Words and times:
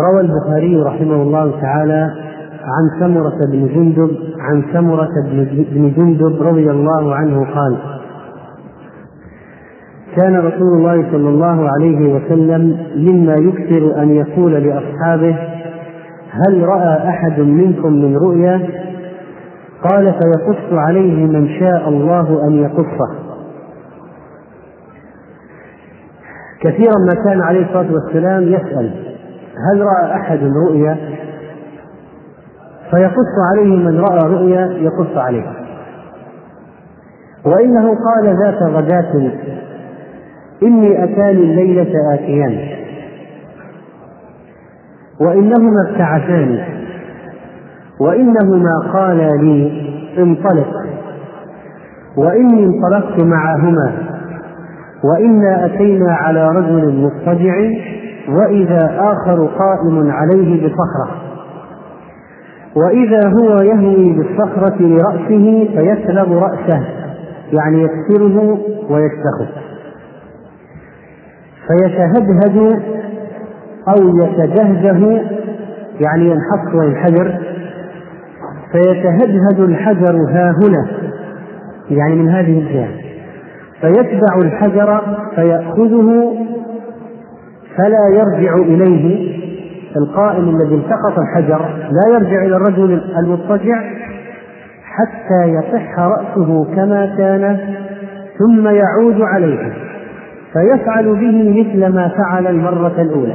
روى 0.00 0.20
البخاري 0.20 0.76
رحمه 0.76 1.22
الله 1.22 1.60
تعالى 1.60 2.10
عن 2.62 3.00
سمرة 3.00 3.38
بن 3.52 3.66
جندب 3.66 4.10
عن 4.38 4.62
سمرة 4.72 5.10
بن 5.72 5.92
جندب 5.96 6.42
رضي 6.42 6.70
الله 6.70 7.14
عنه 7.14 7.46
قال 7.54 7.76
كان 10.16 10.36
رسول 10.36 10.78
الله 10.78 11.12
صلى 11.12 11.28
الله 11.28 11.68
عليه 11.68 12.14
وسلم 12.14 12.76
مما 12.96 13.34
يكثر 13.34 14.02
أن 14.02 14.10
يقول 14.10 14.52
لأصحابه 14.52 15.36
هل 16.30 16.62
رأى 16.62 17.08
أحد 17.08 17.40
منكم 17.40 17.92
من 17.92 18.16
رؤيا؟ 18.16 18.68
قال 19.84 20.04
فيقص 20.04 20.72
عليه 20.72 21.26
من 21.26 21.48
شاء 21.60 21.88
الله 21.88 22.46
أن 22.46 22.52
يقصه. 22.52 23.14
كثيرا 26.60 26.94
ما 27.06 27.14
كان 27.14 27.40
عليه 27.40 27.64
الصلاة 27.66 27.92
والسلام 27.92 28.42
يسأل 28.42 29.10
هل 29.68 29.80
رأى 29.80 30.14
أحد 30.14 30.38
رؤيا 30.66 30.96
فيقص 32.90 33.34
عليه 33.52 33.76
من 33.76 34.00
رأى 34.00 34.32
رؤيا 34.32 34.66
يقص 34.66 35.16
عليه. 35.16 35.44
وإنه 37.44 37.88
قال 37.88 38.36
ذات 38.44 38.62
غداة 38.62 39.32
إني 40.62 41.04
أتاني 41.04 41.42
الليلة 41.42 41.92
آتيان. 42.14 42.68
وإنهما 45.20 45.90
ابتعثاني 45.90 46.60
وإنهما 48.00 48.72
قالا 48.92 49.28
لي 49.28 49.82
انطلق. 50.18 50.72
وإني 52.16 52.64
انطلقت 52.66 53.20
معهما. 53.20 53.92
وإنا 55.04 55.66
أتينا 55.66 56.12
على 56.14 56.48
رجل 56.48 56.94
مضطجع. 56.94 57.54
وإذا 58.30 58.98
آخر 59.00 59.46
قائم 59.46 60.10
عليه 60.10 60.66
بصخرة 60.66 61.30
وإذا 62.76 63.28
هو 63.28 63.60
يهوي 63.60 64.12
بالصخرة 64.12 64.76
لرأسه 64.80 65.68
فيسلب 65.76 66.32
رأسه 66.32 66.84
يعني 67.52 67.82
يكسره 67.82 68.58
ويشتخه 68.90 69.48
فيتهدهد 71.68 72.82
أو 73.88 74.08
يتجهجه 74.22 75.22
يعني 76.00 76.24
ينحط 76.24 76.74
وينحدر 76.74 77.38
فيتهدهد 78.72 79.60
الحجر 79.60 80.16
ها 80.30 80.50
هنا 80.50 80.86
يعني 81.90 82.14
من 82.14 82.28
هذه 82.28 82.58
الجهة. 82.58 82.88
فيتبع 83.80 84.38
الحجر 84.38 85.00
فيأخذه 85.34 86.34
فلا 87.80 88.08
يرجع 88.08 88.54
إليه 88.54 89.40
القائم 89.96 90.48
الذي 90.48 90.74
التقط 90.74 91.18
الحجر 91.18 91.60
لا 91.90 92.14
يرجع 92.14 92.42
إلى 92.44 92.56
الرجل 92.56 93.02
المضطجع 93.18 93.82
حتى 94.84 95.48
يصح 95.48 95.98
رأسه 95.98 96.64
كما 96.64 97.14
كان 97.18 97.58
ثم 98.38 98.68
يعود 98.68 99.20
عليه 99.20 99.72
فيفعل 100.52 101.04
به 101.04 101.60
مثل 101.60 101.94
ما 101.94 102.08
فعل 102.08 102.46
المرة 102.46 103.00
الأولى 103.00 103.34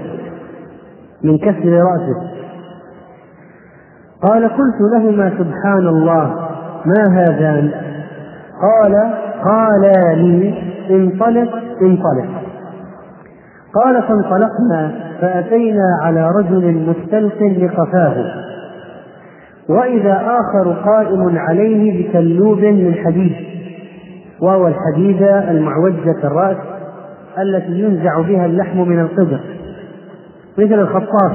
من 1.24 1.38
كسر 1.38 1.70
رأسه. 1.70 2.36
قال 4.22 4.44
قلت 4.44 4.94
لهما 4.94 5.30
سبحان 5.30 5.88
الله 5.88 6.50
ما 6.86 7.08
هذان؟ 7.08 7.72
قال 8.62 9.14
قالا 9.44 10.14
لي 10.14 10.54
انطلق 10.90 11.60
انطلق. 11.82 12.45
قال 13.76 14.04
فانطلقنا 14.04 14.92
فأتينا 15.22 15.86
على 16.02 16.32
رجل 16.40 16.74
مستلق 16.88 17.44
لقفاه. 17.44 18.46
وإذا 19.70 20.14
آخر 20.14 20.74
قائم 20.74 21.38
عليه 21.38 22.10
بكلوب 22.10 22.60
من 22.60 22.94
حديد 23.06 23.36
وهو 24.42 24.68
الحديدة 24.68 25.52
المعوجة 25.52 26.18
الرأس 26.24 26.58
التي 27.40 27.80
ينزع 27.80 28.22
بها 28.22 28.46
اللحم 28.46 28.90
من 28.90 29.00
القدر 29.00 29.40
مثل 30.58 30.80
الخطاف. 30.80 31.32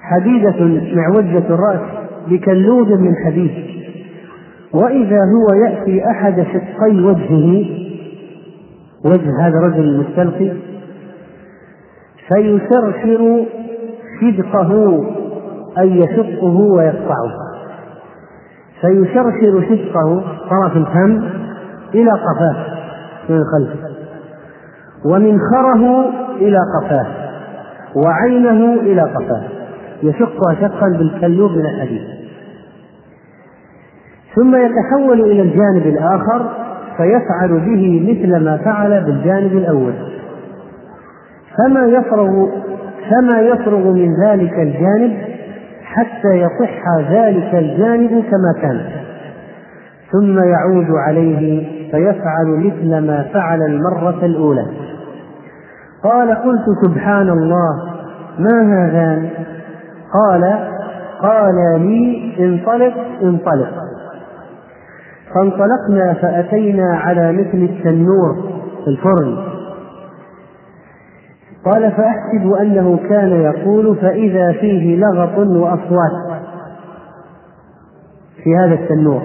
حديدة 0.00 0.80
معوجة 0.94 1.44
الرأس 1.50 1.80
بكلوب 2.28 2.88
من 2.88 3.12
حديد. 3.24 3.50
وإذا 4.74 5.18
هو 5.18 5.54
يأتي 5.64 6.10
أحد 6.10 6.46
شقي 6.52 7.00
وجهه 7.00 7.85
وجه 9.06 9.30
هذا 9.40 9.58
الرجل 9.58 9.80
المستلقي 9.80 10.52
فيشرشر 12.28 13.46
شدقه 14.20 15.02
أي 15.78 15.98
يشقه 15.98 16.56
ويقطعه. 16.56 17.30
فيشرشر 18.80 19.64
شدقه 19.68 20.22
طرف 20.50 20.76
الفم 20.76 21.22
إلى 21.94 22.10
قفاه 22.10 22.56
من 23.28 23.36
الخلف 23.36 23.80
ومنخره 25.04 26.10
إلى 26.36 26.58
قفاه 26.80 27.06
وعينه 27.96 28.74
إلى 28.80 29.02
قفاه. 29.02 29.42
يشقها 30.02 30.54
شقا 30.60 30.88
بالكلوب 30.98 31.50
من 31.50 31.66
الحديد. 31.66 32.02
ثم 34.34 34.56
يتحول 34.56 35.20
إلى 35.20 35.42
الجانب 35.42 35.86
الآخر 35.86 36.65
فيفعل 36.96 37.48
به 37.48 38.06
مثل 38.10 38.44
ما 38.44 38.56
فعل 38.56 39.04
بالجانب 39.04 39.52
الأول. 39.52 39.92
فما 41.58 41.86
يفرغ 41.86 42.48
فما 43.10 43.40
يفرغ 43.40 43.92
من 43.92 44.14
ذلك 44.24 44.52
الجانب 44.52 45.16
حتى 45.84 46.28
يصح 46.28 47.10
ذلك 47.10 47.54
الجانب 47.54 48.10
كما 48.10 48.62
كان. 48.62 48.80
ثم 50.12 50.38
يعود 50.38 50.90
عليه 51.06 51.66
فيفعل 51.90 52.46
مثل 52.46 53.06
ما 53.06 53.22
فعل 53.32 53.62
المرة 53.62 54.24
الأولى. 54.24 54.66
قال 56.04 56.30
قلت 56.30 56.64
سبحان 56.84 57.28
الله 57.28 57.96
ما 58.38 58.62
هذان؟ 58.62 59.28
قال 60.12 60.58
قال 61.22 61.80
لي 61.80 62.32
انطلق 62.40 62.94
انطلق. 63.22 63.85
فانطلقنا 65.34 66.14
فأتينا 66.22 66.96
على 66.96 67.32
مثل 67.32 67.58
التنور 67.58 68.36
الفرن. 68.86 69.36
قال 71.64 71.92
فأحسب 71.92 72.52
أنه 72.60 72.98
كان 73.08 73.30
يقول 73.30 73.96
فإذا 73.96 74.52
فيه 74.52 74.96
لغط 74.96 75.38
وأصوات 75.38 76.40
في 78.44 78.56
هذا 78.56 78.74
التنور. 78.74 79.22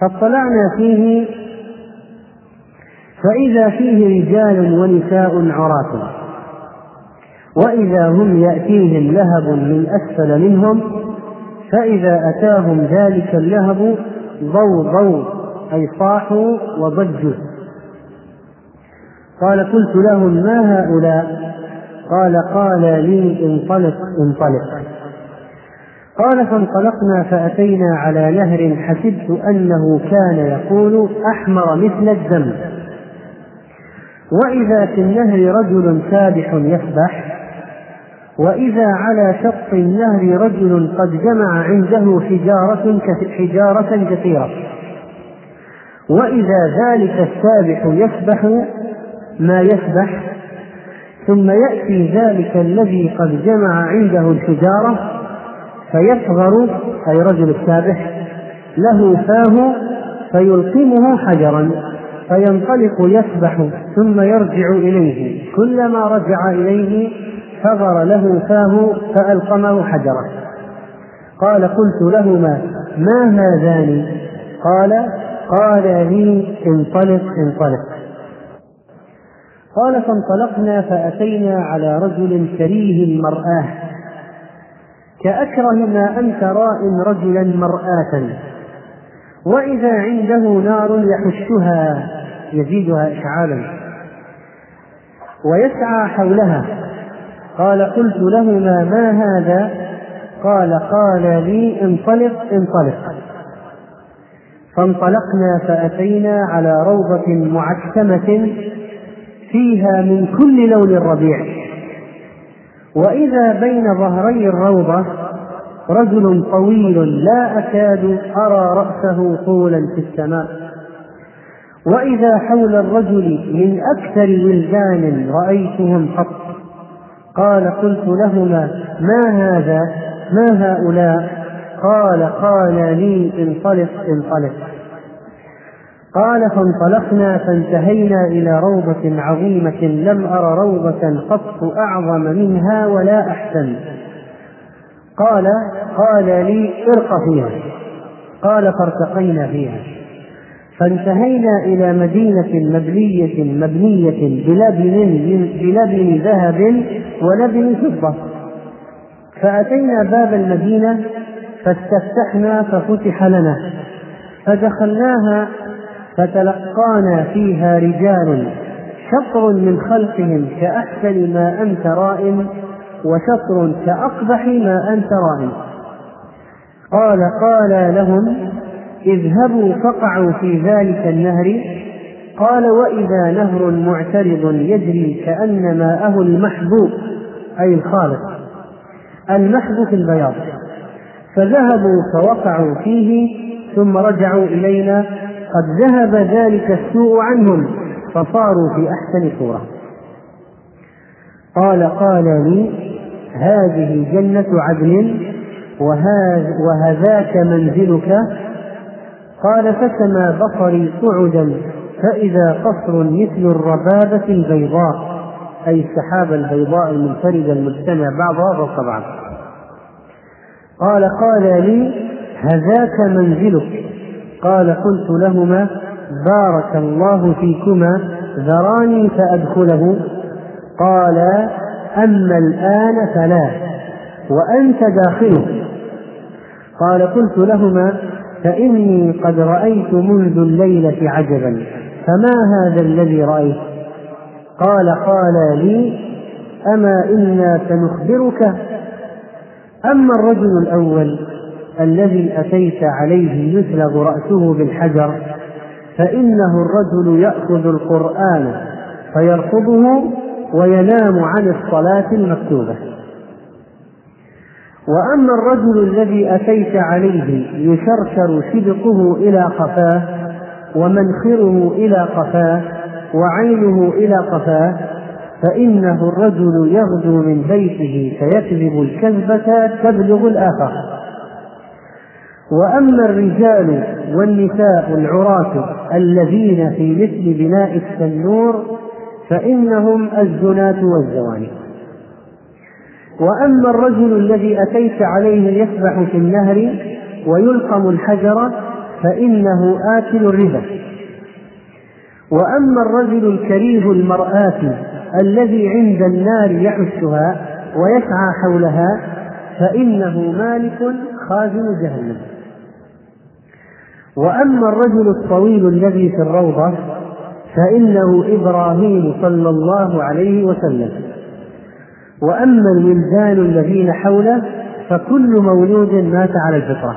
فاطلعنا 0.00 0.76
فيه 0.76 1.26
فإذا 3.22 3.70
فيه 3.70 4.22
رجال 4.22 4.78
ونساء 4.78 5.50
عراة. 5.50 6.10
وإذا 7.56 8.08
هم 8.08 8.36
يأتيهم 8.36 9.12
لهب 9.12 9.58
من 9.58 9.86
أسفل 9.86 10.40
منهم 10.40 10.80
فإذا 11.72 12.20
أتاهم 12.30 12.80
ذلك 12.80 13.34
اللهب 13.34 13.96
ضو 14.42 14.82
ضو 14.82 15.24
أي 15.72 15.88
صاحوا 15.98 16.58
وضجوا 16.78 17.34
قال 19.40 19.60
قلت 19.60 19.96
لهم 19.96 20.34
ما 20.34 20.78
هؤلاء؟ 20.78 21.54
قال 22.10 22.36
قال 22.54 22.80
لي 22.80 23.46
انطلق 23.46 23.96
انطلق. 24.20 24.84
قال 26.18 26.46
فانطلقنا 26.46 27.22
فأتينا 27.30 27.96
على 27.96 28.30
نهر 28.30 28.76
حسبت 28.76 29.44
أنه 29.44 29.98
كان 30.10 30.36
يقول 30.36 31.08
أحمر 31.32 31.76
مثل 31.76 32.08
الدم. 32.08 32.52
وإذا 34.44 34.86
في 34.86 35.00
النهر 35.00 35.54
رجل 35.54 36.02
سابح 36.10 36.54
يسبح 36.54 37.33
وإذا 38.38 38.86
على 38.86 39.34
شط 39.42 39.72
النهر 39.72 40.40
رجل 40.40 40.92
قد 40.98 41.10
جمع 41.22 41.62
عنده 41.62 42.20
حجارة 42.20 43.00
حجارة 43.38 44.14
كثيرة. 44.14 44.50
وإذا 46.08 46.60
ذلك 46.84 47.28
السابح 47.28 47.86
يسبح 47.86 48.44
ما 49.40 49.60
يسبح 49.60 50.34
ثم 51.26 51.50
يأتي 51.50 52.12
ذلك 52.14 52.56
الذي 52.56 53.14
قد 53.18 53.44
جمع 53.44 53.74
عنده 53.74 54.30
الحجارة 54.30 55.10
فيصغر 55.92 56.80
أي 57.08 57.22
رجل 57.22 57.50
السابح 57.50 58.26
له 58.78 59.16
فاه 59.16 59.74
فيلقمه 60.32 61.16
حجرا 61.16 61.70
فينطلق 62.28 63.00
يسبح 63.00 63.56
ثم 63.96 64.20
يرجع 64.20 64.70
إليه. 64.70 65.42
كلما 65.56 66.06
رجع 66.06 66.50
إليه 66.50 67.10
صغر 67.64 68.04
له 68.04 68.42
فاه 68.48 68.92
فألقمه 69.14 69.82
حجرا 69.82 70.44
قال 71.40 71.64
قلت 71.64 72.14
لهما 72.14 72.62
ما 72.98 73.24
هذان؟ 73.24 74.06
قال 74.64 75.10
قال 75.48 75.82
لي 75.82 76.56
انطلق 76.66 77.22
انطلق. 77.46 77.94
قال 79.76 80.02
فانطلقنا 80.02 80.82
فأتينا 80.82 81.64
على 81.64 81.98
رجل 81.98 82.56
كريه 82.58 83.16
المرآة. 83.16 83.64
كأكره 85.24 85.86
ما 85.86 86.18
أنت 86.18 86.44
راء 86.44 86.80
رجلا 87.06 87.56
مرآة؟ 87.56 88.28
وإذا 89.46 89.92
عنده 89.92 90.48
نار 90.48 91.04
يحشها 91.04 92.10
يزيدها 92.52 93.12
إشعالا. 93.12 93.64
ويسعى 95.52 96.08
حولها. 96.08 96.83
قال 97.58 97.82
قلت 97.82 98.16
لهما 98.16 98.84
ما 98.84 99.10
هذا؟ 99.10 99.70
قال 100.44 100.72
قال 100.72 101.22
لي 101.22 101.82
انطلق 101.82 102.40
انطلق. 102.52 103.14
فانطلقنا 104.76 105.60
فأتينا 105.68 106.40
على 106.50 106.84
روضة 106.86 107.52
معتمة 107.52 108.48
فيها 109.50 110.02
من 110.02 110.26
كل 110.26 110.68
لون 110.70 110.90
الربيع 110.96 111.38
وإذا 112.96 113.60
بين 113.60 113.84
ظهري 113.98 114.48
الروضة 114.48 115.04
رجل 115.90 116.44
طويل 116.50 117.24
لا 117.24 117.58
أكاد 117.58 118.18
أرى 118.36 118.76
رأسه 118.76 119.44
طولا 119.44 119.80
في 119.94 120.00
السماء. 120.00 120.46
وإذا 121.86 122.38
حول 122.38 122.74
الرجل 122.74 123.50
من 123.52 123.80
أكثر 123.96 124.28
ولدان 124.46 125.30
رأيتهم 125.30 126.08
قط. 126.16 126.43
قال 127.36 127.70
قلت 127.70 128.04
لهما 128.06 128.70
ما 129.00 129.30
هذا؟ 129.30 129.80
ما 130.32 130.72
هؤلاء؟ 130.72 131.44
قال 131.82 132.22
قال 132.22 132.74
لي 132.74 133.32
انطلق 133.38 133.90
انطلق. 134.08 134.54
قال 136.14 136.50
فانطلقنا 136.50 137.38
فانتهينا 137.38 138.26
إلى 138.26 138.60
روضة 138.60 139.22
عظيمة 139.22 139.84
لم 139.84 140.26
أر 140.26 140.58
روضة 140.58 141.20
قط 141.30 141.62
أعظم 141.78 142.20
منها 142.20 142.86
ولا 142.86 143.20
أحسن. 143.28 143.76
قال 145.18 145.46
قال 145.96 146.24
لي 146.24 146.84
ارق 146.88 147.18
فيها. 147.28 147.50
قال 148.42 148.72
فارتقينا 148.78 149.46
فيها. 149.46 150.03
فانتهينا 150.78 151.64
إلى 151.64 151.92
مدينة 151.92 152.78
مبنية 152.78 153.44
مبنية 153.44 154.46
بلبن 154.46 155.48
بلبن 155.60 156.20
ذهب 156.24 156.84
ولبن 157.22 157.74
فضة. 157.74 158.14
فأتينا 159.42 160.02
باب 160.10 160.34
المدينة 160.34 161.00
فاستفتحنا 161.64 162.62
ففتح 162.62 163.24
لنا. 163.24 163.56
فدخلناها 164.46 165.48
فتلقانا 166.16 167.24
فيها 167.32 167.78
رجال 167.78 168.46
شطر 169.10 169.52
من 169.52 169.80
خلقهم 169.80 170.46
كأحسن 170.60 171.34
ما 171.34 171.62
أنت 171.62 171.86
رائم 171.86 172.46
وشطر 173.04 173.74
كأقبح 173.86 174.46
ما 174.46 174.92
أنت 174.92 175.08
رائم. 175.12 175.52
قال 176.92 177.18
قال 177.40 177.94
لهم 177.94 178.54
اذهبوا 179.06 179.74
فقعوا 179.74 180.32
في 180.32 180.58
ذلك 180.58 181.06
النهر 181.06 181.60
قال 182.36 182.66
وإذا 182.66 183.44
نهر 183.44 183.70
معترض 183.70 184.54
يجري 184.54 185.22
كأن 185.26 185.78
ماءه 185.78 186.20
المحبوب 186.20 186.90
أي 187.60 187.74
الخالق. 187.74 188.20
المحب 189.30 189.74
في 189.90 189.96
البياض. 189.96 190.34
فذهبوا 191.36 192.02
فوقعوا 192.14 192.74
فيه 192.84 193.36
ثم 193.76 193.96
رجعوا 193.96 194.44
إلينا 194.44 195.00
قد 195.54 195.84
ذهب 195.84 196.14
ذلك 196.14 196.70
السوء 196.70 197.20
عنهم 197.20 197.66
فصاروا 198.14 198.74
في 198.76 198.88
أحسن 198.88 199.38
صورة. 199.38 199.60
قال 201.56 201.82
قال 201.82 202.24
لي 202.24 202.70
هذه 203.34 204.12
جنة 204.12 204.46
عدن 204.60 205.20
وهذاك 205.80 207.36
منزلك 207.36 208.18
قال 209.44 209.74
فسمى 209.74 210.38
بصري 210.38 210.92
صعدا 211.02 211.54
فإذا 212.02 212.52
قصر 212.64 213.02
مثل 213.02 213.50
الربابة 213.50 214.24
البيضاء 214.28 215.14
أي 215.66 215.86
السحابة 215.86 216.34
البيضاء 216.34 216.90
المنفردة 216.90 217.52
المجتمع 217.52 218.08
بعضها 218.18 218.56
فوق 218.56 218.80
بعض 218.80 219.02
قال 220.80 221.08
قال 221.20 221.42
لي 221.42 222.04
هذاك 222.40 223.00
منزلك. 223.00 223.84
قال 224.42 224.70
قلت 224.70 225.10
لهما 225.10 225.68
بارك 226.26 226.76
الله 226.76 227.34
فيكما 227.40 228.00
ذراني 228.38 229.10
فأدخله. 229.10 229.96
قال 230.80 231.18
أما 231.96 232.38
الآن 232.38 232.94
فلا 233.14 233.50
وأنت 234.30 234.80
داخله. 235.04 235.64
قال 236.80 237.02
قلت 237.02 237.38
لهما 237.38 237.92
فإني 238.44 239.12
قد 239.12 239.40
رأيت 239.40 239.94
منذ 239.94 240.38
الليلة 240.38 241.10
عجبا 241.10 241.62
فما 242.06 242.34
هذا 242.54 242.80
الذي 242.80 243.24
رأيت؟ 243.24 243.56
قال 244.60 244.90
قال 245.06 245.58
لي 245.58 245.98
أما 246.74 247.04
إنا 247.10 247.60
سنخبرك. 247.68 248.42
أما 249.84 250.14
الرجل 250.14 250.58
الأول 250.62 251.18
الذي 251.80 252.32
أتيت 252.40 252.84
عليه 252.84 253.58
يسلغ 253.58 254.02
رأسه 254.02 254.54
بالحجر 254.54 255.20
فإنه 255.98 256.52
الرجل 256.62 257.20
يأخذ 257.20 257.66
القرآن 257.66 258.54
فيرفضه 259.14 260.04
وينام 260.54 261.18
عن 261.24 261.48
الصلاة 261.48 262.12
المكتوبة. 262.12 262.93
وأما 264.88 265.34
الرجل 265.34 265.78
الذي 265.78 266.34
أتيت 266.34 266.76
عليه 266.76 267.48
يشرشر 267.56 268.42
شدقه 268.52 269.16
إلى 269.16 269.44
قفاه 269.44 270.02
ومنخره 270.76 271.72
إلى 271.76 272.08
قفاه 272.16 272.62
وعينه 273.14 273.92
إلى 273.92 274.16
قفاه 274.16 274.74
فإنه 275.42 276.08
الرجل 276.08 276.72
يغدو 276.72 277.16
من 277.22 277.42
بيته 277.42 278.16
فيكذب 278.18 278.82
الكذبة 278.82 279.66
تبلغ 279.82 280.26
الآفاق. 280.26 280.72
وأما 282.52 283.04
الرجال 283.04 283.84
والنساء 284.14 284.94
العراة 284.94 285.76
الذين 285.94 286.70
في 286.70 286.92
مثل 286.92 287.38
بناء 287.38 287.76
التنور 287.76 288.64
فإنهم 289.28 290.08
الزناة 290.18 290.84
والزواني. 290.84 291.63
وأما 293.20 293.70
الرجل 293.70 294.16
الذي 294.16 294.62
أتيت 294.62 295.02
عليه 295.02 295.62
يسبح 295.62 296.10
في 296.10 296.16
النهر 296.16 296.74
ويلقم 297.26 297.88
الحجر 297.88 298.50
فإنه 299.02 299.78
آكل 299.98 300.26
الربا. 300.26 300.62
وأما 302.30 302.82
الرجل 302.86 303.26
الكريه 303.26 303.92
المرآة 303.92 304.74
الذي 305.20 305.68
عند 305.68 306.02
النار 306.02 306.50
يحشها 306.50 307.36
ويسعى 307.76 308.28
حولها 308.42 309.00
فإنه 309.60 310.32
مالك 310.38 310.78
خازن 311.28 311.82
جهنم. 311.82 312.16
وأما 314.16 314.68
الرجل 314.68 315.08
الطويل 315.08 315.68
الذي 315.68 316.10
في 316.10 316.22
الروضة 316.22 316.74
فإنه 317.56 318.24
إبراهيم 318.28 319.14
صلى 319.22 319.48
الله 319.48 320.02
عليه 320.02 320.44
وسلم. 320.44 321.03
وأما 322.22 322.70
الولدان 322.78 323.38
الذين 323.38 323.92
حوله 323.92 324.42
فكل 324.88 325.40
مولود 325.40 325.94
مات 325.94 326.30
على 326.46 326.56
الفطرة. 326.56 326.96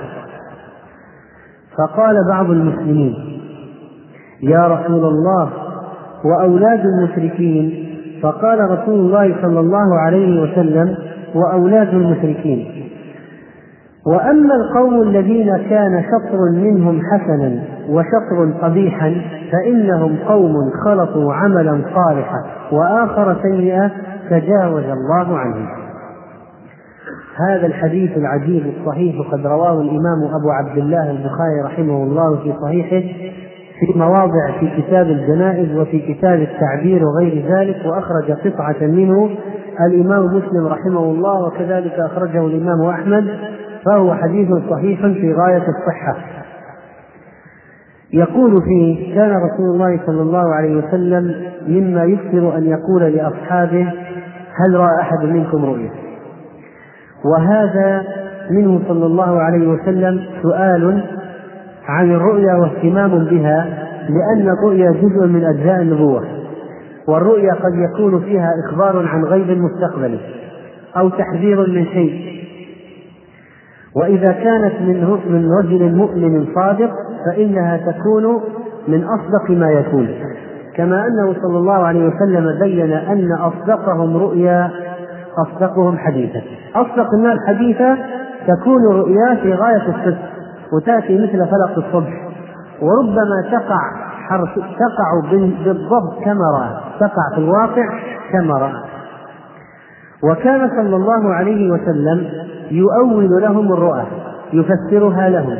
فقال 1.77 2.15
بعض 2.29 2.49
المسلمين 2.49 3.15
يا 4.43 4.67
رسول 4.67 5.05
الله 5.05 5.49
وأولاد 6.25 6.85
المشركين 6.85 7.87
فقال 8.23 8.59
رسول 8.59 8.99
الله 8.99 9.35
صلى 9.41 9.59
الله 9.59 9.99
عليه 9.99 10.41
وسلم 10.41 10.97
وأولاد 11.35 11.93
المشركين 11.93 12.87
وأما 14.07 14.55
القوم 14.55 15.01
الذين 15.01 15.57
كان 15.57 16.03
شطر 16.03 16.37
منهم 16.51 17.01
حسنا 17.11 17.63
وشطر 17.89 18.51
قبيحا 18.61 19.15
فإنهم 19.51 20.15
قوم 20.27 20.55
خلطوا 20.85 21.33
عملا 21.33 21.81
صالحا 21.95 22.43
وآخر 22.71 23.35
سيئا 23.41 23.91
تجاوز 24.29 24.83
الله 24.83 25.37
عنهم 25.37 25.67
هذا 27.49 27.65
الحديث 27.65 28.17
العجيب 28.17 28.73
الصحيح 28.77 29.15
قد 29.31 29.47
رواه 29.47 29.81
الإمام 29.81 30.23
أبو 30.23 30.51
عبد 30.51 30.77
الله 30.77 31.11
البخاري 31.11 31.61
رحمه 31.65 32.03
الله 32.03 32.35
في 32.43 32.53
صحيحه 32.61 33.07
في 33.79 33.99
مواضع 33.99 34.59
في 34.59 34.81
كتاب 34.81 35.07
الجنائز 35.07 35.77
وفي 35.77 36.13
كتاب 36.13 36.41
التعبير 36.41 37.05
وغير 37.05 37.45
ذلك 37.57 37.85
وأخرج 37.85 38.31
قطعة 38.31 38.87
منه. 38.87 39.29
الإمام 39.87 40.25
مسلم 40.25 40.67
رحمه 40.67 41.03
الله 41.03 41.45
وكذلك 41.45 41.93
أخرجه 41.93 42.47
الإمام 42.47 42.81
أحمد 42.81 43.27
فهو 43.85 44.15
حديث 44.15 44.49
صحيح 44.69 45.01
في 45.01 45.33
غاية 45.33 45.65
الصحة. 45.67 46.17
يقول 48.13 48.61
فيه 48.61 49.15
كان 49.15 49.29
رسول 49.29 49.75
الله 49.75 49.99
صلى 50.05 50.21
الله 50.21 50.55
عليه 50.55 50.75
وسلم 50.75 51.35
مما 51.67 52.03
يكثر 52.03 52.57
أن 52.57 52.65
يقول 52.65 53.03
لأصحابه 53.03 53.93
هل 54.57 54.75
رأى 54.75 55.01
أحد 55.01 55.25
منكم 55.25 55.65
رؤيا 55.65 55.89
وهذا 57.25 58.03
منه 58.51 58.81
صلى 58.87 59.05
الله 59.05 59.39
عليه 59.39 59.67
وسلم 59.67 60.23
سؤال 60.41 61.03
عن 61.87 62.11
الرؤيا 62.11 62.53
واهتمام 62.53 63.25
بها 63.25 63.87
لأن 64.09 64.49
الرؤيا 64.49 64.91
جزء 64.91 65.27
من 65.27 65.43
أجزاء 65.43 65.81
النبوة 65.81 66.23
والرؤيا 67.07 67.53
قد 67.53 67.73
يكون 67.75 68.19
فيها 68.19 68.51
إخبار 68.65 69.07
عن 69.07 69.23
غيب 69.23 69.49
مستقبل 69.49 70.19
أو 70.97 71.09
تحذير 71.09 71.69
من 71.69 71.85
شيء. 71.85 72.37
وإذا 73.95 74.31
كانت 74.31 74.73
من 74.81 75.19
من 75.29 75.51
رجل 75.51 75.95
مؤمن 75.95 76.47
صادق 76.55 76.91
فإنها 77.25 77.77
تكون 77.77 78.41
من 78.87 79.03
أصدق 79.03 79.49
ما 79.49 79.71
يكون. 79.71 80.09
كما 80.77 81.07
أنه 81.07 81.33
صلى 81.41 81.57
الله 81.57 81.73
عليه 81.73 82.05
وسلم 82.05 82.59
بين 82.59 82.91
أن 82.93 83.31
أصدقهم 83.31 84.17
رؤيا 84.17 84.71
أصدقهم 85.37 85.97
حديثا. 85.97 86.41
أصدق 86.75 87.13
الناس 87.13 87.39
حديثا 87.47 87.97
تكون 88.47 88.85
رؤيا 88.85 89.35
في 89.35 89.53
غاية 89.53 89.89
الصدق 89.89 90.17
وتأتي 90.73 91.15
مثل 91.17 91.47
فلق 91.47 91.77
الصبح. 91.77 92.27
وربما 92.81 93.41
تقع 93.51 93.79
حرف 94.29 94.49
تقع 94.55 95.31
بالضبط 95.31 96.23
كما 96.25 96.45
رأى 96.59 96.77
تقع 96.99 97.35
في 97.35 97.37
الواقع 97.37 97.87
كما 98.31 98.53
رأى 98.57 98.81
وكان 100.23 100.69
صلى 100.69 100.95
الله 100.95 101.33
عليه 101.33 101.71
وسلم 101.71 102.27
يؤول 102.71 103.41
لهم 103.41 103.73
الرؤى 103.73 104.05
يفسرها 104.53 105.29
لهم. 105.29 105.57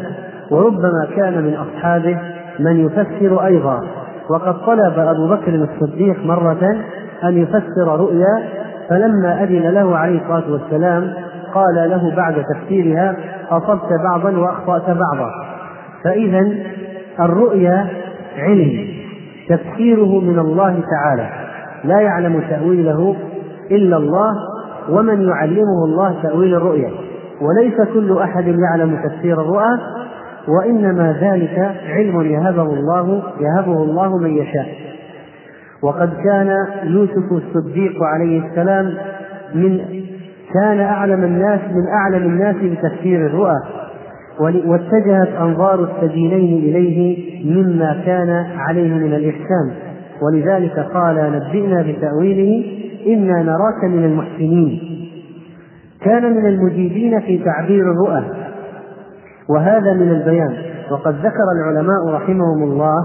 وربما 0.52 1.08
كان 1.16 1.44
من 1.44 1.54
أصحابه 1.54 2.20
من 2.60 2.86
يفسر 2.86 3.46
أيضا. 3.46 3.84
وقد 4.30 4.66
طلب 4.66 5.00
أبو 5.00 5.28
بكر 5.28 5.56
الصديق 5.56 6.26
مرة 6.26 6.78
أن 7.24 7.38
يفسر 7.38 8.00
رؤيا 8.00 8.44
فلما 8.90 9.44
أذن 9.44 9.70
له 9.70 9.98
عليه 9.98 10.22
الصلاة 10.22 10.52
والسلام 10.52 11.14
قال 11.54 11.76
له 11.90 12.16
بعد 12.16 12.44
تفسيرها 12.44 13.16
أصبت 13.50 13.90
بعضا 14.04 14.38
وأخطأت 14.38 14.86
بعضا. 14.90 15.32
فإذا 16.04 16.52
الرؤيا 17.20 17.88
علم 18.38 18.88
تفسيره 19.50 20.20
من 20.20 20.40
الله 20.40 20.80
تعالى 20.92 21.30
لا 21.84 22.00
يعلم 22.00 22.44
تأويله 22.50 23.16
إلا 23.72 23.98
الله 23.98 24.34
ومن 24.90 25.22
يعلمه 25.22 25.86
الله 25.86 26.16
تأويل 26.24 26.56
الرؤيا. 26.56 26.92
وليس 27.42 27.82
كل 27.94 28.18
أحد 28.18 28.48
يعلم 28.48 29.00
تفسير 29.04 29.42
الرؤى 29.42 29.80
وإنما 30.48 31.18
ذلك 31.22 31.76
علم 31.90 32.22
يهبه 32.22 32.74
الله 32.74 33.24
يهبه 33.40 33.84
الله 33.84 34.18
من 34.18 34.38
يشاء. 34.38 34.68
وقد 35.84 36.14
كان 36.24 36.68
يوسف 36.84 37.32
الصديق 37.32 38.04
عليه 38.04 38.42
السلام 38.48 38.94
من 39.56 39.80
كان 40.54 40.80
أعلم 40.80 41.24
الناس 41.24 41.60
من 41.72 41.88
أعلم 41.88 42.24
الناس 42.24 42.56
بتفسير 42.56 43.26
الرؤى 43.26 43.56
واتجهت 44.40 45.30
أنظار 45.42 45.84
السبيلين 45.84 46.58
إليه 46.58 47.28
مما 47.56 48.02
كان 48.06 48.30
عليه 48.58 48.94
من 48.94 49.14
الإحسان. 49.14 49.72
ولذلك 50.22 50.80
قال 50.80 51.16
نبئنا 51.16 51.82
بتأويله 51.82 52.66
إنا 53.08 53.44
نراك 53.44 53.84
من 53.84 54.04
المحسنين. 54.04 54.82
كان 56.02 56.24
من 56.38 56.46
المجيدين 56.46 57.20
في 57.20 57.38
تعبير 57.38 57.84
الرؤى. 57.92 58.24
وهذا 59.50 59.94
من 59.94 60.10
البيان. 60.10 60.54
وقد 60.92 61.16
ذكر 61.16 61.46
العلماء 61.56 62.08
رحمهم 62.08 62.64
الله 62.64 62.98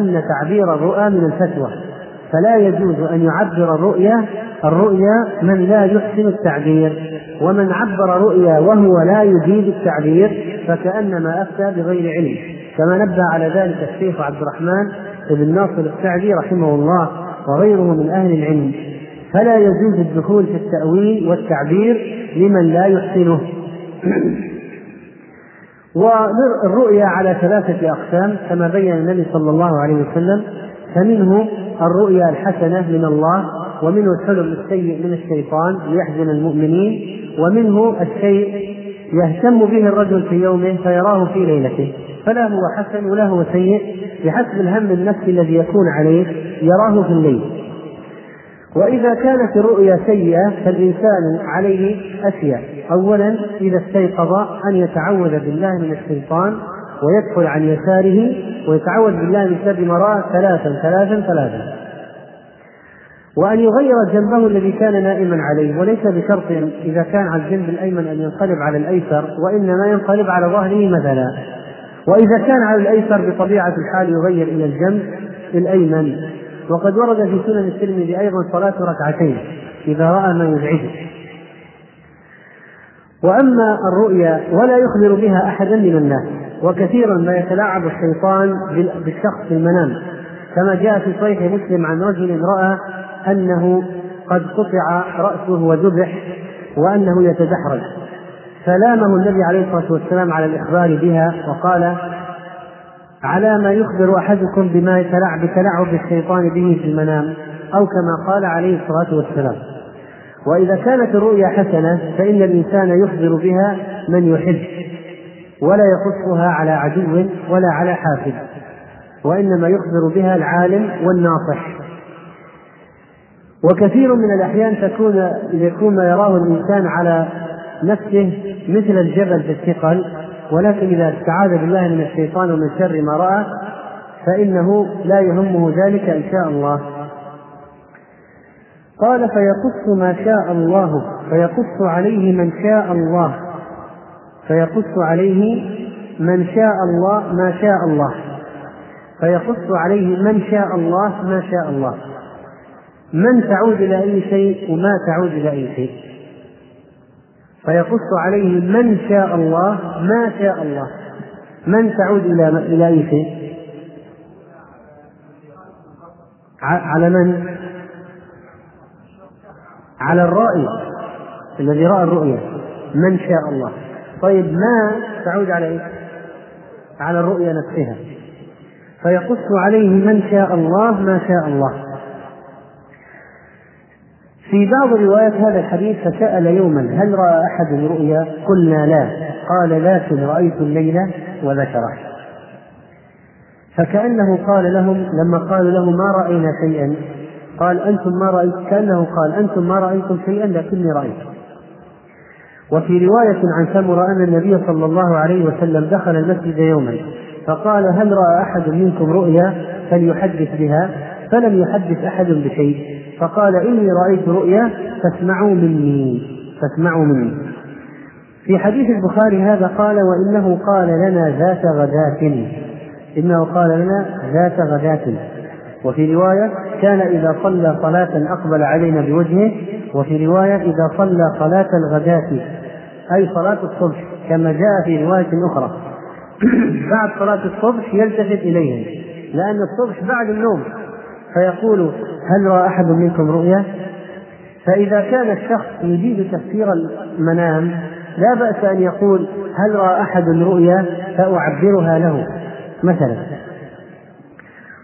أن 0.00 0.22
تعبير 0.28 0.74
الرؤى 0.74 1.10
من 1.10 1.24
الفتوى. 1.24 1.70
فلا 2.32 2.56
يجوز 2.56 3.00
أن 3.00 3.20
يعبر 3.20 3.74
الرؤيا 3.74 4.24
الرؤيا 4.64 5.26
من 5.42 5.66
لا 5.66 5.84
يحسن 5.84 6.26
التعبير. 6.26 7.20
ومن 7.42 7.72
عبر 7.72 8.20
رؤيا 8.20 8.58
وهو 8.58 9.02
لا 9.06 9.22
يجيد 9.22 9.74
التعبير 9.74 10.60
فكأنما 10.68 11.42
أفتى 11.42 11.80
بغير 11.80 12.10
علم. 12.10 12.36
كما 12.76 13.04
نبه 13.04 13.22
على 13.32 13.46
ذلك 13.46 13.88
الشيخ 13.94 14.20
عبد 14.20 14.36
الرحمن 14.42 14.88
بن 15.30 15.54
ناصر 15.54 15.90
السعدي 15.98 16.34
رحمه 16.34 16.74
الله 16.74 17.08
وغيره 17.48 17.94
من 17.94 18.10
أهل 18.10 18.32
العلم. 18.32 18.72
فلا 19.32 19.56
يجوز 19.56 19.98
الدخول 19.98 20.46
في 20.46 20.56
التأويل 20.56 21.28
والتعبير 21.28 21.96
لمن 22.36 22.72
لا 22.72 22.86
يحسنه. 22.86 23.40
والرؤيا 25.94 27.04
على 27.04 27.36
ثلاثة 27.40 27.90
أقسام 27.90 28.36
كما 28.48 28.68
بين 28.68 28.92
النبي 28.92 29.26
صلى 29.32 29.50
الله 29.50 29.82
عليه 29.82 29.94
وسلم 29.94 30.42
فمنه 30.94 31.48
الرؤيا 31.82 32.28
الحسنة 32.28 32.90
من 32.90 33.04
الله 33.04 33.44
ومنه 33.82 34.10
الحلم 34.20 34.52
السيء 34.52 35.06
من 35.06 35.12
الشيطان 35.12 35.78
ليحزن 35.88 36.30
المؤمنين 36.30 37.18
ومنه 37.38 37.94
الشيء 38.00 38.78
يهتم 39.12 39.58
به 39.58 39.88
الرجل 39.88 40.22
في 40.22 40.34
يومه 40.34 40.76
فيراه 40.82 41.24
في 41.24 41.38
ليلته. 41.38 41.92
فلا 42.26 42.46
هو 42.46 42.60
حسن 42.76 43.10
ولا 43.10 43.26
هو 43.26 43.44
سيء 43.52 43.96
بحسب 44.24 44.60
الهم 44.60 44.90
النفسي 44.90 45.30
الذي 45.30 45.54
يكون 45.54 45.88
عليه 45.98 46.26
يراه 46.62 47.02
في 47.02 47.10
الليل. 47.10 47.40
وإذا 48.76 49.14
كانت 49.14 49.56
الرؤيا 49.56 50.00
سيئة 50.06 50.52
فالإنسان 50.64 51.38
عليه 51.56 51.96
أشياء. 52.24 52.62
أولا 52.92 53.36
إذا 53.60 53.78
استيقظ 53.78 54.34
أن 54.70 54.76
يتعوذ 54.76 55.30
بالله 55.30 55.78
من 55.78 55.92
الشيطان 55.92 56.56
ويدخل 57.02 57.46
عن 57.46 57.62
يساره 57.62 58.34
ويتعوذ 58.68 59.12
بالله 59.12 59.44
من 59.44 59.56
شر 59.64 59.84
ما 59.84 59.94
رأى 59.94 60.22
ثلاثا 60.32 60.80
ثلاثا 60.82 61.20
ثلاثا. 61.20 61.78
وأن 63.36 63.58
يغير 63.58 63.94
جنبه 64.12 64.46
الذي 64.46 64.72
كان 64.72 65.02
نائما 65.02 65.36
عليه 65.42 65.78
وليس 65.80 66.06
بشرط 66.06 66.50
إذا 66.84 67.02
كان 67.02 67.28
على 67.28 67.42
الجنب 67.42 67.68
الأيمن 67.68 68.06
أن 68.06 68.20
ينقلب 68.20 68.58
على 68.62 68.78
الأيسر 68.78 69.24
وإنما 69.44 69.86
ينقلب 69.86 70.30
على 70.30 70.46
ظهره 70.46 70.88
مثلا. 70.88 71.26
وإذا 72.08 72.38
كان 72.46 72.62
على 72.62 72.82
الأيسر 72.82 73.30
بطبيعة 73.30 73.74
الحال 73.78 74.12
يغير 74.12 74.48
إلى 74.48 74.64
الجنب 74.64 75.02
الأيمن. 75.54 76.16
وقد 76.70 76.96
ورد 76.96 77.16
في 77.16 77.40
سنن 77.46 77.68
الترمذي 77.68 78.20
أيضا 78.20 78.36
صلاة 78.52 78.74
ركعتين 78.80 79.38
إذا 79.86 80.10
رأى 80.10 80.34
ما 80.34 80.44
يزعجه. 80.44 81.07
وأما 83.22 83.78
الرؤيا 83.92 84.40
ولا 84.52 84.76
يخبر 84.78 85.20
بها 85.20 85.44
أحدا 85.46 85.76
من 85.76 85.96
الناس 85.96 86.22
وكثيرا 86.62 87.14
ما 87.18 87.36
يتلاعب 87.36 87.82
الشيطان 87.86 88.52
بالشخص 89.04 89.48
في 89.48 89.54
المنام. 89.54 89.92
كما 90.56 90.74
جاء 90.74 90.98
في 90.98 91.12
صحيح 91.20 91.52
مسلم 91.52 91.86
عن 91.86 92.02
رجل 92.02 92.40
رأى 92.56 92.78
أنه 93.26 93.82
قد 94.30 94.42
قطع 94.46 95.02
رأسه 95.18 95.62
وذبح 95.64 96.18
وأنه 96.76 97.22
يتدحرج 97.22 97.80
فلامه 98.64 99.06
النبي 99.06 99.42
عليه 99.48 99.64
الصلاة 99.66 99.92
والسلام 99.92 100.32
على 100.32 100.44
الإخبار 100.44 100.98
بها 101.02 101.34
وقال 101.48 101.96
على 103.22 103.58
ما 103.58 103.72
يخبر 103.72 104.18
أحدكم 104.18 104.68
بما 104.68 105.00
يتلعب 105.00 105.40
بتلعب 105.40 105.94
الشيطان 106.04 106.48
به 106.48 106.80
في 106.82 106.90
المنام 106.90 107.34
أو 107.74 107.86
كما 107.86 108.32
قال 108.32 108.44
عليه 108.44 108.80
الصلاة 108.82 109.16
والسلام. 109.16 109.54
وإذا 110.50 110.76
كانت 110.76 111.14
الرؤيا 111.14 111.48
حسنة 111.48 112.00
فإن 112.18 112.42
الإنسان 112.42 112.88
يخبر 113.04 113.34
بها 113.34 113.76
من 114.08 114.34
يحب 114.34 114.60
ولا 115.62 115.82
يقصها 115.84 116.48
على 116.48 116.70
عدو 116.70 117.26
ولا 117.50 117.68
على 117.72 117.94
حافظ 117.94 118.32
وإنما 119.24 119.68
يخبر 119.68 120.14
بها 120.14 120.36
العالم 120.36 120.90
والناصح. 121.06 121.78
وكثير 123.64 124.14
من 124.14 124.34
الأحيان 124.34 124.90
تكون 124.90 125.30
يكون 125.52 125.96
ما 125.96 126.08
يراه 126.08 126.36
الإنسان 126.36 126.86
على 126.86 127.26
نفسه 127.84 128.32
مثل 128.68 128.98
الجبل 128.98 129.42
في 129.42 129.52
الثقل 129.52 130.04
ولكن 130.52 130.86
إذا 130.86 131.14
استعاذ 131.18 131.50
بالله 131.50 131.88
من 131.88 132.00
الشيطان 132.00 132.50
ومن 132.50 132.70
شر 132.78 133.02
ما 133.02 133.16
رأى 133.16 133.44
فإنه 134.26 134.86
لا 135.04 135.20
يهمه 135.20 135.72
ذلك 135.86 136.08
إن 136.08 136.22
شاء 136.22 136.48
الله. 136.48 136.97
قال 139.00 139.28
فيقص 139.28 139.98
ما 139.98 140.14
شاء 140.24 140.52
الله 140.52 141.04
فيقص 141.30 141.82
عليه 141.82 142.32
من 142.32 142.52
شاء 142.62 142.92
الله. 142.92 143.34
فيقص 144.48 144.98
عليه 144.98 145.62
من 146.20 146.46
شاء 146.46 146.74
الله 146.84 147.32
ما 147.32 147.52
شاء 147.60 147.84
الله. 147.88 148.14
فيقص 149.20 149.70
عليه 149.70 150.22
من 150.22 150.42
شاء 150.50 150.74
الله 150.74 151.22
ما 151.22 151.42
شاء 151.50 151.70
الله. 151.70 151.94
من 153.12 153.48
تعود 153.48 153.80
إلى 153.80 154.02
أي 154.02 154.20
شيء 154.20 154.72
وما 154.72 154.92
تعود 155.06 155.30
إلى 155.32 155.50
أي 155.50 155.74
شيء. 155.74 155.90
فيقص 157.66 158.08
عليه 158.18 158.60
من 158.60 158.98
شاء 159.08 159.34
الله 159.34 159.78
ما 160.02 160.32
شاء 160.38 160.62
الله. 160.62 160.86
من 161.66 161.96
تعود 161.96 162.24
إلى 162.24 162.48
إلى 162.48 162.86
أي 162.86 163.10
شيء؟ 163.10 163.38
على 166.62 167.10
من؟ 167.10 167.58
على 170.00 170.22
الرائي 170.22 170.68
الذي 171.60 171.86
رأى 171.86 172.04
الرؤيا. 172.04 172.40
من 172.94 173.18
شاء 173.18 173.48
الله. 173.52 173.72
طيب 174.22 174.52
ما 174.52 174.92
تعود 175.24 175.50
على 175.50 175.66
إيه؟ 175.66 175.80
على 177.00 177.20
الرؤيا 177.20 177.52
نفسها. 177.52 177.96
فيقص 179.02 179.46
عليه 179.64 179.88
من 179.88 180.22
شاء 180.30 180.54
الله 180.54 180.90
ما 180.90 181.20
شاء 181.28 181.48
الله. 181.48 181.72
في 184.50 184.70
بعض 184.70 184.98
روايات 184.98 185.32
هذا 185.32 185.58
الحديث 185.58 186.08
فسأل 186.08 186.46
يوما 186.46 186.80
هل 186.80 187.14
رأى 187.18 187.42
أحد 187.44 187.84
رؤيا؟ 187.84 188.26
قلنا 188.46 188.86
لا. 188.86 189.28
قال 189.48 189.84
لكن 189.84 190.24
رأيت 190.24 190.54
الليلة 190.54 191.10
وذكره 191.42 191.98
فكأنه 193.76 194.46
قال 194.46 194.72
لهم 194.72 194.96
لما 194.96 195.38
قالوا 195.38 195.70
له 195.70 195.90
ما 195.90 196.12
رأينا 196.22 196.48
شيئا 196.64 196.94
قال 197.60 197.80
أنتم 197.80 198.10
ما 198.10 198.30
رأيت 198.30 198.54
كأنه 198.70 199.04
قال 199.04 199.32
أنتم 199.38 199.68
ما 199.68 199.78
رأيتم 199.78 200.18
شيئا 200.26 200.46
لكني 200.46 200.92
رأيت. 200.96 201.38
وفي 202.72 203.06
رواية 203.06 203.42
عن 203.58 203.68
سمرة 203.72 204.06
أن 204.12 204.24
النبي 204.24 204.66
صلى 204.66 204.84
الله 204.84 205.16
عليه 205.16 205.44
وسلم 205.44 205.84
دخل 205.84 206.16
المسجد 206.16 206.58
يوما 206.58 206.94
فقال 207.46 207.84
هل 207.86 208.12
رأى 208.12 208.42
أحد 208.42 208.68
منكم 208.68 209.12
رؤيا 209.12 209.54
فليحدث 209.90 210.48
بها؟ 210.58 210.90
فلم 211.32 211.58
يحدث 211.58 212.04
أحد 212.04 212.26
بشيء. 212.26 212.98
فقال 213.20 213.56
إني 213.56 213.88
رأيت 213.92 214.28
رؤيا 214.28 214.70
فاسمعوا 215.02 215.54
مني 215.54 216.22
فاسمعوا 216.60 217.04
مني. 217.04 217.32
في 218.44 218.58
حديث 218.58 218.90
البخاري 218.90 219.42
هذا 219.42 219.66
قال 219.66 219.96
وإنه 219.96 220.58
قال 220.66 220.88
لنا 220.88 221.38
ذات 221.38 221.62
غداة 221.76 222.46
إنه 223.16 223.44
قال 223.44 223.70
لنا 223.70 224.06
ذات 224.32 224.60
غداة. 224.60 225.37
وفي 225.84 226.14
رواية 226.14 226.50
كان 226.82 227.00
إذا 227.00 227.36
صلى 227.42 227.78
صلاة 227.82 228.32
أقبل 228.32 228.62
علينا 228.62 229.00
بوجهه 229.00 229.52
وفي 229.94 230.26
رواية 230.26 230.56
إذا 230.56 230.90
صلى 230.96 231.34
صلاة 231.38 231.68
الغداة 231.84 232.30
أي 233.12 233.30
صلاة 233.34 233.58
الصبح 233.62 234.04
كما 234.28 234.52
جاء 234.52 234.84
في 234.84 235.04
رواية 235.04 235.30
أخرى. 235.52 235.70
بعد 236.90 237.10
صلاة 237.18 237.44
الصبح 237.44 237.94
يلتفت 237.94 238.42
إليهم 238.42 238.84
لأن 239.34 239.56
الصبح 239.62 240.04
بعد 240.08 240.30
النوم. 240.30 240.62
فيقول 241.34 241.92
هل 242.30 242.46
رأى 242.46 242.66
أحد 242.66 242.86
منكم 242.86 243.30
رؤيا؟ 243.30 243.64
فإذا 244.66 245.00
كان 245.00 245.30
الشخص 245.30 245.66
يريد 245.82 246.32
تفسير 246.32 246.72
المنام 246.72 247.70
لا 248.18 248.34
بأس 248.38 248.64
أن 248.64 248.82
يقول 248.82 249.28
هل 249.58 249.74
رأى 249.74 250.00
أحد 250.00 250.24
رؤيا؟ 250.28 250.86
فأعبرها 251.16 251.98
له. 251.98 252.26
مثلا 252.82 253.37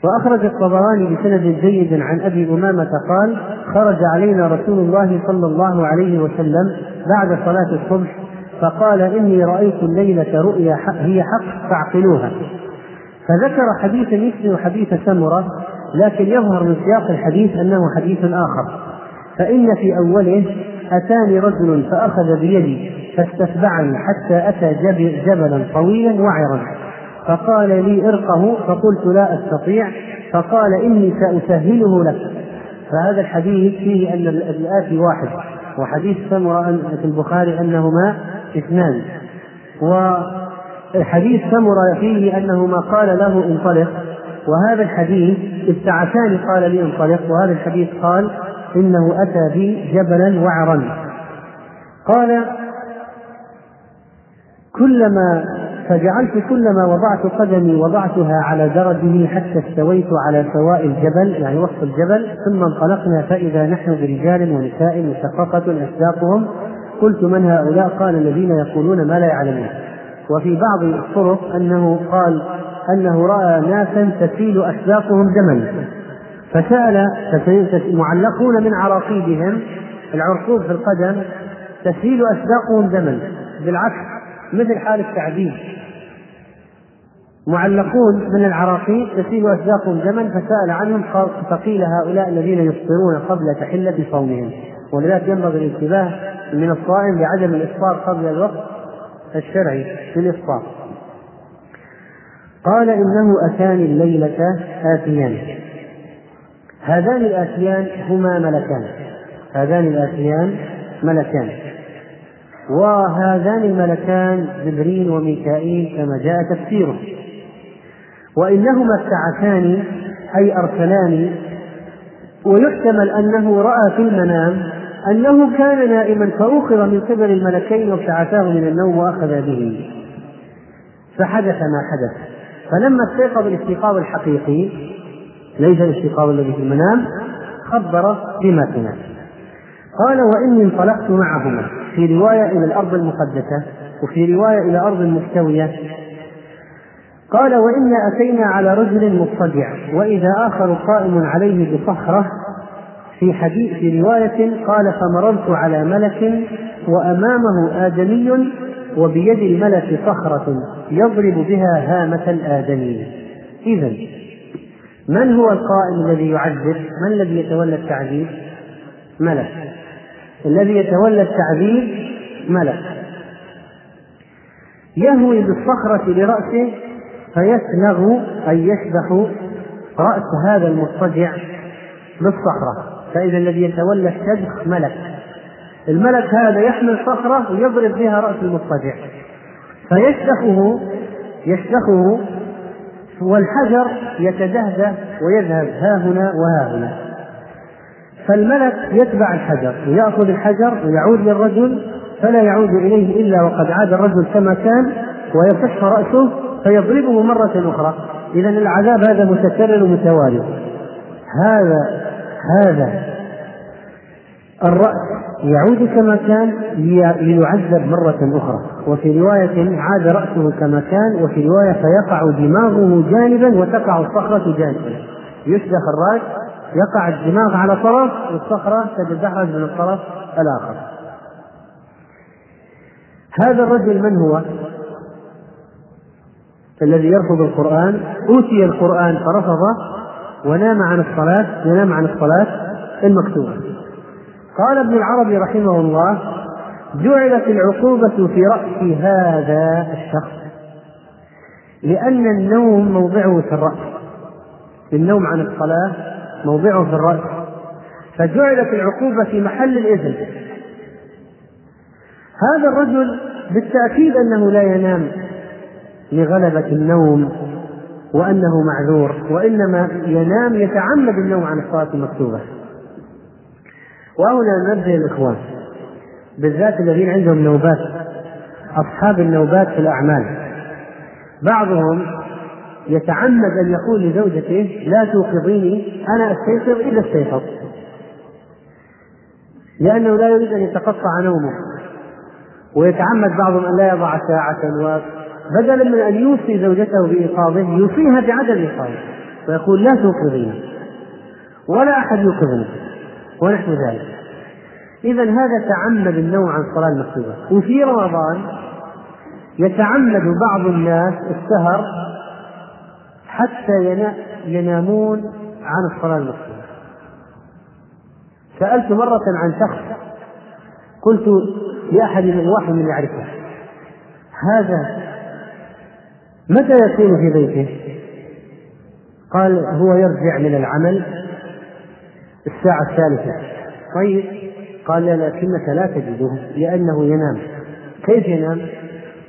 وأخرج 0.04 0.44
الطبراني 0.44 1.16
بسند 1.16 1.56
جيد 1.60 2.00
عن 2.00 2.20
أبي 2.20 2.50
أمامة 2.50 2.88
قال 3.08 3.36
خرج 3.74 3.98
علينا 4.14 4.46
رسول 4.46 4.78
الله 4.78 5.20
صلى 5.26 5.46
الله 5.46 5.86
عليه 5.86 6.18
وسلم 6.18 6.76
بعد 7.16 7.38
صلاة 7.44 7.82
الصبح 7.82 8.16
فقال 8.60 9.00
إني 9.02 9.44
رأيت 9.44 9.82
الليلة 9.82 10.40
رؤيا 10.40 10.76
هي 10.90 11.22
حق 11.22 11.68
فاعقلوها. 11.70 12.30
فذكر 13.28 13.66
حديث 13.82 14.08
مثل 14.08 14.58
حديث 14.58 14.94
سمرة 15.06 15.46
لكن 15.94 16.24
يظهر 16.24 16.64
من 16.64 16.76
سياق 16.84 17.10
الحديث 17.10 17.56
أنه 17.56 17.80
حديث 17.96 18.18
آخر. 18.24 18.80
فإن 19.38 19.74
في 19.74 19.96
أوله 19.96 20.44
أتاني 20.92 21.38
رجل 21.38 21.86
فأخذ 21.90 22.40
بيدي 22.40 22.90
فاستتبعني 23.16 23.98
حتى 23.98 24.48
أتى 24.48 24.76
جبلا 25.26 25.64
طويلا 25.74 26.22
وعرا. 26.22 26.83
فقال 27.26 27.68
لي 27.68 28.08
ارقه 28.08 28.56
فقلت 28.66 29.06
لا 29.06 29.34
أستطيع 29.34 29.88
فقال 30.32 30.70
إني 30.84 31.14
سأسهله 31.20 32.04
لك. 32.04 32.30
فهذا 32.90 33.20
الحديث 33.20 33.78
فيه 33.78 34.14
أن 34.14 34.28
الآتي 34.28 34.98
واحد 34.98 35.28
وحديث 35.78 36.16
سمرة 36.30 36.62
في 37.00 37.04
البخاري 37.04 37.60
أنهما 37.60 38.16
اثنان. 38.58 39.02
وحديث 39.82 41.42
سمرة 41.50 42.00
فيه 42.00 42.36
أنه 42.38 42.66
ما 42.66 42.80
قال 42.80 43.18
له 43.18 43.44
انطلق 43.44 43.88
وهذا 44.48 44.82
الحديث 44.82 45.38
الساعتان 45.68 46.38
قال 46.38 46.70
لي 46.70 46.82
انطلق 46.82 47.20
وهذا 47.30 47.52
الحديث 47.52 47.88
قال 48.02 48.30
إنه 48.76 49.22
أتى 49.22 49.54
بي 49.54 49.92
جبلا 49.92 50.40
وعرا. 50.40 50.82
قال 52.06 52.44
كلما 54.78 55.44
فجعلت 55.88 56.32
كلما 56.48 56.84
وضعت 56.86 57.32
قدمي 57.38 57.74
وضعتها 57.74 58.42
على 58.44 58.68
درجه 58.68 59.26
حتى 59.26 59.62
استويت 59.68 60.06
على 60.26 60.46
سواء 60.52 60.86
الجبل 60.86 61.42
يعني 61.42 61.58
وسط 61.58 61.82
الجبل 61.82 62.28
ثم 62.46 62.62
انطلقنا 62.62 63.22
فإذا 63.28 63.66
نحن 63.66 63.90
برجال 63.90 64.52
ونساء 64.52 65.02
مسقطة 65.02 65.58
أسلاقهم 65.58 66.46
قلت 67.00 67.22
من 67.22 67.50
هؤلاء؟ 67.50 67.88
قال 67.88 68.14
الذين 68.14 68.50
يقولون 68.50 69.06
ما 69.06 69.18
لا 69.18 69.26
يعلمون. 69.26 69.66
وفي 70.30 70.60
بعض 70.60 70.82
الطرق 70.82 71.54
أنه 71.54 72.00
قال 72.10 72.42
أنه 72.90 73.26
رأى 73.26 73.60
ناسا 73.60 74.10
تسيل 74.20 74.64
أسلاقهم 74.64 75.26
دما 75.34 75.84
فسأل 76.52 77.06
معلقون 77.92 78.64
من 78.64 78.74
عراقيبهم 78.74 79.60
العرقوب 80.14 80.62
في 80.62 80.72
القدم 80.72 81.22
تسيل 81.84 82.22
أسلاقهم 82.26 82.88
دما 82.88 83.18
بالعكس 83.64 84.14
مثل 84.52 84.78
حال 84.78 85.00
التعذيب. 85.00 85.52
معلقون 87.46 88.30
من 88.34 88.44
العراقيل 88.44 89.10
تسيل 89.16 89.44
أسلاقهم 89.48 89.98
دما 89.98 90.28
فسأل 90.28 90.70
عنهم 90.70 91.04
فقيل 91.50 91.84
هؤلاء 91.84 92.28
الذين 92.28 92.58
يفطرون 92.58 93.18
قبل 93.28 93.54
تحلة 93.60 94.04
صومهم. 94.10 94.50
ولذلك 94.92 95.28
ينبغي 95.28 95.66
الانتباه 95.66 96.12
من 96.52 96.70
الصائم 96.70 97.18
بعدم 97.18 97.54
الإفطار 97.54 97.94
قبل 97.94 98.26
الوقت 98.26 98.64
الشرعي 99.34 99.84
في 100.14 100.20
الإفطار. 100.20 100.62
قال 102.64 102.90
إنه 102.90 103.34
أتاني 103.50 103.84
الليلة 103.84 104.36
آتيان. 104.94 105.38
هذان 106.82 107.16
الآتيان 107.16 107.86
هما 108.08 108.38
ملكان. 108.38 108.84
هذان 109.52 109.86
الآتيان 109.86 110.56
ملكان. 111.02 111.63
وهذان 112.70 113.62
الملكان 113.64 114.46
جبريل 114.66 115.10
وميكائيل 115.10 115.96
كما 115.96 116.18
جاء 116.24 116.36
تفسيره. 116.50 116.96
وإنهما 118.36 118.94
ابتعثان 119.00 119.84
أي 120.36 120.56
أرسلان. 120.56 121.30
ويحتمل 122.44 123.10
أنه 123.10 123.62
رأى 123.62 123.90
في 123.96 124.02
المنام 124.02 124.62
أنه 125.10 125.58
كان 125.58 125.90
نائما 125.90 126.30
فأخذ 126.38 126.90
من 126.90 127.00
قبل 127.00 127.30
الملكين 127.30 127.90
وابتعثاه 127.90 128.42
من 128.42 128.68
النوم 128.68 128.98
وأخذ 128.98 129.28
به. 129.28 129.90
فحدث 131.18 131.54
ما 131.54 131.80
حدث. 131.90 132.34
فلما 132.70 132.98
استيقظ 133.12 133.46
الاستيقاظ 133.46 133.96
الحقيقي 133.96 134.68
ليس 135.58 135.80
الاستيقاظ 135.80 136.28
الذي 136.28 136.52
في 136.52 136.62
المنام 136.62 137.06
خبر 137.64 138.16
بما 138.42 138.66
في 138.66 138.78
قال 139.98 140.20
وإني 140.20 140.62
انطلقت 140.62 141.10
معهما 141.10 141.62
في 141.94 142.06
رواية 142.06 142.46
إلى 142.46 142.64
الأرض 142.64 142.94
المقدسة 142.94 143.64
وفي 144.02 144.34
رواية 144.34 144.58
إلى 144.58 144.80
أرض 144.80 145.00
مستوية 145.00 145.70
قال 147.30 147.54
وإنا 147.54 147.96
أتينا 148.14 148.46
على 148.46 148.74
رجل 148.74 149.18
مضطجع 149.18 149.74
وإذا 149.94 150.34
آخر 150.38 150.74
قائم 150.74 151.18
عليه 151.18 151.76
بصخرة 151.76 152.26
في 153.20 153.32
حديث 153.32 153.72
في 153.72 154.00
رواية 154.00 154.64
قال 154.66 154.94
فمررت 155.00 155.50
على 155.50 155.84
ملك 155.84 156.48
وأمامه 156.88 157.86
آدمي 157.86 158.52
وبيد 158.96 159.38
الملك 159.38 160.00
صخرة 160.06 160.56
يضرب 160.90 161.34
بها 161.48 161.84
هامة 161.86 162.30
الآدمي 162.30 163.06
إذا 163.66 163.92
من 165.08 165.34
هو 165.34 165.50
القائم 165.50 166.06
الذي 166.06 166.30
يعذب؟ 166.30 166.76
من 167.06 167.12
الذي 167.12 167.40
يتولى 167.40 167.74
التعذيب؟ 167.76 168.26
ملك 169.20 169.73
الذي 170.46 170.76
يتولى 170.76 171.22
التعذيب 171.22 172.08
ملك. 172.48 172.80
يهوي 174.96 175.42
بالصخرة 175.42 176.10
لرأسه 176.10 176.72
فيسلغ 177.34 178.18
أي 178.48 178.68
يشبح 178.68 179.28
رأس 179.98 180.22
هذا 180.48 180.68
المضطجع 180.68 181.32
بالصخرة. 182.20 183.04
فإذا 183.14 183.38
الذي 183.38 183.62
يتولى 183.62 184.08
الشبح 184.08 184.66
ملك. 184.66 184.96
الملك 185.88 186.34
هذا 186.34 186.60
يحمل 186.60 186.98
صخرة 187.06 187.52
ويضرب 187.52 187.98
بها 187.98 188.20
رأس 188.20 188.36
المضطجع. 188.42 188.94
فيشدخه 189.88 190.80
يشدخه 191.46 192.20
والحجر 193.22 193.86
يتدهده 194.18 194.94
ويذهب 195.22 195.66
ها 195.66 195.96
هنا 195.96 196.32
وها 196.34 196.76
هنا. 196.76 197.03
فالملك 198.28 198.74
يتبع 198.92 199.34
الحجر 199.34 199.74
ويأخذ 199.88 200.28
الحجر 200.28 200.74
ويعود 200.84 201.20
للرجل 201.20 201.82
فلا 202.22 202.42
يعود 202.42 202.70
إليه 202.70 203.20
إلا 203.20 203.42
وقد 203.42 203.70
عاد 203.70 203.92
الرجل 203.92 204.26
كما 204.34 204.54
كان 204.54 204.92
ويصح 205.34 205.84
رأسه 205.84 206.30
فيضربه 206.64 207.22
مرة 207.22 207.70
أخرى. 207.70 207.94
إذا 208.34 208.48
العذاب 208.48 209.00
هذا 209.08 209.24
متكرر 209.24 209.86
متوالي 209.86 210.42
هذا 211.44 211.78
هذا 212.60 212.92
الرأس 214.64 214.96
يعود 215.42 215.88
كما 215.94 216.16
كان 216.16 216.52
ليعذب 217.20 217.86
مرة 217.86 218.38
أخرى. 218.38 218.58
وفي 218.86 219.20
رواية 219.20 219.80
عاد 219.80 220.06
رأسه 220.06 220.50
كما 220.60 220.82
كان 220.90 221.22
وفي 221.22 221.46
رواية 221.46 221.72
فيقع 221.72 222.30
دماغه 222.38 223.04
جانبا 223.10 223.58
وتقع 223.58 224.00
الصخرة 224.00 224.56
جانبا. 224.58 224.90
يشدخ 225.46 225.82
الرأس 225.94 226.22
يقع 226.74 227.08
الدماغ 227.08 227.54
على 227.54 227.76
طرف 227.76 228.12
والصخرة 228.32 228.84
تتدحرج 228.96 229.48
من 229.48 229.62
الطرف 229.64 230.00
الآخر 230.38 230.74
هذا 233.42 233.62
الرجل 233.62 234.02
من 234.02 234.16
هو؟ 234.16 234.42
الذي 236.82 237.08
يرفض 237.08 237.40
القرآن 237.40 238.00
أوتي 238.28 238.64
القرآن 238.64 239.18
فرفضه 239.18 239.94
ونام 240.44 240.82
عن 240.82 241.00
الصلاة 241.00 241.66
ينام 241.66 241.92
عن 241.92 242.04
الصلاة 242.04 242.46
المكتوبة 243.02 243.56
قال 244.58 244.78
ابن 244.78 244.94
العربي 244.96 245.38
رحمه 245.38 245.80
الله 245.80 246.18
جعلت 246.94 247.44
العقوبة 247.46 248.26
في 248.26 248.42
رأس 248.52 248.98
هذا 249.00 249.86
الشخص 249.92 250.44
لأن 251.82 252.26
النوم 252.26 252.92
موضعه 252.92 253.40
في 253.40 253.54
الرأس 253.54 253.78
النوم 254.92 255.26
عن 255.26 255.40
الصلاة 255.40 256.13
موضعه 256.46 256.84
في 256.84 256.92
الرأس 256.94 257.20
فجعلت 258.18 258.68
العقوبة 258.72 259.24
في 259.24 259.40
محل 259.40 259.78
الإذن. 259.78 260.14
هذا 262.40 262.68
الرجل 262.68 263.20
بالتأكيد 263.50 264.16
أنه 264.16 264.50
لا 264.50 264.62
ينام 264.62 265.08
لغلبة 266.12 266.66
النوم 266.66 267.32
وأنه 268.14 268.62
معذور 268.66 269.14
وإنما 269.30 269.88
ينام 270.06 270.54
يتعمد 270.54 271.14
النوم 271.18 271.44
عن 271.44 271.58
الصلاة 271.58 271.94
المكتوبة. 271.94 272.40
وهنا 274.18 274.74
نبدأ 274.74 274.94
الإخوان 274.94 275.36
بالذات 276.38 276.80
الذين 276.80 277.10
عندهم 277.10 277.38
نوبات 277.38 277.78
أصحاب 278.76 279.20
النوبات 279.20 279.68
في 279.68 279.78
الأعمال. 279.78 280.24
بعضهم 281.42 282.23
يتعمد 282.88 283.52
أن 283.64 283.72
يقول 283.72 284.02
لزوجته 284.02 284.86
لا 284.86 285.04
توقظيني 285.12 286.04
أنا 286.16 286.32
أستيقظ 286.32 286.80
إذا 286.80 287.00
استيقظ. 287.00 287.42
لأنه 289.80 290.16
لا 290.16 290.28
يريد 290.28 290.52
أن 290.52 290.60
يتقطع 290.60 291.20
نومه. 291.20 291.52
ويتعمد 292.76 293.30
بعضهم 293.38 293.64
أن 293.64 293.76
لا 293.76 293.88
يضع 293.94 294.18
ساعة 294.28 294.58
بدلا 295.60 295.84
من 295.84 295.98
أن 295.98 296.14
يوصي 296.14 296.60
زوجته 296.60 297.06
بإيقاظه 297.06 297.60
يوصيها 297.60 298.20
بعدم 298.20 298.58
إيقاظه. 298.58 298.98
ويقول 299.48 299.84
لا 299.84 299.94
توقظيني 299.94 300.60
ولا 301.68 301.98
أحد 301.98 302.18
يوقظني. 302.18 302.66
ونحو 303.42 303.70
ذلك. 303.70 304.14
إذا 305.04 305.22
هذا 305.22 305.68
تعمد 305.68 306.14
النوم 306.14 306.48
عن 306.48 306.60
الصلاة 306.60 306.88
المكتوبة. 306.88 307.34
وفي 307.50 307.84
رمضان 307.84 308.42
يتعمد 309.58 310.22
بعض 310.40 310.66
الناس 310.66 311.14
السهر 311.14 311.84
حتى 313.34 314.08
ينامون 314.46 315.18
عن 315.62 315.96
الصلاة 315.96 316.16
المكتوبة 316.16 316.64
سألت 318.58 318.90
مرة 318.90 319.20
عن 319.42 319.52
شخص 319.52 319.78
قلت 321.02 321.28
لأحد 321.92 322.24
من 322.24 322.48
واحد 322.48 322.72
من 322.72 322.88
يعرفه 322.88 323.24
هذا 324.52 325.04
متى 326.48 326.72
يكون 326.72 327.16
في 327.16 327.32
بيته؟ 327.32 327.68
قال 329.32 329.58
هو 329.58 329.94
يرجع 329.94 330.38
من 330.38 330.54
العمل 330.54 331.04
الساعة 332.46 332.82
الثالثة. 332.90 333.32
طيب. 333.94 334.24
قال 334.86 335.06
لا 335.06 335.28
لكنك 335.28 335.68
لا 335.68 335.86
تجده؟ 335.86 336.30
لأنه 336.56 337.04
ينام. 337.04 337.38
كيف 338.04 338.26
ينام؟ 338.26 338.60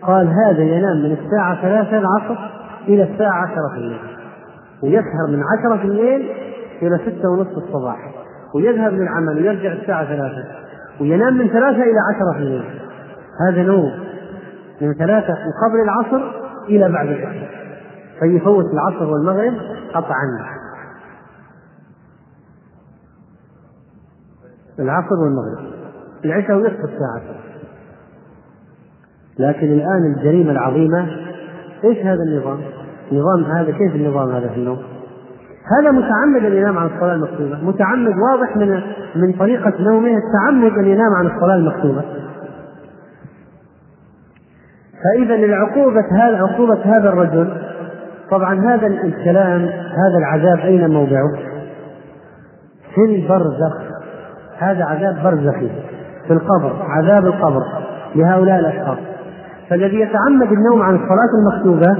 قال 0.01 0.27
هذا 0.27 0.63
ينام 0.63 0.97
من 0.97 1.11
الساعة 1.11 1.61
ثلاثة 1.61 1.97
العصر 1.97 2.64
إلى 2.87 3.03
الساعة 3.03 3.43
عشرة 3.43 3.69
في 3.73 3.77
الليل. 3.77 3.99
ويسهر 4.83 5.27
من 5.29 5.43
عشرة 5.43 5.77
في 5.77 5.85
الليل 5.85 6.31
إلى 6.81 6.97
ستة 6.97 7.29
ونصف 7.29 7.57
الصباح. 7.57 8.11
ويذهب 8.55 8.93
للعمل 8.93 9.37
ويرجع 9.37 9.73
الساعة 9.73 10.05
ثلاثة. 10.05 10.45
وينام 11.01 11.37
من 11.37 11.47
ثلاثة 11.47 11.83
إلى 11.83 11.99
عشرة 12.09 12.33
في 12.33 12.39
الليل. 12.39 12.79
هذا 13.47 13.63
نوم 13.63 13.91
من 14.81 14.93
ثلاثة 14.93 15.33
من 15.33 15.69
قبل 15.69 15.79
العصر 15.83 16.45
إلى 16.69 16.91
بعد 16.91 17.07
العشاء 17.07 17.49
فيفوت 18.19 18.65
العصر 18.73 19.03
والمغرب 19.03 19.53
قطعا. 19.93 20.45
العصر 24.79 25.15
والمغرب. 25.15 25.75
العشاء 26.25 26.57
ونصف 26.57 26.79
الساعة 26.83 27.21
لكن 29.39 29.67
الآن 29.67 30.13
الجريمة 30.15 30.51
العظيمة 30.51 31.07
إيش 31.83 31.97
هذا 31.97 32.23
النظام؟ 32.27 32.61
نظام 33.11 33.43
هذا 33.43 33.71
كيف 33.71 33.95
النظام 33.95 34.29
هذا 34.29 34.47
في 34.47 34.55
النوم؟ 34.55 34.77
هذا 35.79 35.91
متعمد 35.91 36.45
ان 36.45 36.53
ينام 36.53 36.77
عن 36.77 36.85
الصلاة 36.85 37.15
المكتوبة، 37.15 37.57
متعمد 37.63 38.13
واضح 38.17 38.57
من 38.57 38.81
من 39.15 39.33
طريقة 39.39 39.73
نومه 39.79 40.17
التعمد 40.17 40.77
ان 40.77 40.85
ينام 40.85 41.13
عن 41.13 41.25
الصلاة 41.25 41.55
المكتوبة. 41.55 42.01
فإذا 45.03 45.35
العقوبة 45.35 46.05
هذا 46.11 46.37
عقوبة 46.37 46.79
هذا 46.83 47.09
الرجل 47.09 47.57
طبعا 48.31 48.59
هذا 48.59 48.87
الكلام 48.87 49.61
هذا 49.71 50.17
العذاب 50.17 50.59
أين 50.59 50.89
موضعه؟ 50.89 51.31
في 52.95 53.01
البرزخ 53.01 53.95
هذا 54.57 54.83
عذاب 54.83 55.23
برزخي 55.23 55.69
في 56.27 56.33
القبر 56.33 56.85
عذاب 56.89 57.25
القبر 57.25 57.63
لهؤلاء 58.15 58.59
الأشخاص 58.59 58.97
فالذي 59.69 59.99
يتعمد 59.99 60.51
النوم 60.51 60.81
عن 60.81 60.95
الصلاة 60.95 61.29
المكتوبة 61.39 61.97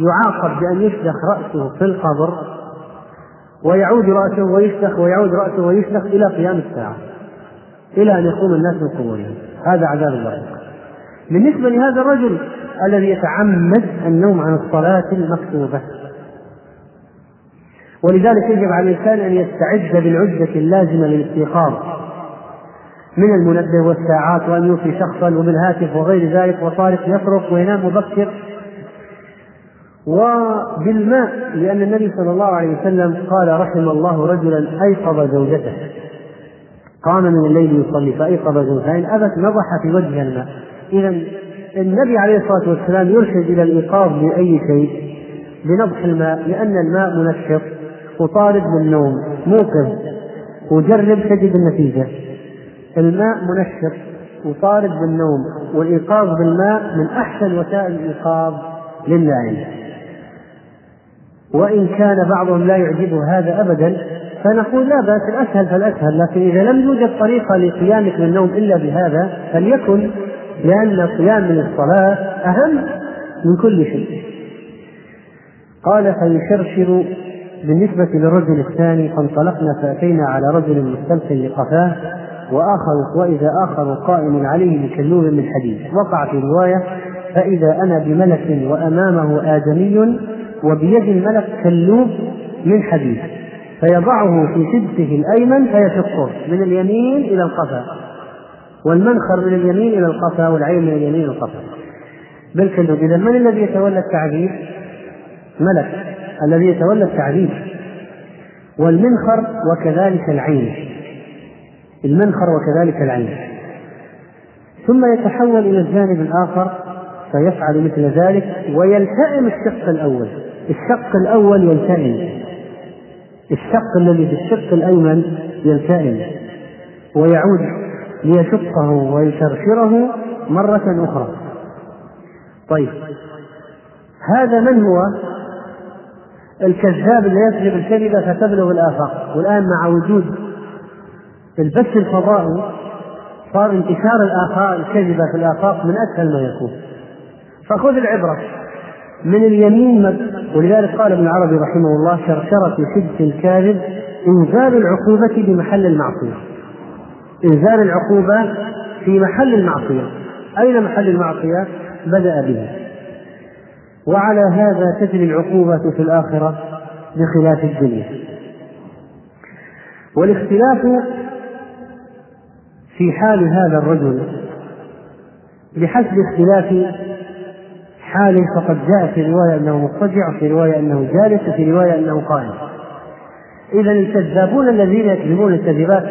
يعاقب 0.00 0.60
بأن 0.60 0.80
يشدخ 0.82 1.14
رأسه 1.30 1.78
في 1.78 1.84
القبر 1.84 2.34
ويعود 3.64 4.04
رأسه 4.04 4.44
ويشدخ 4.44 4.98
ويعود 4.98 5.30
رأسه 5.34 5.66
ويشدخ 5.66 6.02
إلى 6.02 6.26
قيام 6.26 6.56
الساعة 6.56 6.96
إلى 7.96 8.18
أن 8.18 8.24
يقوم 8.24 8.54
الناس 8.54 8.82
من 8.82 8.88
قبورهم 8.88 9.34
هذا 9.66 9.86
عذاب 9.86 10.12
البرزخ 10.12 10.60
بالنسبة 11.30 11.68
لهذا 11.68 12.00
الرجل 12.00 12.38
الذي 12.86 13.10
يتعمد 13.10 13.84
النوم 14.06 14.40
عن 14.40 14.54
الصلاة 14.54 15.12
المكتوبة. 15.12 15.80
ولذلك 18.02 18.50
يجب 18.50 18.72
على 18.72 18.90
الإنسان 18.90 19.20
أن 19.20 19.32
يستعد 19.32 20.02
بالعدة 20.04 20.54
اللازمة 20.54 21.06
للاستيقاظ 21.06 21.72
من 23.16 23.34
المنبه 23.34 23.86
والساعات 23.86 24.48
وأن 24.48 24.66
يوفي 24.66 24.98
شخصا 24.98 25.26
وبالهاتف 25.26 25.96
وغير 25.96 26.32
ذلك 26.32 26.62
وطارق 26.62 27.00
يطرق 27.06 27.52
وينام 27.52 27.86
مبكر 27.86 28.28
وبالماء 30.06 31.30
لأن 31.54 31.82
النبي 31.82 32.12
صلى 32.16 32.30
الله 32.30 32.44
عليه 32.44 32.80
وسلم 32.80 33.16
قال 33.30 33.60
رحم 33.60 33.88
الله 33.88 34.26
رجلا 34.26 34.82
أيقظ 34.82 35.30
زوجته. 35.32 35.72
قام 37.04 37.24
من 37.24 37.46
الليل 37.46 37.80
يصلي 37.80 38.12
فأيقظ 38.12 38.58
زوجته 38.58 39.14
أبت 39.14 39.38
نضح 39.38 39.82
في 39.82 39.94
وجه 39.94 40.22
الماء. 40.22 40.46
إذا 40.92 41.08
النبي 41.76 42.18
عليه 42.18 42.36
الصلاة 42.36 42.68
والسلام 42.68 43.08
يرشد 43.08 43.50
إلى 43.50 43.62
الإيقاظ 43.62 44.12
بأي 44.12 44.58
شيء؟ 44.58 45.10
بنضح 45.64 46.04
الماء 46.04 46.48
لأن 46.48 46.74
الماء 46.86 47.16
منشط 47.16 47.62
وطارد 48.20 48.62
للنوم 48.80 49.14
موقظ. 49.46 49.98
وجرب 50.70 51.18
تجد 51.28 51.54
النتيجة. 51.54 52.06
الماء 52.98 53.36
منشط 53.36 53.96
وطارد 54.44 54.90
بالنوم 54.90 55.40
والإيقاظ 55.74 56.28
بالماء 56.38 56.82
من 56.96 57.06
أحسن 57.06 57.58
وسائل 57.58 57.94
الإيقاظ 57.94 58.54
للنائم 59.08 59.79
وإن 61.54 61.86
كان 61.86 62.28
بعضهم 62.28 62.66
لا 62.66 62.76
يعجبه 62.76 63.38
هذا 63.38 63.60
أبدا 63.60 63.96
فنقول 64.44 64.88
لا 64.88 65.00
بأس 65.00 65.22
الأسهل 65.28 65.66
فالأسهل 65.66 66.18
لكن 66.18 66.50
إذا 66.50 66.62
لم 66.62 66.80
يوجد 66.80 67.10
طريقة 67.20 67.56
لقيامك 67.56 68.18
من 68.18 68.24
النوم 68.24 68.48
إلا 68.48 68.76
بهذا 68.76 69.30
فليكن 69.52 70.10
لأن 70.64 71.00
القيام 71.00 71.42
من 71.42 71.58
الصلاة 71.58 72.14
أهم 72.44 72.74
من 73.44 73.56
كل 73.62 73.84
شيء. 73.84 74.22
قال 75.84 76.14
فيشرشر 76.14 77.04
بالنسبة 77.64 78.08
للرجل 78.14 78.60
الثاني 78.60 79.08
فانطلقنا 79.08 79.78
فأتينا 79.82 80.26
على 80.28 80.46
رجل 80.54 80.82
مستلق 80.82 81.32
لقفاه 81.32 81.92
وآخر 82.52 83.18
وإذا 83.18 83.50
آخر 83.64 83.94
قائم 83.94 84.46
عليه 84.46 84.88
بكلوب 84.88 85.24
من 85.24 85.44
حديد. 85.54 85.78
وقع 85.94 86.30
في 86.30 86.40
رواية 86.40 86.82
فإذا 87.34 87.78
أنا 87.82 87.98
بملك 87.98 88.70
وأمامه 88.70 89.56
آدمي 89.56 90.18
وبيد 90.64 91.08
الملك 91.08 91.48
كلوب 91.62 92.08
من 92.64 92.82
حديد 92.82 93.18
فيضعه 93.80 94.54
في 94.54 94.66
شدته 94.72 95.22
الأيمن 95.22 95.66
فيشقه 95.66 96.30
من 96.48 96.62
اليمين 96.62 97.16
إلى 97.16 97.42
القفا 97.42 97.84
والمنخر 98.84 99.46
من 99.46 99.54
اليمين 99.54 99.92
إلى 99.98 100.06
القفا 100.06 100.48
والعين 100.48 100.82
من 100.82 100.88
اليمين 100.88 101.14
إلى 101.14 101.32
القفا. 101.32 101.60
بالكلوب 102.54 102.98
إذا 102.98 103.16
من 103.16 103.36
الذي 103.36 103.62
يتولى 103.62 103.98
التعذيب؟ 103.98 104.50
ملك 105.60 106.06
الذي 106.46 106.66
يتولى 106.66 107.04
التعذيب. 107.04 107.50
والمنخر 108.78 109.46
وكذلك 109.72 110.28
العين. 110.28 110.74
المنخر 112.04 112.46
وكذلك 112.56 112.96
العين. 112.96 113.36
ثم 114.86 115.12
يتحول 115.14 115.66
إلى 115.66 115.78
الجانب 115.78 116.20
الآخر 116.20 116.70
فيفعل 117.32 117.84
مثل 117.84 118.20
ذلك 118.20 118.44
ويلتئم 118.74 119.46
الشق 119.46 119.88
الأول. 119.88 120.28
الشق 120.70 121.16
الأول 121.16 121.64
يلتئم 121.64 122.40
الشق 123.52 123.96
الذي 124.00 124.26
في 124.26 124.32
الشق 124.32 124.72
الأيمن 124.72 125.38
يلتئم 125.64 126.20
ويعود 127.16 127.60
ليشقه 128.24 128.90
ويشرشره 128.90 130.08
مرة 130.48 131.04
أخرى. 131.04 131.28
طيب. 132.68 132.88
هذا 134.36 134.60
من 134.60 134.82
هو؟ 134.82 134.98
الكذاب 136.62 137.26
اللي 137.26 137.40
يكذب 137.48 137.74
الكذبة 137.74 138.32
فتبلغ 138.32 138.70
الآفاق. 138.70 139.36
والآن 139.36 139.64
مع 139.68 139.86
وجود 139.86 140.34
البث 141.58 141.96
الفضائي 141.96 142.62
صار 143.52 143.70
انتشار 143.70 144.22
الآفاق 144.22 144.70
الكذبة 144.70 145.24
في 145.32 145.38
الآفاق 145.38 145.86
من 145.86 145.94
أسهل 145.96 146.32
ما 146.32 146.40
يكون. 146.40 146.72
فخذ 147.68 147.96
العبرة. 147.96 148.38
من 149.24 149.44
اليمين 149.44 150.06
ولذلك 150.54 150.94
قال 151.00 151.12
ابن 151.12 151.22
العربي 151.22 151.56
رحمه 151.56 151.88
الله 151.98 152.16
شرشرة 152.26 152.76
حدث 152.94 153.20
الكاذب 153.20 153.80
إنزال 154.26 154.76
العقوبة 154.76 155.46
بمحل 155.46 155.86
المعصية. 155.86 156.34
إنزال 157.44 157.82
العقوبة 157.82 158.54
في 159.04 159.20
محل 159.20 159.54
المعصية. 159.54 160.10
أين 160.58 160.82
محل 160.82 161.08
المعصية؟ 161.08 161.66
بدأ 162.06 162.40
به 162.40 162.68
وعلى 164.06 164.40
هذا 164.40 165.06
تجري 165.06 165.24
العقوبة 165.24 165.90
في 165.96 166.02
الآخرة 166.02 166.58
بخلاف 167.16 167.64
الدنيا. 167.64 168.06
والاختلاف 170.16 170.82
في 172.96 173.12
حال 173.12 173.48
هذا 173.48 173.78
الرجل 173.78 174.20
بحسب 175.76 176.14
اختلاف 176.18 176.94
حاله 178.12 178.44
فقد 178.56 178.78
جاء 178.88 179.12
في 179.14 179.32
رواية 179.32 179.56
أنه 179.56 179.78
مضطجع 179.78 180.28
وفي 180.28 180.48
رواية 180.48 180.78
أنه 180.78 181.08
جالس 181.12 181.48
وفي 181.48 181.72
رواية 181.72 181.94
أنه 181.94 182.20
قائم. 182.20 182.52
إذا 183.72 183.92
الكذابون 183.92 184.68
الذين 184.68 185.08
يكذبون 185.08 185.54
الكذبات 185.54 186.04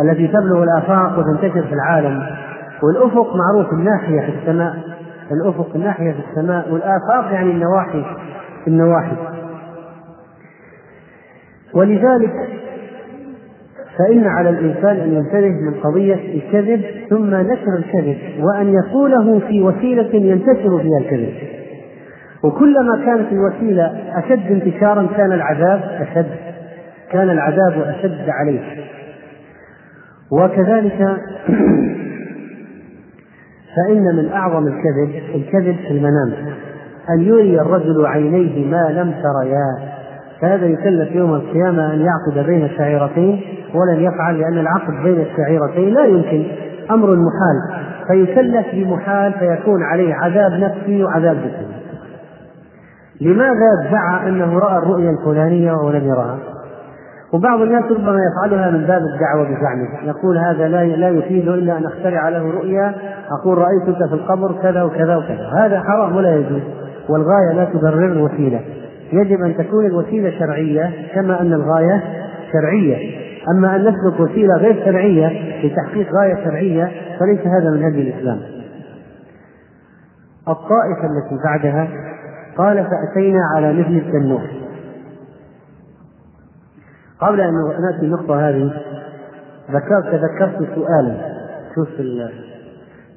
التي 0.00 0.26
تبلغ 0.28 0.62
الآفاق 0.62 1.18
وتنتشر 1.18 1.62
في 1.62 1.72
العالم 1.72 2.22
والأفق 2.82 3.36
معروف 3.36 3.72
الناحية 3.72 4.20
في 4.20 4.32
السماء 4.40 4.76
الأفق 5.32 5.68
الناحية 5.74 6.12
في 6.12 6.18
السماء 6.30 6.72
والآفاق 6.72 7.32
يعني 7.32 7.50
النواحي 7.50 8.04
النواحي. 8.68 9.16
ولذلك 11.74 12.32
فإن 14.00 14.26
على 14.26 14.50
الإنسان 14.50 14.96
أن 14.96 15.12
ينتبه 15.12 15.48
من 15.48 15.74
قضية 15.74 16.14
الكذب 16.34 16.84
ثم 17.10 17.34
نشر 17.34 17.76
الكذب 17.78 18.18
وأن 18.40 18.74
يقوله 18.74 19.38
في 19.38 19.62
وسيلة 19.62 20.14
ينتشر 20.14 20.78
فيها 20.78 20.98
الكذب. 20.98 21.34
وكلما 22.44 23.04
كانت 23.04 23.32
الوسيلة 23.32 23.92
أشد 24.14 24.52
انتشارا 24.52 25.08
كان 25.16 25.32
العذاب 25.32 25.80
أشد 26.00 26.30
كان 27.12 27.30
العذاب 27.30 27.82
أشد 27.86 28.28
عليه. 28.28 28.60
وكذلك 30.32 30.98
فإن 33.76 34.16
من 34.16 34.32
أعظم 34.32 34.66
الكذب 34.66 35.22
الكذب 35.34 35.76
في 35.76 35.90
المنام 35.90 36.32
أن 37.10 37.20
يري 37.20 37.60
الرجل 37.60 38.06
عينيه 38.06 38.66
ما 38.66 38.92
لم 38.92 39.14
تريا 39.22 39.89
فهذا 40.40 40.66
يكلف 40.66 41.12
يوم 41.12 41.34
القيامة 41.34 41.94
أن 41.94 42.00
يعقد 42.00 42.46
بين 42.46 42.64
الشعيرتين 42.64 43.40
ولن 43.74 44.00
يفعل 44.00 44.40
لأن 44.40 44.58
العقد 44.58 45.02
بين 45.02 45.20
الشعيرتين 45.20 45.94
لا 45.94 46.04
يمكن 46.04 46.44
أمر 46.90 47.06
محال. 47.06 47.80
فيكلف 48.10 48.66
بمحال 48.72 49.32
فيكون 49.32 49.82
عليه 49.82 50.14
عذاب 50.14 50.52
نفسي 50.52 51.04
وعذاب 51.04 51.36
جسدي 51.36 51.80
لماذا 53.20 53.66
ادعى 53.88 54.28
أنه 54.28 54.58
رأى 54.58 54.78
الرؤيا 54.78 55.10
الفلانية 55.10 55.72
ولم 55.72 56.04
يرها؟ 56.04 56.38
وبعض 57.32 57.60
الناس 57.60 57.84
ربما 57.84 58.18
يفعلها 58.20 58.70
من 58.70 58.86
باب 58.86 59.02
الدعوة 59.02 59.44
بزعمه. 59.44 60.04
يقول 60.04 60.38
هذا 60.38 60.68
لا 60.68 60.84
لا 60.84 61.08
يفيد 61.08 61.48
إلا 61.48 61.78
أن 61.78 61.86
أخترع 61.86 62.28
له 62.28 62.50
رؤيا 62.50 62.94
أقول 63.40 63.58
رأيتك 63.58 64.08
في 64.08 64.14
القبر 64.14 64.52
كذا 64.62 64.82
وكذا 64.82 65.16
وكذا. 65.16 65.50
هذا 65.58 65.80
حرام 65.80 66.16
ولا 66.16 66.36
يجوز 66.36 66.62
والغاية 67.08 67.52
لا 67.54 67.64
تبرر 67.64 68.12
الوسيلة 68.12 68.60
يجب 69.12 69.42
أن 69.42 69.56
تكون 69.56 69.86
الوسيلة 69.86 70.38
شرعية 70.38 70.92
كما 71.14 71.40
أن 71.40 71.52
الغاية 71.52 72.02
شرعية. 72.52 73.20
أما 73.54 73.76
أن 73.76 73.80
نسلك 73.80 74.20
وسيلة 74.20 74.56
غير 74.56 74.84
شرعية 74.84 75.26
لتحقيق 75.64 76.12
غاية 76.12 76.44
شرعية 76.44 76.90
فليس 77.20 77.40
هذا 77.40 77.70
من 77.70 77.82
هدي 77.82 78.02
الإسلام. 78.02 78.40
الطائفة 80.48 81.06
التي 81.06 81.44
بعدها 81.44 81.88
قال 82.56 82.86
فأتينا 82.86 83.40
على 83.56 83.72
مثل 83.72 84.06
التنور 84.06 84.42
قبل 87.20 87.40
أن 87.40 87.54
نأتي 87.54 88.06
النقطة 88.06 88.48
هذه 88.48 88.72
ذكرت 89.70 90.04
تذكرت 90.04 90.74
سؤالا. 90.74 91.30
شوف 91.74 91.88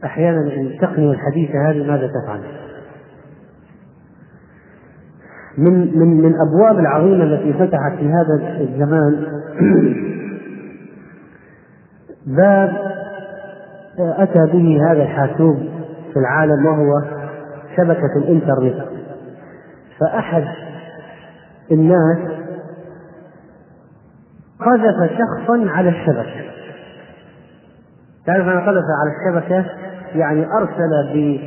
أحيانا 0.05 0.41
التقنية 0.41 1.11
الحديثة 1.11 1.69
هذه 1.69 1.87
ماذا 1.87 2.07
تفعل؟ 2.07 2.62
من 5.57 5.99
من 5.99 6.21
من 6.21 6.25
الابواب 6.25 6.79
العظيمه 6.79 7.23
التي 7.23 7.53
فتحت 7.53 7.97
في 7.97 8.09
هذا 8.09 8.59
الزمان. 8.61 9.25
باب 12.37 12.73
أتى 13.99 14.45
به 14.53 14.91
هذا 14.91 15.03
الحاسوب 15.03 15.57
في 16.13 16.19
العالم 16.19 16.65
وهو 16.65 17.01
شبكة 17.77 18.17
الإنترنت. 18.17 18.85
فأحد 19.99 20.43
الناس 21.71 22.17
قذف 24.59 25.11
شخصا 25.11 25.69
على 25.69 25.89
الشبكة. 25.89 26.43
تعرف 28.25 28.47
أنا 28.47 28.59
قذف 28.59 28.83
على 29.01 29.11
الشبكة 29.37 29.65
يعني 30.15 30.45
أرسل 30.45 31.13
ب 31.13 31.39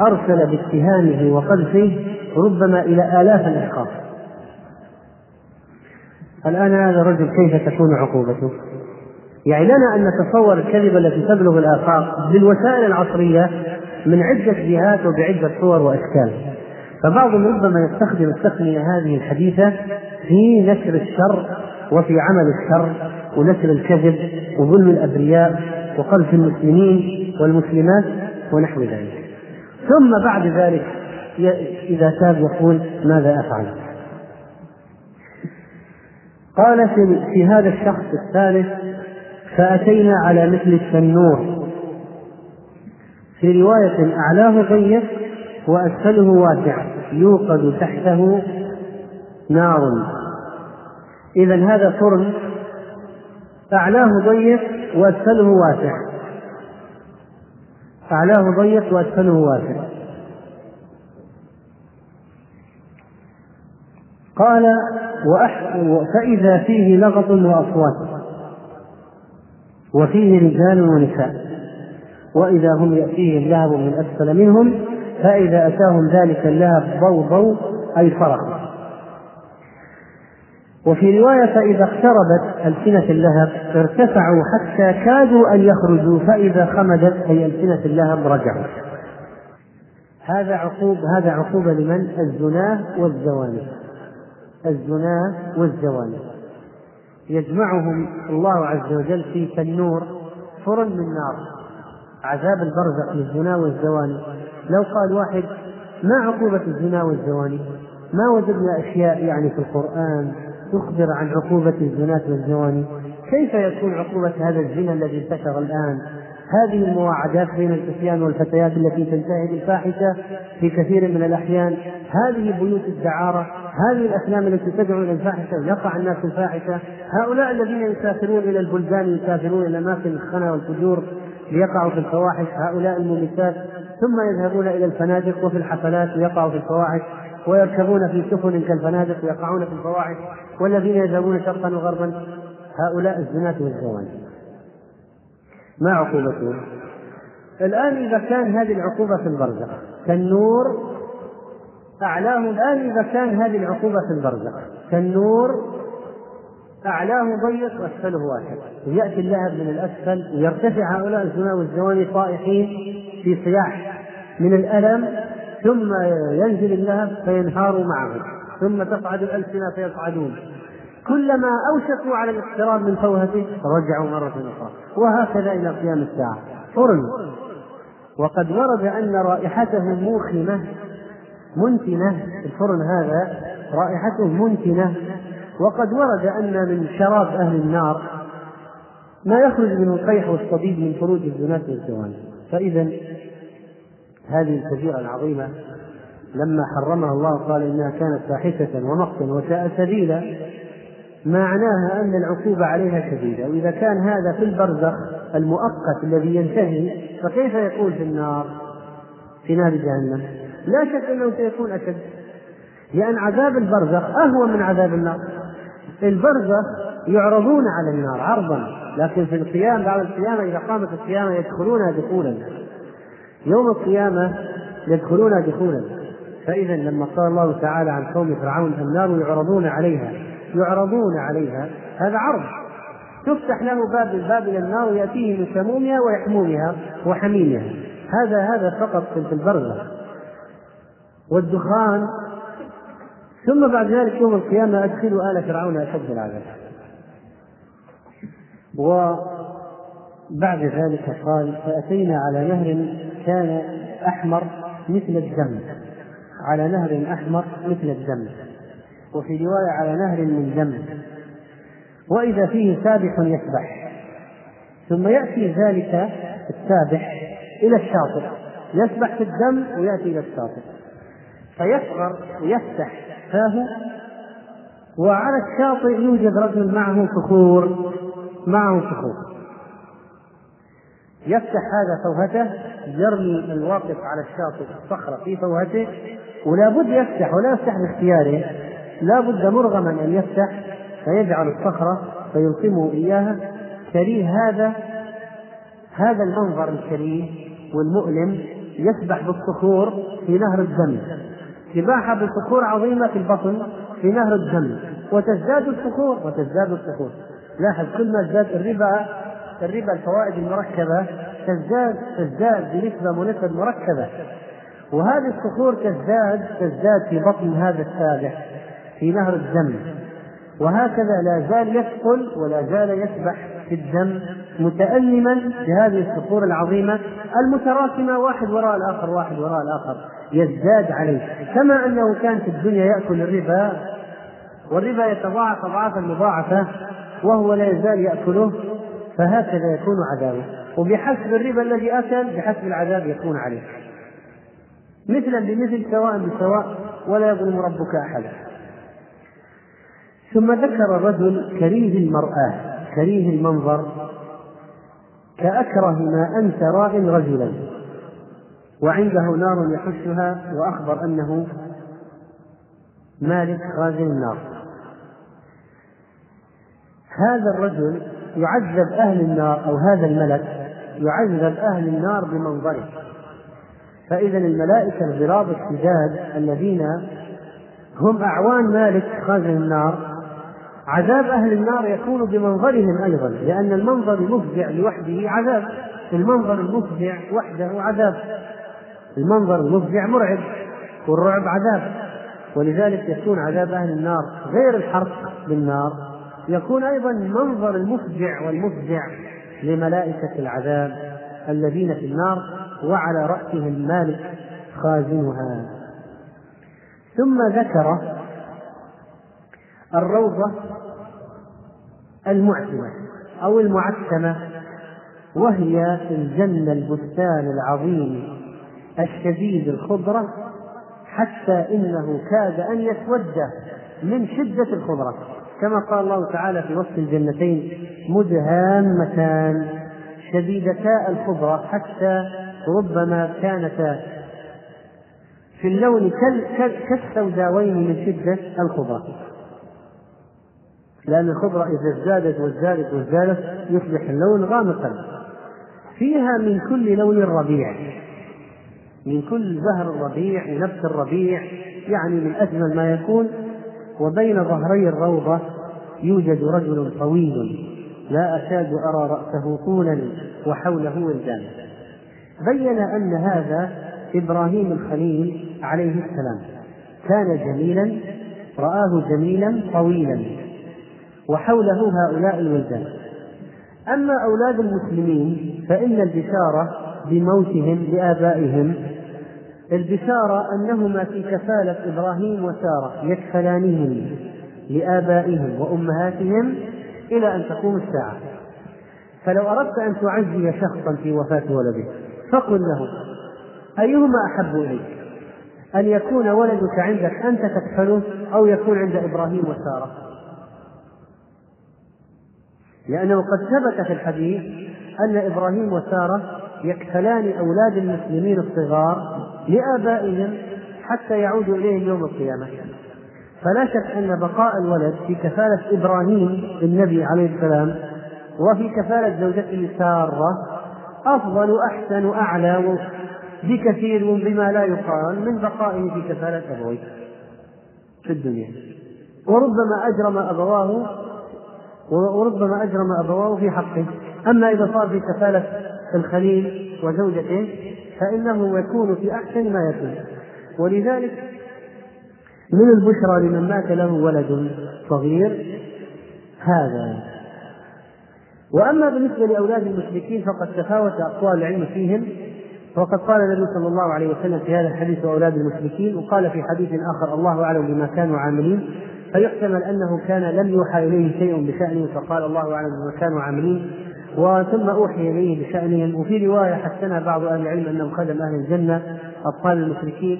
أرسل 0.00 0.46
باتهامه 0.46 1.34
وقذفه 1.34 1.98
ربما 2.36 2.82
إلى 2.82 3.20
آلاف 3.20 3.40
الأشخاص. 3.40 3.88
الآن 6.46 6.72
هذا 6.72 7.00
الرجل 7.00 7.30
كيف 7.36 7.74
تكون 7.74 7.94
عقوبته؟ 7.94 8.50
يعني 9.46 9.64
لنا 9.64 9.94
أن 9.96 10.04
نتصور 10.08 10.58
الكذبة 10.58 10.98
التي 10.98 11.28
تبلغ 11.28 11.58
الآفاق 11.58 12.32
بالوسائل 12.32 12.84
العصرية 12.84 13.50
من 14.06 14.22
عدة 14.22 14.52
جهات 14.52 15.00
وبعدة 15.06 15.50
صور 15.60 15.82
وأشكال. 15.82 16.32
فبعضهم 17.02 17.46
ربما 17.46 17.88
يستخدم 17.90 18.28
التقنية 18.28 18.80
هذه 18.80 19.16
الحديثة 19.16 19.72
في 20.28 20.60
نشر 20.60 20.94
الشر 20.94 21.46
وفي 21.92 22.14
عمل 22.20 22.52
الشر 22.54 22.92
ونشر 23.36 23.70
الكذب 23.70 24.16
وظلم 24.58 24.90
الأبرياء 24.90 25.62
وقذف 25.98 26.34
المسلمين 26.34 27.32
والمسلمات 27.40 28.04
ونحو 28.52 28.80
ذلك. 28.80 29.24
ثم 29.88 30.24
بعد 30.24 30.46
ذلك 30.46 30.84
إذا 31.88 32.12
تاب 32.20 32.36
يقول 32.36 32.80
ماذا 33.04 33.40
أفعل؟ 33.40 33.66
قال 36.56 36.88
في, 36.88 37.20
في 37.32 37.46
هذا 37.46 37.68
الشخص 37.68 38.04
الثالث 38.26 38.66
فأتينا 39.56 40.14
على 40.24 40.46
مثل 40.46 40.80
التنور 40.82 41.64
في 43.40 43.62
رواية 43.62 44.16
أعلاه 44.16 44.62
ضيق 44.62 45.02
وأسفله 45.68 46.30
واسع 46.30 46.84
يوقد 47.12 47.76
تحته 47.80 48.42
نار. 49.50 49.80
إذا 51.36 51.54
هذا 51.54 51.90
فرن 51.90 52.32
أعلاه 53.72 54.10
ضيق 54.26 54.60
وأسفله 54.96 55.48
واسع 55.48 55.92
أعلاه 58.12 58.44
ضيق 58.58 58.94
وأسفله 58.94 59.32
واسع 59.32 59.93
قال 64.36 64.62
فإذا 66.14 66.58
فيه 66.58 66.96
لغط 66.96 67.30
وأصوات 67.30 68.24
وفيه 69.94 70.38
رجال 70.38 70.88
ونساء 70.88 71.44
وإذا 72.34 72.68
هم 72.78 72.92
يأتيهم 72.92 73.50
لهب 73.50 73.70
من 73.70 73.94
أسفل 73.94 74.36
منهم 74.36 74.74
فإذا 75.22 75.66
أتاهم 75.66 76.08
ذلك 76.12 76.46
اللهب 76.46 77.00
ضوضوا 77.00 77.54
أي 77.98 78.10
صرخوا 78.10 78.64
وفي 80.86 81.20
رواية 81.20 81.54
فإذا 81.54 81.84
اقتربت 81.84 82.66
ألسنة 82.66 83.10
اللهب 83.10 83.48
ارتفعوا 83.74 84.42
حتى 84.54 85.04
كادوا 85.04 85.54
أن 85.54 85.60
يخرجوا 85.60 86.18
فإذا 86.18 86.66
خمدت 86.66 87.26
أي 87.28 87.46
ألسنة 87.46 87.84
اللهب 87.84 88.26
رجعوا. 88.26 88.64
هذا 90.24 90.54
عقوب 90.54 90.96
هذا 91.16 91.30
عقوبة 91.30 91.72
لمن؟ 91.72 92.08
الزناة 92.18 92.80
والزواني 92.98 93.62
الزنا 94.66 95.34
والزواني 95.56 96.18
يجمعهم 97.30 98.08
الله 98.30 98.66
عز 98.66 98.92
وجل 98.92 99.24
في 99.32 99.46
تنور 99.56 100.02
فرن 100.66 100.88
من 100.88 101.06
نار. 101.14 101.54
عذاب 102.24 102.58
البرزخ 102.62 103.12
للزنا 103.14 103.56
والزواني 103.56 104.18
لو 104.70 104.82
قال 104.82 105.12
واحد 105.12 105.44
ما 106.02 106.16
عقوبة 106.16 106.62
الزنا 106.66 107.02
والزواني 107.02 107.60
ما 108.12 108.28
وجدنا 108.34 108.78
أشياء 108.78 109.24
يعني 109.24 109.50
في 109.50 109.58
القرآن 109.58 110.32
تخبر 110.72 111.12
عن 111.12 111.28
عقوبة 111.28 111.74
الزنا 111.80 112.20
والزواني 112.28 112.84
كيف 113.30 113.54
يكون 113.54 113.94
عقوبة 113.94 114.32
هذا 114.48 114.60
الزنا 114.60 114.92
الذي 114.92 115.18
انتشر 115.18 115.58
الآن؟ 115.58 115.98
هذه 116.50 116.84
المواعدات 116.84 117.48
بين 117.56 117.72
الفتيان 117.72 118.22
والفتيات 118.22 118.72
التي 118.72 119.04
تنتهي 119.04 119.46
بالفاحشة 119.50 120.16
في 120.60 120.70
كثير 120.70 121.08
من 121.08 121.22
الأحيان. 121.22 121.76
هذه 122.10 122.58
بيوت 122.60 122.84
الدعارة 122.84 123.46
هذه 123.74 124.06
الأفلام 124.06 124.46
التي 124.46 124.70
تدعو 124.70 125.02
إلى 125.02 125.12
الفاحشة 125.12 125.56
ويقع 125.56 125.96
الناس 125.96 126.16
في 126.16 126.24
الفاحشة. 126.24 126.80
هؤلاء 127.22 127.50
الذين 127.50 127.82
يسافرون 127.82 128.38
إلى 128.38 128.58
البلدان 128.58 129.06
يسافرون 129.06 129.66
إلى 129.66 129.78
أماكن 129.78 130.10
الخنا 130.10 130.52
والفجور 130.52 131.02
ليقعوا 131.52 131.90
في 131.90 131.98
الفواحش 131.98 132.46
هؤلاء 132.52 132.96
المميتات. 132.96 133.54
ثم 134.00 134.20
يذهبون 134.30 134.66
إلى 134.66 134.84
الفنادق 134.84 135.44
وفي 135.44 135.56
الحفلات 135.56 136.08
ليقعوا 136.16 136.50
في 136.50 136.56
الفواحش 136.56 137.00
ويركبون 137.46 138.08
في 138.08 138.24
سفن 138.30 138.60
كالفنادق 138.60 139.24
ويقعون 139.24 139.64
في 139.64 139.72
الفواحش 139.72 140.16
والذين 140.60 140.96
يذهبون 140.96 141.40
شرقا 141.40 141.68
وغربا. 141.68 142.12
هؤلاء 142.78 143.18
الزناة 143.18 143.54
والزواني 143.60 144.08
ما 145.80 145.92
عقوبته 145.92 146.54
الآن 147.60 147.96
إذا 147.96 148.18
كان 148.18 148.56
هذه 148.56 148.72
العقوبة 148.72 149.16
في 149.16 149.26
البرزخ 149.26 149.68
كالنور 150.06 150.94
أعلاه 152.04 152.38
الآن 152.38 152.90
إذا 152.90 153.02
كان 153.02 153.42
هذه 153.42 153.56
العقوبة 153.56 153.98
في 154.08 154.14
البرزخ. 154.18 154.52
كالنور 154.90 155.74
أعلاه 156.86 157.24
ضيق 157.46 157.80
وأسفله 157.80 158.18
واسع 158.18 158.62
ويأتي 158.86 159.20
اللهب 159.20 159.52
من 159.52 159.68
الأسفل 159.68 160.36
ويرتفع 160.36 160.96
هؤلاء 160.96 161.22
الزنا 161.22 161.54
والزواني 161.54 162.04
طائحين 162.04 162.66
في 163.22 163.44
صياح 163.44 164.00
من 164.40 164.54
الألم 164.54 165.08
ثم 165.64 165.92
ينزل 166.32 166.72
اللهب 166.72 167.16
فينهار 167.24 167.84
معه 167.84 168.10
ثم 168.60 168.82
تصعد 168.82 169.22
الألسنة 169.22 169.70
فيصعدون. 169.74 170.36
كلما 171.06 171.48
أوشكوا 171.74 172.16
على 172.16 172.30
الاقتراب 172.30 172.80
من 172.80 172.96
توهته 172.96 173.46
رجعوا 173.76 174.10
مرة 174.10 174.28
أخرى. 174.28 174.70
وهكذا 174.96 175.52
إلى 175.52 175.68
قيام 175.68 175.98
الساعة. 175.98 176.38
فرن 176.74 177.02
وقد 178.18 178.50
ورد 178.50 178.86
أن 178.86 179.16
رائحته 179.16 179.84
موخمة 179.84 180.60
منتنة 181.56 182.24
الفرن 182.44 182.80
هذا 182.82 183.40
رائحته 183.72 184.26
منتنة. 184.26 184.94
وقد 185.60 185.92
ورد 185.92 186.26
أن 186.26 186.68
من 186.68 186.86
شراب 186.98 187.26
أهل 187.26 187.56
النار 187.56 188.02
ما 189.26 189.38
يخرج 189.40 189.72
من 189.78 189.88
القيح 189.88 190.28
والصديد 190.28 190.78
من 190.78 190.92
فروج 191.00 191.22
الزناة 191.22 191.62
والزوان 191.68 192.12
فإذا 192.52 192.82
هذه 194.28 194.62
الكبيرة 194.64 194.98
العظيمة 194.98 195.48
لما 196.34 196.62
حرمها 196.76 197.12
الله 197.12 197.38
قال 197.38 197.62
إنها 197.62 197.90
كانت 197.90 198.22
فاحشة 198.28 198.84
ومقتا 198.84 199.24
وساء 199.24 199.70
سبيلا 199.76 200.22
معناها 201.26 202.00
أن 202.00 202.12
العقوبة 202.14 202.64
عليها 202.64 203.10
شديدة. 203.10 203.48
وإذا 203.48 203.70
كان 203.70 203.98
هذا 203.98 204.32
في 204.36 204.44
البرزخ 204.44 204.94
المؤقت 205.34 206.04
الذي 206.04 206.34
ينتهي 206.34 206.90
فكيف 207.22 207.54
يكون 207.54 207.92
في 207.92 208.02
النار؟ 208.02 208.46
في 209.46 209.56
نار 209.56 209.70
جهنم. 209.70 210.43
لا 210.66 210.84
شك 210.84 211.10
أنه 211.10 211.30
سيكون 211.36 211.72
أشد. 211.72 211.96
لأن 212.94 213.18
عذاب 213.18 213.56
البرزخ 213.56 214.04
أهون 214.16 214.52
من 214.52 214.62
عذاب 214.62 214.94
النار. 214.94 215.18
في 216.00 216.08
البرزخ 216.08 216.64
يعرضون 217.08 217.64
على 217.78 217.90
النار 217.90 218.20
عرضا. 218.20 218.66
لكن 218.96 219.26
في 219.26 219.36
القيام 219.36 219.82
بعد 219.82 220.00
القيامة 220.00 220.42
إذا 220.42 220.58
قامت 220.58 220.92
القيامة 220.92 221.34
يدخلونها 221.34 221.92
دخولا. 221.92 222.34
يوم 223.46 223.68
القيامة 223.68 224.34
يدخلونها 224.88 225.40
دخولا. 225.40 225.84
فإذا 226.46 226.76
لما 226.76 227.04
قال 227.04 227.26
الله 227.26 227.58
تعالى 227.60 227.90
عن 227.90 228.04
قوم 228.04 228.36
فرعون 228.42 228.72
النار 228.72 229.20
يعرضون 229.20 229.66
عليها 229.66 230.12
يعرضون 230.54 231.18
عليها 231.18 231.68
هذا 231.98 232.18
عرض. 232.18 232.42
تفتح 233.26 233.62
له 233.62 233.92
باب 233.92 234.14
الباب 234.14 234.42
إلى 234.42 234.58
النار 234.58 234.88
وياتيه 234.88 235.38
من 235.38 235.46
سمومها 235.54 235.98
ويحمومها 236.00 236.74
وحميمها. 237.06 237.72
هذا 238.08 238.40
هذا 238.40 238.76
فقط 238.80 239.04
في 239.28 239.32
البرزخ. 239.32 240.03
والدخان. 241.30 242.08
ثم 243.46 243.72
بعد 243.72 243.90
ذلك 243.90 244.20
يوم 244.20 244.34
القيامة 244.34 244.84
أدخلوا 244.84 245.30
آل 245.30 245.42
فرعون 245.42 245.76
أشد 245.76 246.10
العذاب. 246.10 246.42
وبعد 248.78 250.58
ذلك 250.64 251.16
قال 251.24 251.58
فأتينا 251.66 252.20
على 252.26 252.48
نهر 252.48 252.96
كان 253.26 253.62
أحمر 254.06 254.42
مثل 254.88 255.08
الدم. 255.08 255.60
على 256.48 256.68
نهر 256.68 257.12
أحمر 257.12 257.44
مثل 257.66 257.90
الدم. 257.90 258.28
وفي 259.14 259.36
رواية 259.36 259.70
على 259.78 259.96
نهر 259.96 260.20
من 260.20 260.54
دم. 260.56 260.82
وإذا 262.10 262.46
فيه 262.46 262.84
سابح 262.84 263.18
يسبح. 263.18 263.90
ثم 264.88 265.08
يأتي 265.08 265.52
ذلك 265.52 266.08
السابح 266.50 267.12
إلى 267.62 267.76
الشاطئ. 267.76 268.28
يسبح 268.74 269.16
في 269.16 269.22
الدم 269.22 269.80
ويأتي 269.80 270.02
إلى 270.02 270.18
الشاطئ. 270.18 270.73
فيصغر 271.58 272.16
ويفتح. 272.42 272.92
فاه 273.32 273.68
وعلى 274.98 275.36
الشاطئ 275.36 276.00
يوجد 276.00 276.38
رجل 276.38 276.74
معه 276.74 277.08
صخور 277.16 277.92
معه 278.46 278.80
صخور 278.80 279.34
يفتح 281.26 281.60
هذا 281.74 282.02
فوهته 282.04 282.50
يرمي 282.86 283.52
الواقف 283.52 283.96
على 283.96 284.20
الشاطئ 284.20 284.64
الصخرة 284.84 285.24
في 285.24 285.36
فوهته 285.36 285.88
ولا 286.46 286.68
بد 286.68 286.88
يفتح 286.88 287.34
ولا 287.34 287.52
يفتح 287.52 287.74
باختياره. 287.76 288.44
لا 289.02 289.20
بد 289.20 289.46
مرغما 289.46 289.90
أن 289.90 290.12
يفتح 290.12 290.48
فيجعل 291.04 291.48
الصخرة 291.48 292.02
فيلقمه 292.32 292.92
إياها. 292.92 293.36
كريه 293.92 294.28
هذا 294.28 294.72
هذا 295.94 296.22
المنظر 296.22 296.68
الكريه 296.68 297.24
والمؤلم 297.74 298.40
يسبح 298.78 299.26
بالصخور 299.26 299.92
في 300.26 300.38
نهر 300.38 300.60
الدم. 300.60 300.98
سباحة 301.74 302.14
بصخور 302.14 302.64
عظيمة 302.64 303.08
في 303.08 303.18
البطن 303.18 303.62
في 304.00 304.06
نهر 304.06 304.34
الدم 304.34 304.78
وتزداد 305.12 305.68
الصخور 305.68 306.26
وتزداد 306.26 306.70
الصخور. 306.70 307.10
لاحظ 307.60 307.86
كل 307.96 308.12
ما 308.12 308.20
ازداد 308.20 308.46
الربا 308.46 309.06
الربا 309.62 309.92
الفوائد 309.92 310.34
المركبة 310.34 311.06
تزداد 311.46 311.96
تزداد 312.18 312.72
بنسبة 312.72 313.12
منسب 313.12 313.52
مركبة. 313.56 314.08
وهذه 314.92 315.34
الصخور 315.38 315.74
تزداد 315.74 316.40
تزداد 316.60 317.02
في 317.10 317.18
بطن 317.18 317.52
هذا 317.52 317.82
السابح 317.82 318.46
في 319.00 319.12
نهر 319.12 319.34
الدم. 319.34 319.74
وهكذا 320.60 321.22
لا 321.24 321.46
زال 321.50 321.76
يثقل 321.76 322.32
ولا 322.36 322.62
زال 322.62 322.90
يسبح 322.90 323.48
في 323.68 323.74
الدم 323.74 324.20
متألما 324.58 325.34
بهذه 325.66 326.10
الصخور 326.10 326.44
العظيمة 326.44 326.98
المتراكمة 327.44 328.18
واحد 328.18 328.50
وراء 328.50 328.76
الآخر 328.76 329.10
واحد 329.10 329.38
وراء 329.38 329.62
الآخر. 329.62 329.96
يزداد 330.34 330.92
عليه. 330.92 331.54
كما 331.54 331.86
أنه 331.86 332.14
كان 332.22 332.38
في 332.38 332.48
الدنيا 332.48 332.84
يأكل 332.84 333.22
الربا 333.22 333.72
والربا 334.70 335.06
يتضاعف 335.06 335.64
أضعافا 335.64 336.00
مضاعفة 336.00 336.66
وهو 337.24 337.54
لا 337.54 337.66
يزال 337.66 337.98
يأكله 337.98 338.52
فهكذا 339.18 339.74
يكون 339.80 339.96
عذابه. 340.12 340.44
وبحسب 340.76 341.34
الربا 341.34 341.62
الذي 341.62 341.98
أكل 341.98 342.36
بحسب 342.36 342.66
العذاب 342.66 343.06
يكون 343.06 343.36
عليه. 343.36 343.62
مثلا 345.08 345.40
بمثل 345.40 345.86
سواء 345.90 346.18
بسواء 346.18 346.76
ولا 347.08 347.30
يظلم 347.30 347.58
ربك 347.58 347.94
أحدا 348.06 348.30
ثم 350.34 350.52
ذكر 350.52 350.96
الرجل 350.96 351.56
كريه 351.60 351.98
المرآة 351.98 352.54
كريه 352.94 353.30
المنظر 353.30 354.10
كأكره 355.38 355.98
ما 355.98 356.28
أنت 356.42 356.62
راء 356.74 357.04
رجلا. 357.04 357.52
وعنده 358.82 359.36
نار 359.36 359.70
يحشها 359.72 360.52
وأخبر 360.54 361.04
أنه 361.04 361.46
مالك 363.20 363.60
خازن 363.76 364.02
النار. 364.02 364.38
هذا 367.18 367.50
الرجل 367.54 368.02
يعذب 368.36 368.92
أهل 368.92 369.20
النار 369.20 369.64
أو 369.66 369.76
هذا 369.76 370.06
الملك 370.06 370.70
يعذب 370.96 371.56
أهل 371.58 371.88
النار 371.88 372.24
بمنظره. 372.24 372.88
فإذا 374.10 374.38
الملائكة 374.38 375.04
الغراب 375.04 375.46
الشداد 375.50 376.36
الذين 376.36 376.86
هم 378.00 378.22
أعوان 378.22 378.64
مالك 378.64 379.22
خازن 379.26 379.50
النار 379.50 380.14
عذاب 380.86 381.24
أهل 381.24 381.52
النار 381.52 381.84
يكون 381.84 382.26
بمنظرهم 382.26 383.02
أيضا 383.02 383.28
لأن 383.28 383.72
المنظر 383.72 384.14
المفزع 384.14 384.70
لوحده 384.70 385.30
عذاب. 385.30 385.64
المنظر 386.12 386.54
المفزع 386.54 387.16
وحده 387.32 387.82
عذاب. 387.82 388.14
المنظر 389.16 389.60
المفزع 389.60 390.06
مرعب 390.06 390.38
والرعب 391.08 391.42
عذاب. 391.48 391.92
ولذلك 392.56 393.08
يكون 393.08 393.38
عذاب 393.38 393.72
أهل 393.72 393.90
النار 393.90 394.22
غير 394.46 394.76
الحرق 394.76 395.46
بالنار. 395.48 395.92
يكون 396.48 396.84
أيضا 396.84 397.12
منظر 397.12 397.76
المفجع 397.76 398.46
والمفزع 398.46 399.00
لملائكة 399.62 400.38
العذاب 400.38 401.18
الذين 401.48 401.94
في 401.94 402.06
النار 402.06 402.38
وعلى 402.84 403.26
رأسهم 403.26 403.86
مالك 403.86 404.20
خازنها. 404.82 405.70
ثم 407.16 407.38
ذكر 407.48 408.14
الروضة 409.94 410.52
المعتمة 412.26 412.90
أو 413.42 413.60
المعتمة 413.60 414.36
وهي 415.36 416.00
الجنة 416.10 416.72
البستان 416.72 417.50
العظيم. 417.50 418.43
الشديد 418.98 419.68
الخضرة 419.68 420.28
حتى 421.06 421.74
إنه 421.74 422.20
كاد 422.30 422.60
أن 422.60 422.80
يسود 422.80 423.34
من 424.02 424.26
شدة 424.26 424.72
الخضرة. 424.72 425.14
كما 425.60 425.80
قال 425.90 425.98
الله 426.04 426.32
تعالى 426.32 426.62
في 426.62 426.76
وصف 426.76 426.98
الجنتين 426.98 427.72
مدهامتان 428.08 429.68
شديدتا 430.32 431.08
الخضرة 431.08 431.66
حتى 431.66 432.24
ربما 432.78 433.34
كانتا 433.42 434.00
في 435.60 435.68
اللون 435.68 436.12
كالسوداوين 436.88 437.76
من 437.76 438.06
شدة 438.06 438.62
الخضرة. 438.62 439.02
لأن 441.08 441.28
الخضرة 441.28 441.64
إذا 441.64 442.00
ازدادت 442.00 442.40
وازدادت 442.40 442.92
وازدادت 442.92 443.70
يصبح 443.70 444.00
اللون 444.00 444.44
غامقا. 444.44 444.90
فيها 445.98 446.38
من 446.40 446.60
كل 446.68 446.96
لون 446.96 447.22
ربيع. 447.22 447.74
من 449.06 449.22
كل 449.22 449.60
زهر 449.60 449.90
الربيع 449.90 450.44
ونفس 450.48 450.84
الربيع 450.84 451.42
يعني 451.88 452.14
من 452.14 452.34
أجمل 452.34 452.76
ما 452.76 452.92
يكون 452.92 453.28
وبين 454.00 454.44
ظهري 454.44 454.88
الروضة 454.88 455.40
يوجد 456.02 456.44
رجل 456.44 456.98
طويل 456.98 457.58
لا 458.10 458.36
أكاد 458.36 458.66
أرى 458.66 459.10
رأسه 459.10 459.64
طولا 459.64 459.98
وحوله 460.46 461.04
ولدان. 461.04 461.42
بين 462.46 462.78
أن 462.78 463.14
هذا 463.14 463.70
إبراهيم 464.14 464.72
الخليل 464.72 465.58
عليه 465.62 465.90
السلام. 465.90 466.40
كان 467.08 467.36
جميلا 467.36 467.92
رآه 468.58 469.08
جميلا 469.08 469.62
طويلا 469.72 470.22
وحوله 471.28 471.92
هؤلاء 472.06 472.38
الولدان. 472.38 472.84
أما 473.88 474.14
أولاد 474.24 474.60
المسلمين 474.60 475.64
فإن 475.68 476.00
البشارة 476.00 476.68
بموتهم 477.10 477.86
لآبائهم 477.92 478.74
البشارة 479.72 480.54
أنهما 480.54 481.04
في 481.04 481.22
كفالة 481.22 481.94
إبراهيم 481.94 482.44
وسارة 482.44 482.92
يكفلانهم 483.02 484.16
لآبائهم 484.70 485.60
وأمهاتهم 485.60 486.54
إلى 487.12 487.34
أن 487.34 487.44
تقوم 487.48 487.76
الساعة. 487.76 488.16
فلو 489.24 489.48
أردت 489.48 489.78
أن 489.78 489.94
تعزي 490.00 490.52
شخصا 490.60 490.96
في 491.02 491.12
وفاة 491.12 491.42
ولده 491.52 491.84
فقل 492.32 492.60
له 492.60 492.88
أيهما 493.78 494.18
أحب 494.26 494.54
إليك؟ 494.54 494.94
أن 495.74 495.86
يكون 495.86 496.28
ولدك 496.28 496.78
عندك 496.78 497.12
أنت 497.24 497.40
تكفله 497.40 498.02
أو 498.34 498.46
يكون 498.46 498.78
عند 498.78 498.96
إبراهيم 498.96 499.40
وسارة؟ 499.40 499.90
لأنه 502.88 503.16
قد 503.16 503.38
ثبت 503.50 503.86
في 503.86 503.92
الحديث 503.92 504.42
أن 505.00 505.16
إبراهيم 505.16 505.72
وسارة 505.72 506.22
يكفلان 506.64 507.32
أولاد 507.32 507.76
المسلمين 507.76 508.38
الصغار 508.38 509.23
لآبائهم 509.48 510.34
حتى 510.82 511.18
يعودوا 511.18 511.56
إليهم 511.56 511.88
يوم 511.88 512.04
القيامة. 512.04 512.46
فلا 513.42 513.66
شك 513.66 513.96
أن 513.96 514.20
بقاء 514.20 514.52
الولد 514.64 514.94
في 515.06 515.14
كفالة 515.14 515.62
إبراهيم 515.72 516.58
النبي 516.62 517.04
عليه 517.04 517.34
السلام 517.34 517.74
وفي 518.40 518.68
كفالة 518.68 519.20
زوجته 519.20 519.70
سارة 519.78 520.30
أفضل 521.06 521.50
وأحسن 521.50 522.04
وأعلى 522.04 522.78
بكثير 523.42 524.14
بما 524.14 524.52
لا 524.52 524.64
يقارن 524.64 525.24
من 525.24 525.38
بقائه 525.38 525.90
في 525.94 526.08
كفالة 526.08 526.42
أبويه 526.60 526.78
في 528.04 528.12
الدنيا. 528.12 528.48
وربما 529.26 529.88
أجرم 529.88 530.18
أبواه 530.18 530.86
وربما 531.90 532.62
أجرم 532.62 533.04
أبواه 533.04 533.36
في 533.36 533.50
حقه. 533.50 533.84
أما 534.26 534.50
إذا 534.50 534.70
صار 534.72 534.88
في 534.88 535.00
كفالة 535.00 535.44
الخليل 535.94 536.78
وزوجته 536.82 537.73
فإنه 538.00 538.58
يكون 538.58 538.94
في 538.94 539.12
أحسن 539.12 539.52
ما 539.52 539.60
يكون. 539.70 539.94
ولذلك 540.58 541.12
من 542.52 542.70
البشرى 542.70 543.28
لمن 543.28 543.48
مات 543.48 543.70
له 543.70 543.92
ولد 543.92 544.50
صغير 544.88 545.60
هذا. 546.40 547.02
وأما 548.52 548.90
بالنسبة 548.90 549.26
لأولاد 549.26 549.66
المشركين 549.66 550.24
فقد 550.24 550.52
تفاوت 550.56 550.92
أقوال 550.92 551.38
العلم 551.38 551.66
فيهم. 551.66 552.06
وقد 552.76 552.98
قال 552.98 553.20
النبي 553.20 553.46
صلى 553.54 553.68
الله 553.68 553.82
عليه 553.82 554.08
وسلم 554.08 554.38
في 554.38 554.54
هذا 554.54 554.68
الحديث 554.68 555.04
أولاد 555.04 555.34
المشركين 555.34 555.96
وقال 555.96 556.30
في 556.30 556.42
حديث 556.42 556.68
آخر 556.96 557.14
الله 557.14 557.44
أعلم 557.44 557.66
بما 557.66 557.86
كانوا 557.86 558.18
عاملين 558.18 558.70
فيحتمل 559.12 559.62
أنه 559.62 560.00
كان 560.08 560.22
لم 560.22 560.48
يوحى 560.48 560.86
إليه 560.86 561.18
شيء 561.18 561.46
بشأنه 561.46 561.86
فقال 561.94 562.24
الله 562.24 562.54
أعلم 562.54 562.68
بما 562.68 563.00
كانوا 563.00 563.20
عاملين 563.20 563.70
وثم 564.18 564.68
أوحي 564.68 565.10
إليه 565.10 565.48
بشأنهم 565.48 565.94
وفي 565.94 566.26
رواية 566.26 566.54
حسنها 566.54 567.00
بعض 567.00 567.24
أهل 567.24 567.40
العلم 567.40 567.66
أنهم 567.66 567.90
خدم 567.90 568.22
أهل 568.22 568.34
الجنة 568.44 568.82
أبطال 569.24 569.58
المشركين 569.58 570.18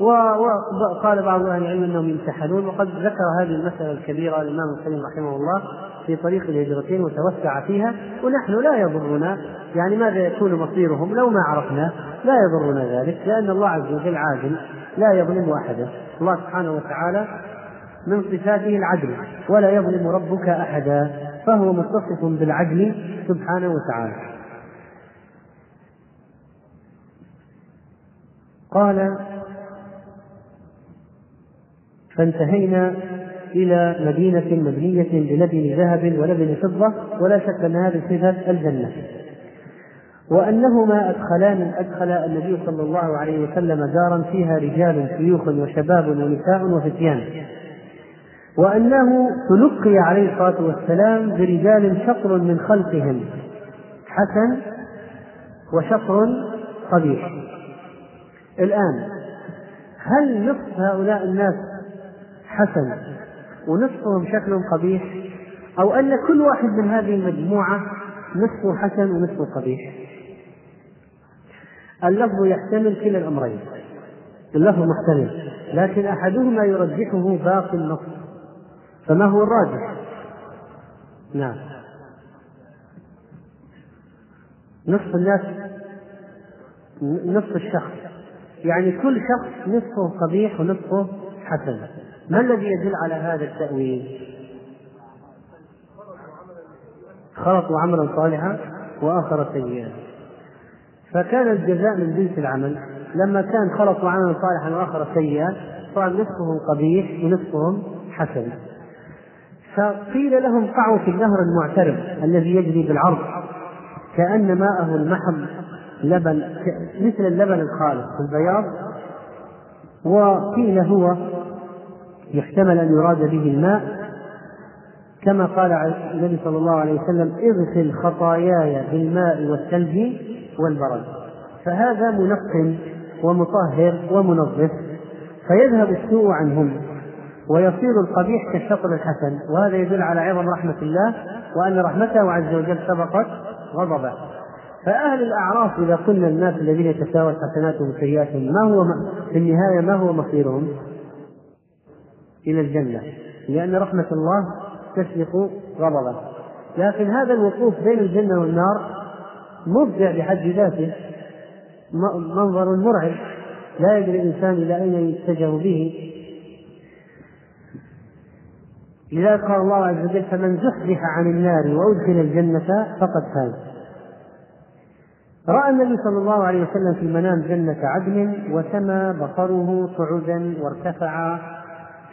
وقال 0.00 1.22
بعض 1.22 1.46
أهل 1.46 1.62
العلم 1.62 1.84
أنهم 1.84 2.08
يمتحنون. 2.08 2.66
وقد 2.66 2.88
ذكر 2.88 3.24
هذه 3.40 3.50
المسألة 3.50 3.92
الكبيرة 3.92 4.42
الإمام 4.42 4.68
القيم 4.78 5.00
رحمه 5.12 5.36
الله 5.36 5.62
في 6.06 6.16
طريق 6.16 6.42
الهجرتين 6.42 7.00
وتوسع 7.04 7.60
فيها. 7.66 7.94
ونحن 8.24 8.52
لا 8.52 8.76
يضرنا 8.76 9.38
يعني 9.74 9.96
ماذا 9.96 10.18
يكون 10.18 10.54
مصيرهم؟ 10.54 11.14
لو 11.14 11.30
ما 11.30 11.40
عرفنا 11.48 11.92
لا 12.24 12.34
يضرنا 12.44 13.00
ذلك 13.00 13.18
لأن 13.26 13.50
الله 13.50 13.68
عز 13.68 13.92
وجل 13.92 14.16
عادل 14.16 14.56
لا 14.98 15.12
يظلم 15.12 15.52
أحدا. 15.52 15.88
الله 16.20 16.36
سبحانه 16.36 16.72
وتعالى 16.72 17.26
من 18.06 18.22
صفاته 18.22 18.76
العدل 18.76 19.16
ولا 19.48 19.70
يظلم 19.70 20.08
ربك 20.08 20.48
أحدا. 20.48 21.10
فهو 21.46 21.72
متصف 21.72 22.24
بالعدل 22.24 22.94
سبحانه 23.28 23.68
وتعالى. 23.68 24.32
قال 28.70 29.18
فانتهينا 32.16 32.94
إلى 33.54 33.96
مدينة 34.00 34.70
مبنية 34.70 35.36
بلبن 35.36 35.74
ذهب 35.76 36.18
ولبن 36.18 36.56
فضة 36.62 36.92
ولا 37.20 37.38
شك 37.38 37.64
أن 37.64 37.76
هذه 37.76 38.00
صفة 38.08 38.50
الجنة. 38.50 38.92
وأنهما 40.30 41.10
أدخلان 41.10 41.72
أدخل 41.78 42.10
النبي 42.10 42.66
صلى 42.66 42.82
الله 42.82 43.18
عليه 43.18 43.38
وسلم 43.38 43.86
دارا 43.86 44.22
فيها 44.32 44.56
رجال 44.56 45.08
شيوخ 45.18 45.48
وشباب 45.48 46.08
ونساء 46.08 46.64
وفتيان. 46.64 47.20
وأنه 48.58 49.30
تلقي 49.48 49.98
عليه 49.98 50.32
الصلاة 50.32 50.62
والسلام 50.62 51.30
برجال 51.30 52.02
شطر 52.06 52.38
من 52.38 52.58
خلقهم 52.58 53.20
حسن 54.06 54.58
وشطر 55.72 56.26
قبيح. 56.92 57.30
الآن 58.58 59.08
هل 59.98 60.50
نصف 60.50 60.80
هؤلاء 60.80 61.24
الناس 61.24 61.54
حسن 62.46 62.92
ونصفهم 63.68 64.26
شكل 64.26 64.60
قبيح؟ 64.72 65.02
أو 65.78 65.94
أن 65.94 66.12
كل 66.28 66.40
واحد 66.40 66.68
من 66.68 66.90
هذه 66.90 67.14
المجموعة 67.14 67.80
نصفه 68.36 68.76
حسن 68.76 69.10
ونصفه 69.10 69.60
قبيح؟ 69.60 69.92
اللفظ 72.04 72.44
يحتمل 72.44 73.00
كلا 73.04 73.18
الأمرين. 73.18 73.60
اللفظ 74.54 74.78
محتمل 74.78 75.52
لكن 75.74 76.06
أحدهما 76.06 76.64
يرجحه 76.64 77.36
باقي 77.44 77.74
النص 77.74 78.21
فما 79.06 79.24
هو 79.24 79.42
الراجح؟ 79.42 79.94
نعم. 81.34 81.56
نصف 84.88 85.14
الناس 85.14 85.40
نصف 87.26 87.56
الشخص. 87.56 87.92
يعني 88.64 88.92
كل 88.92 89.20
شخص 89.20 89.68
نصفه 89.68 90.26
قبيح 90.26 90.60
ونصفه 90.60 91.06
حسن. 91.44 91.80
ما 92.30 92.40
الذي 92.40 92.66
يدل 92.66 92.92
على 93.04 93.14
هذا 93.14 93.44
التأويل؟ 93.44 94.20
خلطوا 97.34 97.80
عملا 97.80 98.16
صالحا 98.16 98.58
وآخر 99.02 99.52
سيئا. 99.52 99.92
فكان 101.12 101.50
الجزاء 101.50 101.96
من 101.96 102.16
جنس 102.16 102.38
العمل. 102.38 102.78
لما 103.14 103.42
كان 103.42 103.78
خلطوا 103.78 104.10
عملا 104.10 104.34
صالحا 104.34 104.76
وآخر 104.76 105.14
سيئا 105.14 105.56
صار 105.94 106.12
نصفهم 106.12 106.58
قبيح 106.68 107.24
ونصفهم 107.24 107.82
حسن. 108.10 108.52
فقيل 109.76 110.42
لهم 110.42 110.66
قعوا 110.66 110.98
في 110.98 111.10
النهر 111.10 111.38
المعترض 111.42 111.96
الذي 112.24 112.54
يجري 112.54 112.88
بالعرض 112.88 113.18
كأن 114.16 114.58
ماءه 114.58 114.94
المحض 114.94 115.46
لبن 116.04 116.42
مثل 117.00 117.26
اللبن 117.26 117.60
الخالص 117.60 118.06
البياض. 118.20 118.64
وقيل 120.04 120.78
هو 120.78 121.16
يحتمل 122.34 122.78
أن 122.78 122.92
يراد 122.92 123.18
به 123.18 123.50
الماء. 123.54 123.82
كما 125.22 125.46
قال 125.46 125.72
النبي 126.14 126.40
صلى 126.44 126.56
الله 126.56 126.76
عليه 126.76 127.00
وسلم 127.00 127.32
اغسل 127.32 127.92
خطاياي 127.92 128.82
بالماء 128.92 129.46
والثلج 129.46 130.12
والبرد 130.58 131.04
فهذا 131.64 132.10
منق 132.10 132.76
ومطهر 133.22 134.00
ومنظف 134.10 134.70
فيذهب 135.48 135.90
السوء 135.90 136.30
عنهم. 136.30 136.91
ويصير 137.50 138.00
القبيح 138.00 138.52
كالشطر 138.52 138.94
الحسن 138.94 139.52
وهذا 139.54 139.76
يدل 139.76 140.02
على 140.02 140.20
عظم 140.20 140.48
رحمة 140.48 140.82
الله 140.82 141.14
وأن 141.56 141.80
رحمته 141.80 142.32
عز 142.32 142.54
وجل 142.54 142.78
سبقت 142.88 143.26
غضبه. 143.74 144.12
فأهل 144.86 145.22
الأعراف 145.22 145.78
إذا 145.78 145.96
قلنا 145.96 146.28
الناس 146.28 146.54
الذين 146.54 146.86
يتساوت 146.86 147.36
حسناتهم 147.36 147.90
وسيئاتهم 147.90 148.52
ما 148.52 148.74
هو 148.74 148.84
في 149.32 149.38
النهاية 149.38 149.80
ما 149.80 149.94
هو 149.94 150.12
مصيرهم؟ 150.12 150.68
إلى 152.46 152.60
الجنة 152.60 153.02
لأن 153.48 153.76
رحمة 153.76 154.06
الله 154.12 154.46
تسبق 154.96 155.36
غضبه. 155.78 156.20
لكن 156.78 157.10
هذا 157.10 157.34
الوقوف 157.34 157.74
بين 157.84 157.98
الجنة 157.98 158.40
والنار 158.40 158.80
مبدع 159.66 160.16
بحد 160.16 160.46
ذاته 160.46 160.92
منظر 162.36 162.76
مرعب 162.76 163.12
لا 163.80 163.98
يدري 163.98 164.22
الإنسان 164.22 164.50
إلى 164.50 164.76
أين 164.76 164.94
يتجه 164.94 165.50
به. 165.50 166.11
لذلك 169.12 169.40
قال 169.44 169.60
الله 169.60 169.86
عز 169.86 170.04
وجل 170.04 170.24
فمن 170.30 170.56
زحزح 170.56 171.00
عن 171.16 171.26
النار 171.26 171.66
وأدخل 171.66 172.20
الجنة 172.20 172.96
فقد 173.00 173.22
فاز. 173.34 173.72
رأى 175.48 175.70
النبي 175.70 175.96
صلى 176.04 176.18
الله 176.18 176.44
عليه 176.44 176.62
وسلم 176.62 176.94
في 176.94 177.02
المنام 177.02 177.40
جنة 177.40 177.76
عدن 177.82 178.34
وسمى 178.50 179.14
بصره 179.20 179.88
صعودا 179.96 180.54
وارتفع 180.62 181.38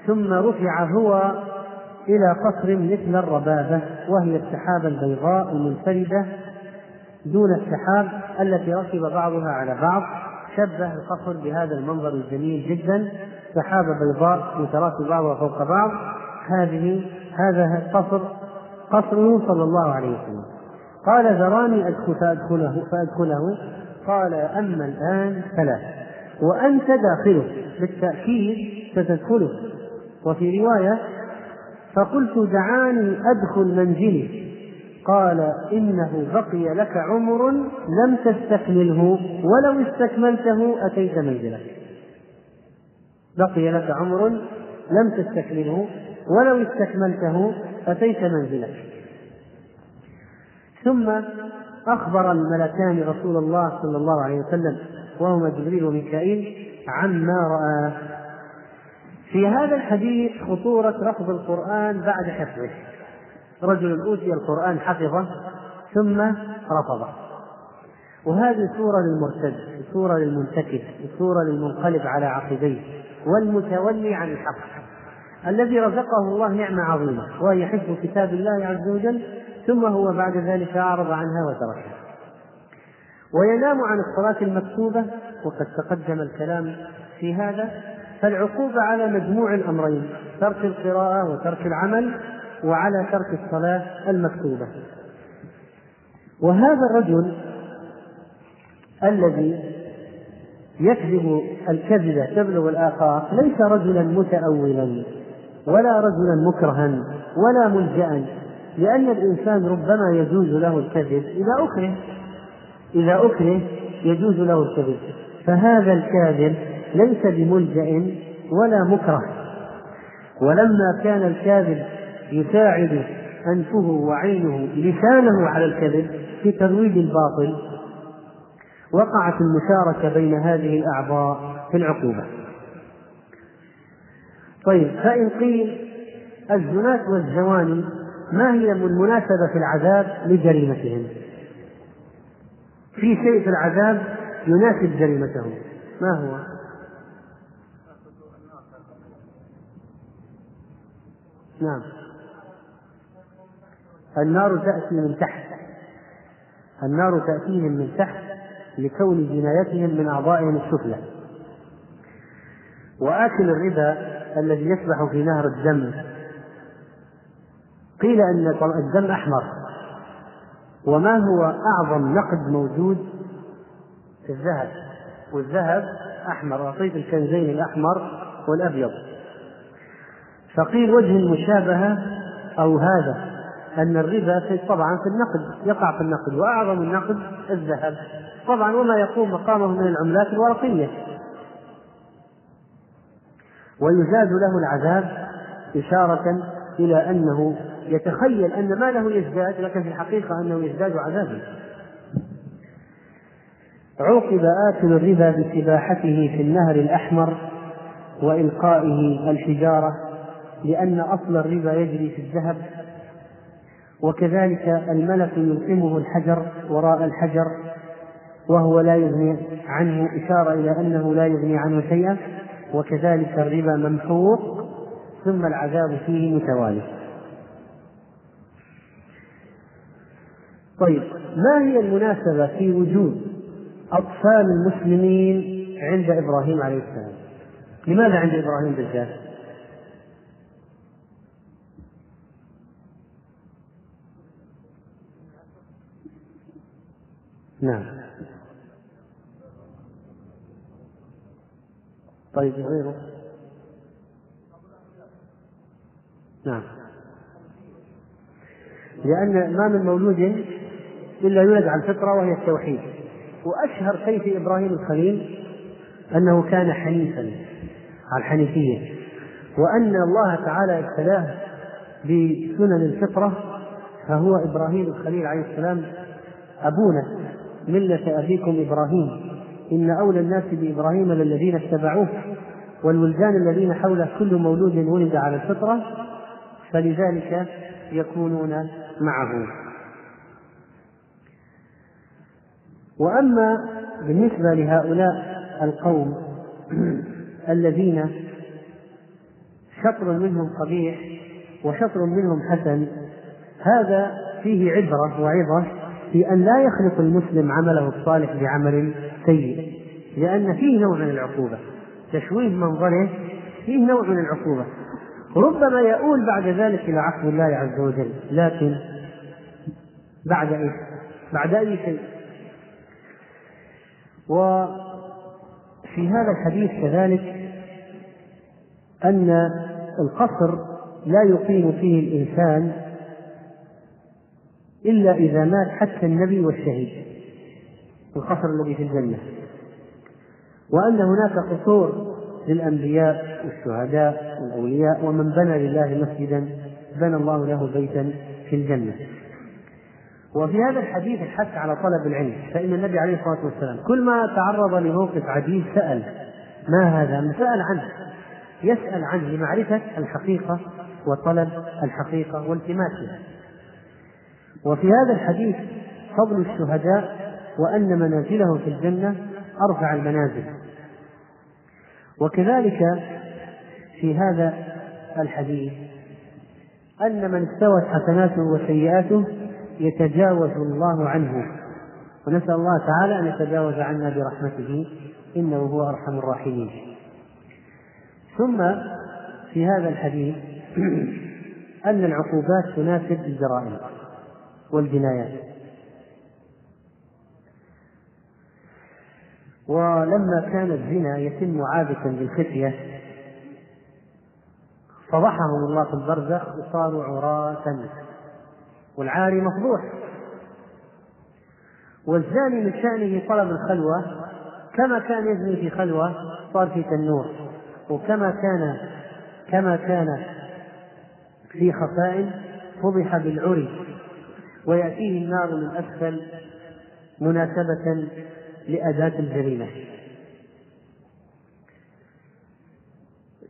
ثم 0.07 0.33
رفع 0.33 0.83
هو 0.83 1.31
إلى 2.07 2.31
قصر 2.31 2.75
مثل 2.75 3.19
الربابة 3.19 3.81
وهي 4.09 4.35
السحابة 4.35 4.87
البيضاء 4.87 5.51
المنفردة 5.51 6.25
دون 7.25 7.49
السحاب 7.55 8.07
التي 8.39 8.73
ركب 8.73 9.01
بعضها 9.01 9.49
على 9.49 9.75
بعض. 9.81 10.03
شبه 10.57 10.93
القصر 10.93 11.37
بهذا 11.43 11.75
المنظر 11.75 12.09
الجميل 12.09 12.65
جدا 12.69 13.11
سحابة 13.55 13.87
بيضاء 13.99 14.61
متراكب 14.61 15.07
بعضها 15.09 15.35
فوق 15.35 15.63
بعض. 15.63 15.91
هذه 16.51 17.01
هذا 17.39 17.83
القصر 17.85 18.21
قصره 18.91 19.47
صلى 19.47 19.63
الله 19.63 19.91
عليه 19.91 20.07
وسلم. 20.07 20.43
قال 21.05 21.25
ذراني 21.25 21.87
أدخل 21.87 22.15
فأدخله 22.15 22.83
فأدخله. 22.91 23.57
قال 24.07 24.33
أما 24.33 24.85
الآن 24.85 25.41
فلا 25.57 25.79
وأنت 26.41 26.87
داخله 26.87 27.43
بالتأكيد 27.79 28.57
ستدخله. 28.91 29.49
وفي 30.25 30.59
رواية 30.59 30.99
فقلت 31.95 32.51
دعاني 32.51 33.17
أدخل 33.31 33.75
منزلي. 33.75 34.49
قال 35.05 35.53
إنه 35.73 36.27
بقي 36.33 36.75
لك 36.75 36.97
عمر 36.97 37.51
لم 37.89 38.15
تستكمله 38.25 39.19
ولو 39.43 39.81
استكملته 39.81 40.85
أتيت 40.85 41.17
منزلك. 41.17 41.75
بقي 43.37 43.71
لك 43.71 43.91
عمر 43.91 44.27
لم 44.91 45.11
تستكمله 45.17 45.87
ولو 46.29 46.61
استكملته 46.61 47.53
أتيت 47.87 48.23
منزلك. 48.23 48.85
ثم 50.83 51.09
أخبر 51.87 52.31
الملكان 52.31 53.03
رسول 53.03 53.37
الله 53.37 53.81
صلى 53.81 53.97
الله 53.97 54.23
عليه 54.23 54.39
وسلم 54.39 54.77
وهما 55.19 55.49
جبريل 55.49 55.83
وميكائيل 55.85 56.69
عما 56.87 57.33
رأى. 57.33 57.91
في 59.31 59.47
هذا 59.47 59.75
الحديث 59.75 60.31
خطورة 60.43 61.09
رفض 61.09 61.29
القرآن 61.29 62.01
بعد 62.01 62.25
حفظه. 62.25 62.69
رجل 63.63 64.01
أوتي 64.01 64.33
القرآن 64.33 64.79
حفظه 64.79 65.27
ثم 65.93 66.21
رفضه. 66.71 67.09
وهذه 68.25 68.69
صورة 68.77 68.97
للمرتد 69.01 69.55
صورة 69.93 70.17
للمنتكس 70.17 70.81
صورة 71.17 71.43
للمنقلب 71.43 72.01
على 72.01 72.25
عقبيه 72.25 72.81
والمتولي 73.25 74.15
عن 74.15 74.31
الحق. 74.31 74.88
الذي 75.47 75.79
رزقه 75.79 76.21
الله 76.21 76.47
نعمة 76.47 76.83
عظيمة 76.83 77.23
وهي 77.41 77.67
حفظ 77.67 77.97
كتاب 78.03 78.33
الله 78.33 78.65
عز 78.65 78.87
وجل 78.89 79.23
ثم 79.67 79.85
هو 79.85 80.13
بعد 80.13 80.37
ذلك 80.37 80.77
أعرض 80.77 81.11
عنها 81.11 81.45
وتركها. 81.47 81.93
وينام 83.33 83.81
عن 83.81 83.97
الصلاة 83.99 84.41
المكتوبة 84.41 85.05
وقد 85.45 85.65
تقدم 85.77 86.21
الكلام 86.21 86.75
في 87.19 87.33
هذا 87.33 87.69
فالعقوبة 88.21 88.81
على 88.81 89.07
مجموع 89.07 89.53
الأمرين 89.53 90.09
ترك 90.41 90.65
القراءة 90.65 91.29
وترك 91.29 91.65
العمل 91.65 92.19
وعلى 92.63 93.05
ترك 93.11 93.39
الصلاة 93.45 94.09
المكتوبة. 94.09 94.67
وهذا 96.41 96.79
الرجل 96.91 97.37
الذي 99.03 99.75
يكذب 100.79 101.41
الكذبة 101.69 102.25
تبلغ 102.25 102.69
الآفاق 102.69 103.33
ليس 103.33 103.61
رجلا 103.61 104.03
متأولا. 104.03 105.18
ولا 105.67 105.99
رجلا 105.99 106.47
مكرها 106.47 107.03
ولا 107.37 107.67
ملجأ 107.67 108.25
لأن 108.77 109.09
الإنسان 109.09 109.65
ربما 109.65 110.11
يجوز 110.13 110.47
له 110.47 110.77
الكذب 110.77 111.23
إذا 111.23 111.63
أكره 111.63 111.95
إذا 112.95 113.15
أكره 113.15 113.61
يجوز 114.03 114.39
له 114.39 114.61
الكذب. 114.63 114.97
فهذا 115.45 115.93
الكاذب 115.93 116.55
ليس 116.95 117.25
بملجأ 117.25 118.15
ولا 118.51 118.83
مكره. 118.83 119.21
ولما 120.41 121.01
كان 121.03 121.23
الكاذب 121.23 121.85
يساعد 122.31 123.03
أنفه 123.55 123.89
وعينه 123.89 124.57
لسانه 124.75 125.49
على 125.49 125.65
الكذب 125.65 126.09
في 126.43 126.51
ترويج 126.51 126.97
الباطل 126.97 127.55
وقعت 128.93 129.33
المشاركة 129.41 130.13
بين 130.13 130.33
هذه 130.33 130.79
الأعضاء 130.79 131.37
في 131.71 131.77
العقوبة. 131.77 132.23
طيب 134.65 134.99
فإن 135.03 135.29
قيل 135.29 135.89
الزناة 136.51 137.09
والزواني 137.09 137.85
ما 138.31 138.53
هي 138.53 138.71
المناسبة 138.71 139.47
في 139.53 139.57
العذاب 139.57 140.31
لجريمتهم؟ 140.31 141.07
في 142.95 143.15
شيء 143.15 143.43
في 143.43 143.49
العذاب 143.49 144.17
يناسب 144.47 144.97
جريمتهم 144.97 145.53
ما 146.01 146.17
هو؟ 146.17 146.39
نعم. 151.61 151.81
النار 154.17 154.57
تأتي 154.57 154.95
من 154.95 155.15
تحت 155.19 155.43
النار 156.83 157.19
تأتيهم 157.19 157.71
من 157.71 157.89
تحت 157.97 158.23
لكون 158.77 159.27
جنايتهم 159.27 159.97
من 159.97 160.07
أعضائهم 160.07 160.55
السفلى. 160.57 160.95
وآكل 162.99 163.49
الربا 163.49 164.18
الذي 164.37 164.65
يسبح 164.69 165.11
في 165.11 165.23
نهر 165.23 165.45
الدم. 165.45 165.91
قيل 168.01 168.21
أن 168.21 168.47
الدم 168.75 169.11
أحمر. 169.11 169.43
وما 170.85 171.17
هو 171.17 171.43
أعظم 171.43 172.13
نقد 172.13 172.51
موجود؟ 172.51 172.97
في 174.27 174.33
الذهب. 174.33 174.69
والذهب 175.33 175.83
أحمر. 176.27 176.67
أعطيت 176.67 176.95
الكنزين 176.95 177.49
الأحمر 177.49 178.01
والأبيض. 178.47 178.91
فقيل 180.55 180.91
وجه 180.91 181.17
المشابهة 181.17 181.97
أو 182.59 182.77
هذا 182.77 183.29
أن 183.77 183.97
الربا 183.97 184.39
في 184.39 184.57
طبعا 184.57 184.97
في 184.97 185.09
النقد 185.09 185.67
يقع 185.67 185.97
في 185.97 186.01
النقد. 186.01 186.33
وأعظم 186.33 186.81
النقد 186.81 187.17
الذهب. 187.49 187.97
طبعا 188.47 188.75
وما 188.75 188.95
يقوم 188.95 189.31
مقامه 189.31 189.67
من 189.67 189.87
العملات 189.87 190.27
الورقية. 190.27 190.87
ويزاد 193.81 194.31
له 194.31 194.57
العذاب 194.59 195.29
إشارة 195.75 196.23
إلى 196.79 197.09
أنه 197.09 197.55
يتخيل 197.87 198.53
أن 198.53 198.79
ماله 198.79 199.11
يزداد 199.11 199.61
لكن 199.61 199.83
في 199.83 199.89
الحقيقة 199.89 200.41
أنه 200.41 200.65
يزداد 200.65 200.97
عذابا. 200.97 201.41
عوقب 203.99 204.41
آكل 204.69 204.93
الربا 204.93 205.31
بسباحته 205.31 206.33
في 206.35 206.41
النهر 206.41 206.75
الأحمر 206.75 207.37
وإلقائه 208.23 209.29
الحجارة 209.31 209.95
لأن 210.63 210.99
أصل 210.99 211.37
الربا 211.37 211.73
يجري 211.73 212.09
في 212.09 212.21
الذهب 212.21 212.55
وكذلك 214.01 214.83
الملك 214.89 215.37
يلقمه 215.37 215.97
الحجر 215.97 216.45
وراء 216.69 217.05
الحجر 217.05 217.45
وهو 218.49 218.79
لا 218.79 218.95
يغني 218.95 219.37
عنه 219.67 220.09
إشارة 220.23 220.53
إلى 220.53 220.71
أنه 220.71 221.13
لا 221.15 221.27
يغني 221.27 221.57
عنه 221.57 221.81
شيئا. 221.81 222.17
وكذلك 222.73 223.39
الربا 223.39 223.75
ممحوق 223.89 224.65
ثم 225.25 225.45
العذاب 225.45 225.99
فيه 226.05 226.35
متوالي. 226.35 226.81
طيب 230.79 231.03
ما 231.35 231.61
هي 231.61 231.79
المناسبة 231.79 232.47
في 232.57 232.71
وجود 232.71 233.21
أطفال 233.91 234.45
المسلمين 234.51 235.59
عند 235.81 236.09
إبراهيم 236.09 236.61
عليه 236.61 236.77
السلام؟ 236.77 237.11
لماذا 237.87 238.15
عند 238.15 238.33
إبراهيم 238.33 238.73
بالذات؟ 238.75 239.29
نعم. 247.61 248.08
طيب 252.33 252.53
غيره؟ 252.53 252.95
نعم. 256.45 256.61
لأن 259.05 259.57
ما 259.57 259.67
من 259.67 259.85
مولود 259.85 260.19
إلا 261.21 261.41
يولد 261.41 261.67
على 261.67 261.83
الفطرة 261.83 262.13
وهي 262.13 262.33
التوحيد. 262.33 262.79
وأشهر 263.45 264.05
شيء 264.05 264.21
في 264.21 264.37
إبراهيم 264.37 264.73
الخليل 264.73 265.45
أنه 266.15 266.41
كان 266.41 266.73
حنيفا 266.73 267.31
على 268.11 268.19
الحنيفية 268.23 268.99
وأن 269.57 269.95
الله 269.95 270.35
تعالى 270.45 270.79
ابتلاه 270.79 271.37
بسنن 272.03 272.81
الفطرة 272.81 273.37
فهو 274.07 274.35
إبراهيم 274.35 274.85
الخليل 274.85 275.25
عليه 275.25 275.41
السلام 275.51 275.83
أبونا 276.61 277.33
ملة 277.67 278.19
أبيكم 278.19 278.65
إبراهيم. 278.67 279.28
إن 279.71 279.89
أولى 279.89 280.19
الناس 280.19 280.43
بإبراهيم 280.51 281.11
للذين 281.11 281.55
اتبعوه 281.55 282.07
والولدان 282.83 283.35
الذين 283.35 283.73
حوله 283.73 284.09
كل 284.19 284.35
مولود 284.35 284.75
ولد 284.75 285.15
على 285.15 285.35
الفطرة 285.35 285.83
فلذلك 286.71 287.47
يكونون 287.91 288.49
معه. 289.01 289.47
وأما 292.99 293.57
بالنسبة 294.07 294.53
لهؤلاء 294.53 295.39
القوم 295.61 296.15
الذين 297.49 298.09
شطر 299.83 300.11
منهم 300.19 300.49
قبيح 300.61 300.99
وشطر 301.65 302.05
منهم 302.05 302.39
حسن 302.51 302.87
هذا 303.61 304.11
فيه 304.43 304.71
عبرة 304.71 305.21
وعظة 305.21 305.67
في 306.11 306.31
أن 306.31 306.45
لا 306.45 306.61
يخلط 306.61 306.99
المسلم 306.99 307.51
عمله 307.51 307.87
الصالح 307.87 308.33
بعمل. 308.33 308.93
سيء 309.25 309.79
لأن 310.17 310.53
فيه 310.53 310.79
نوع 310.79 310.97
من 310.97 311.09
العقوبة. 311.09 311.57
تشويه 312.13 312.49
منظره 312.49 313.09
فيه 313.65 313.77
نوع 313.77 314.01
من 314.01 314.19
العقوبة. 314.19 314.65
ربما 315.35 315.81
يؤول 315.81 316.25
بعد 316.25 316.47
ذلك 316.47 316.79
إلى 316.79 316.99
عفو 316.99 317.29
الله 317.29 317.43
عز 317.43 317.79
وجل 317.79 318.11
لكن 318.31 318.75
بعد 320.25 320.53
إيش؟ 320.53 320.71
بعد 321.33 321.53
أي 321.53 321.77
شيء؟ 321.77 321.99
وفي 324.29 326.07
هذا 326.07 326.31
الحديث 326.31 326.71
كذلك 326.71 327.51
أن 329.05 329.49
القصر 329.99 330.55
لا 331.05 331.23
يقيم 331.23 331.71
فيه 331.71 331.99
الإنسان 331.99 332.71
إلا 334.85 335.11
إذا 335.11 335.45
مات 335.45 335.67
حتى 335.79 336.05
النبي 336.05 336.39
والشهيد. 336.39 337.08
القصر 338.15 338.49
الذي 338.49 338.75
في 338.75 338.83
الجنة. 338.83 339.17
وأن 340.73 341.01
هناك 341.01 341.49
قصور 341.49 342.15
للأنبياء 342.47 343.45
والشهداء 343.45 344.39
والأولياء 344.41 345.05
ومن 345.05 345.29
بنى 345.29 345.67
لله 345.67 346.05
مسجدا 346.05 346.49
بنى 347.01 347.15
الله 347.15 347.45
له 347.45 347.73
بيتا 347.73 348.13
في 348.49 348.55
الجنة. 348.55 348.93
وفي 350.35 350.63
هذا 350.63 350.79
الحديث 350.79 351.21
الحث 351.21 351.57
على 351.57 351.75
طلب 351.75 352.07
العلم 352.07 352.35
فإن 352.53 352.73
النبي 352.73 352.99
عليه 352.99 353.19
الصلاة 353.19 353.45
والسلام 353.45 353.77
كل 353.87 354.05
ما 354.05 354.27
تعرض 354.35 354.73
لموقف 354.73 355.25
عجيب 355.25 355.63
سأل 355.75 356.03
ما 356.69 357.01
هذا؟ 357.01 357.33
سأل 357.37 357.61
عنه. 357.61 357.83
يسأل 358.63 359.03
عنه 359.03 359.29
لمعرفة 359.29 359.81
الحقيقة 359.97 360.59
وطلب 361.07 361.49
الحقيقة 361.83 362.49
والتماسها 362.49 363.19
وفي 364.65 364.87
هذا 364.87 365.13
الحديث 365.13 365.55
فضل 366.17 366.41
الشهداء 366.41 367.18
وأن 367.59 367.99
منازلهم 367.99 368.57
في 368.57 368.67
الجنة 368.67 369.15
أرفع 369.69 369.93
المنازل. 369.93 370.43
وكذلك 372.21 372.79
في 374.01 374.17
هذا 374.17 374.53
الحديث 375.19 375.73
أن 377.01 377.31
من 377.31 377.47
استوت 377.47 377.83
حسناته 377.83 378.41
وسيئاته 378.41 379.25
يتجاوز 379.79 380.51
الله 380.51 381.09
عنه. 381.09 381.45
ونسأل 382.27 382.51
الله 382.51 382.79
تعالى 382.87 383.19
أن 383.19 383.25
يتجاوز 383.25 383.73
عنا 383.73 384.09
برحمته 384.09 384.87
إنه 385.35 385.57
هو 385.57 385.89
أرحم 385.89 386.17
الراحمين. 386.17 386.69
ثم 388.37 388.57
في 389.53 389.65
هذا 389.65 389.89
الحديث 389.89 390.35
أن 391.89 392.05
العقوبات 392.05 392.75
تناسب 392.75 393.19
الجرائم 393.25 393.77
والجنايات. 394.73 395.58
ولما 399.69 400.49
كان 400.51 400.71
الزنا 400.71 401.17
يتم 401.17 401.61
عادة 401.73 402.03
بالخفية 402.03 402.73
فضحهم 405.11 405.65
الله 405.67 405.83
في 405.83 405.93
البرزخ 405.93 406.47
وصاروا 406.57 407.03
عراة. 407.03 407.79
والعاري 408.97 409.41
مفضوح. 409.41 409.81
والزاني 412.07 412.63
من 412.63 412.71
شأنه 412.71 413.27
طلب 413.29 413.49
الخلوة. 413.51 414.25
كما 414.73 414.99
كان 414.99 415.27
يزني 415.27 415.55
في 415.55 415.69
خلوة 415.69 416.15
صار 416.53 416.67
في 416.69 416.83
تنور. 416.83 417.25
وكما 417.89 418.31
كان 418.31 418.77
كما 419.51 419.75
كان 419.75 420.23
في 421.51 421.73
خفاء 421.73 422.41
فضح 422.83 423.17
بالعري. 423.17 423.69
ويأتيه 424.67 425.25
النار 425.25 425.55
من 425.55 425.75
أسفل 425.75 426.21
مناسبة 427.21 428.07
لأداة 428.69 429.19
الجريمة. 429.19 429.67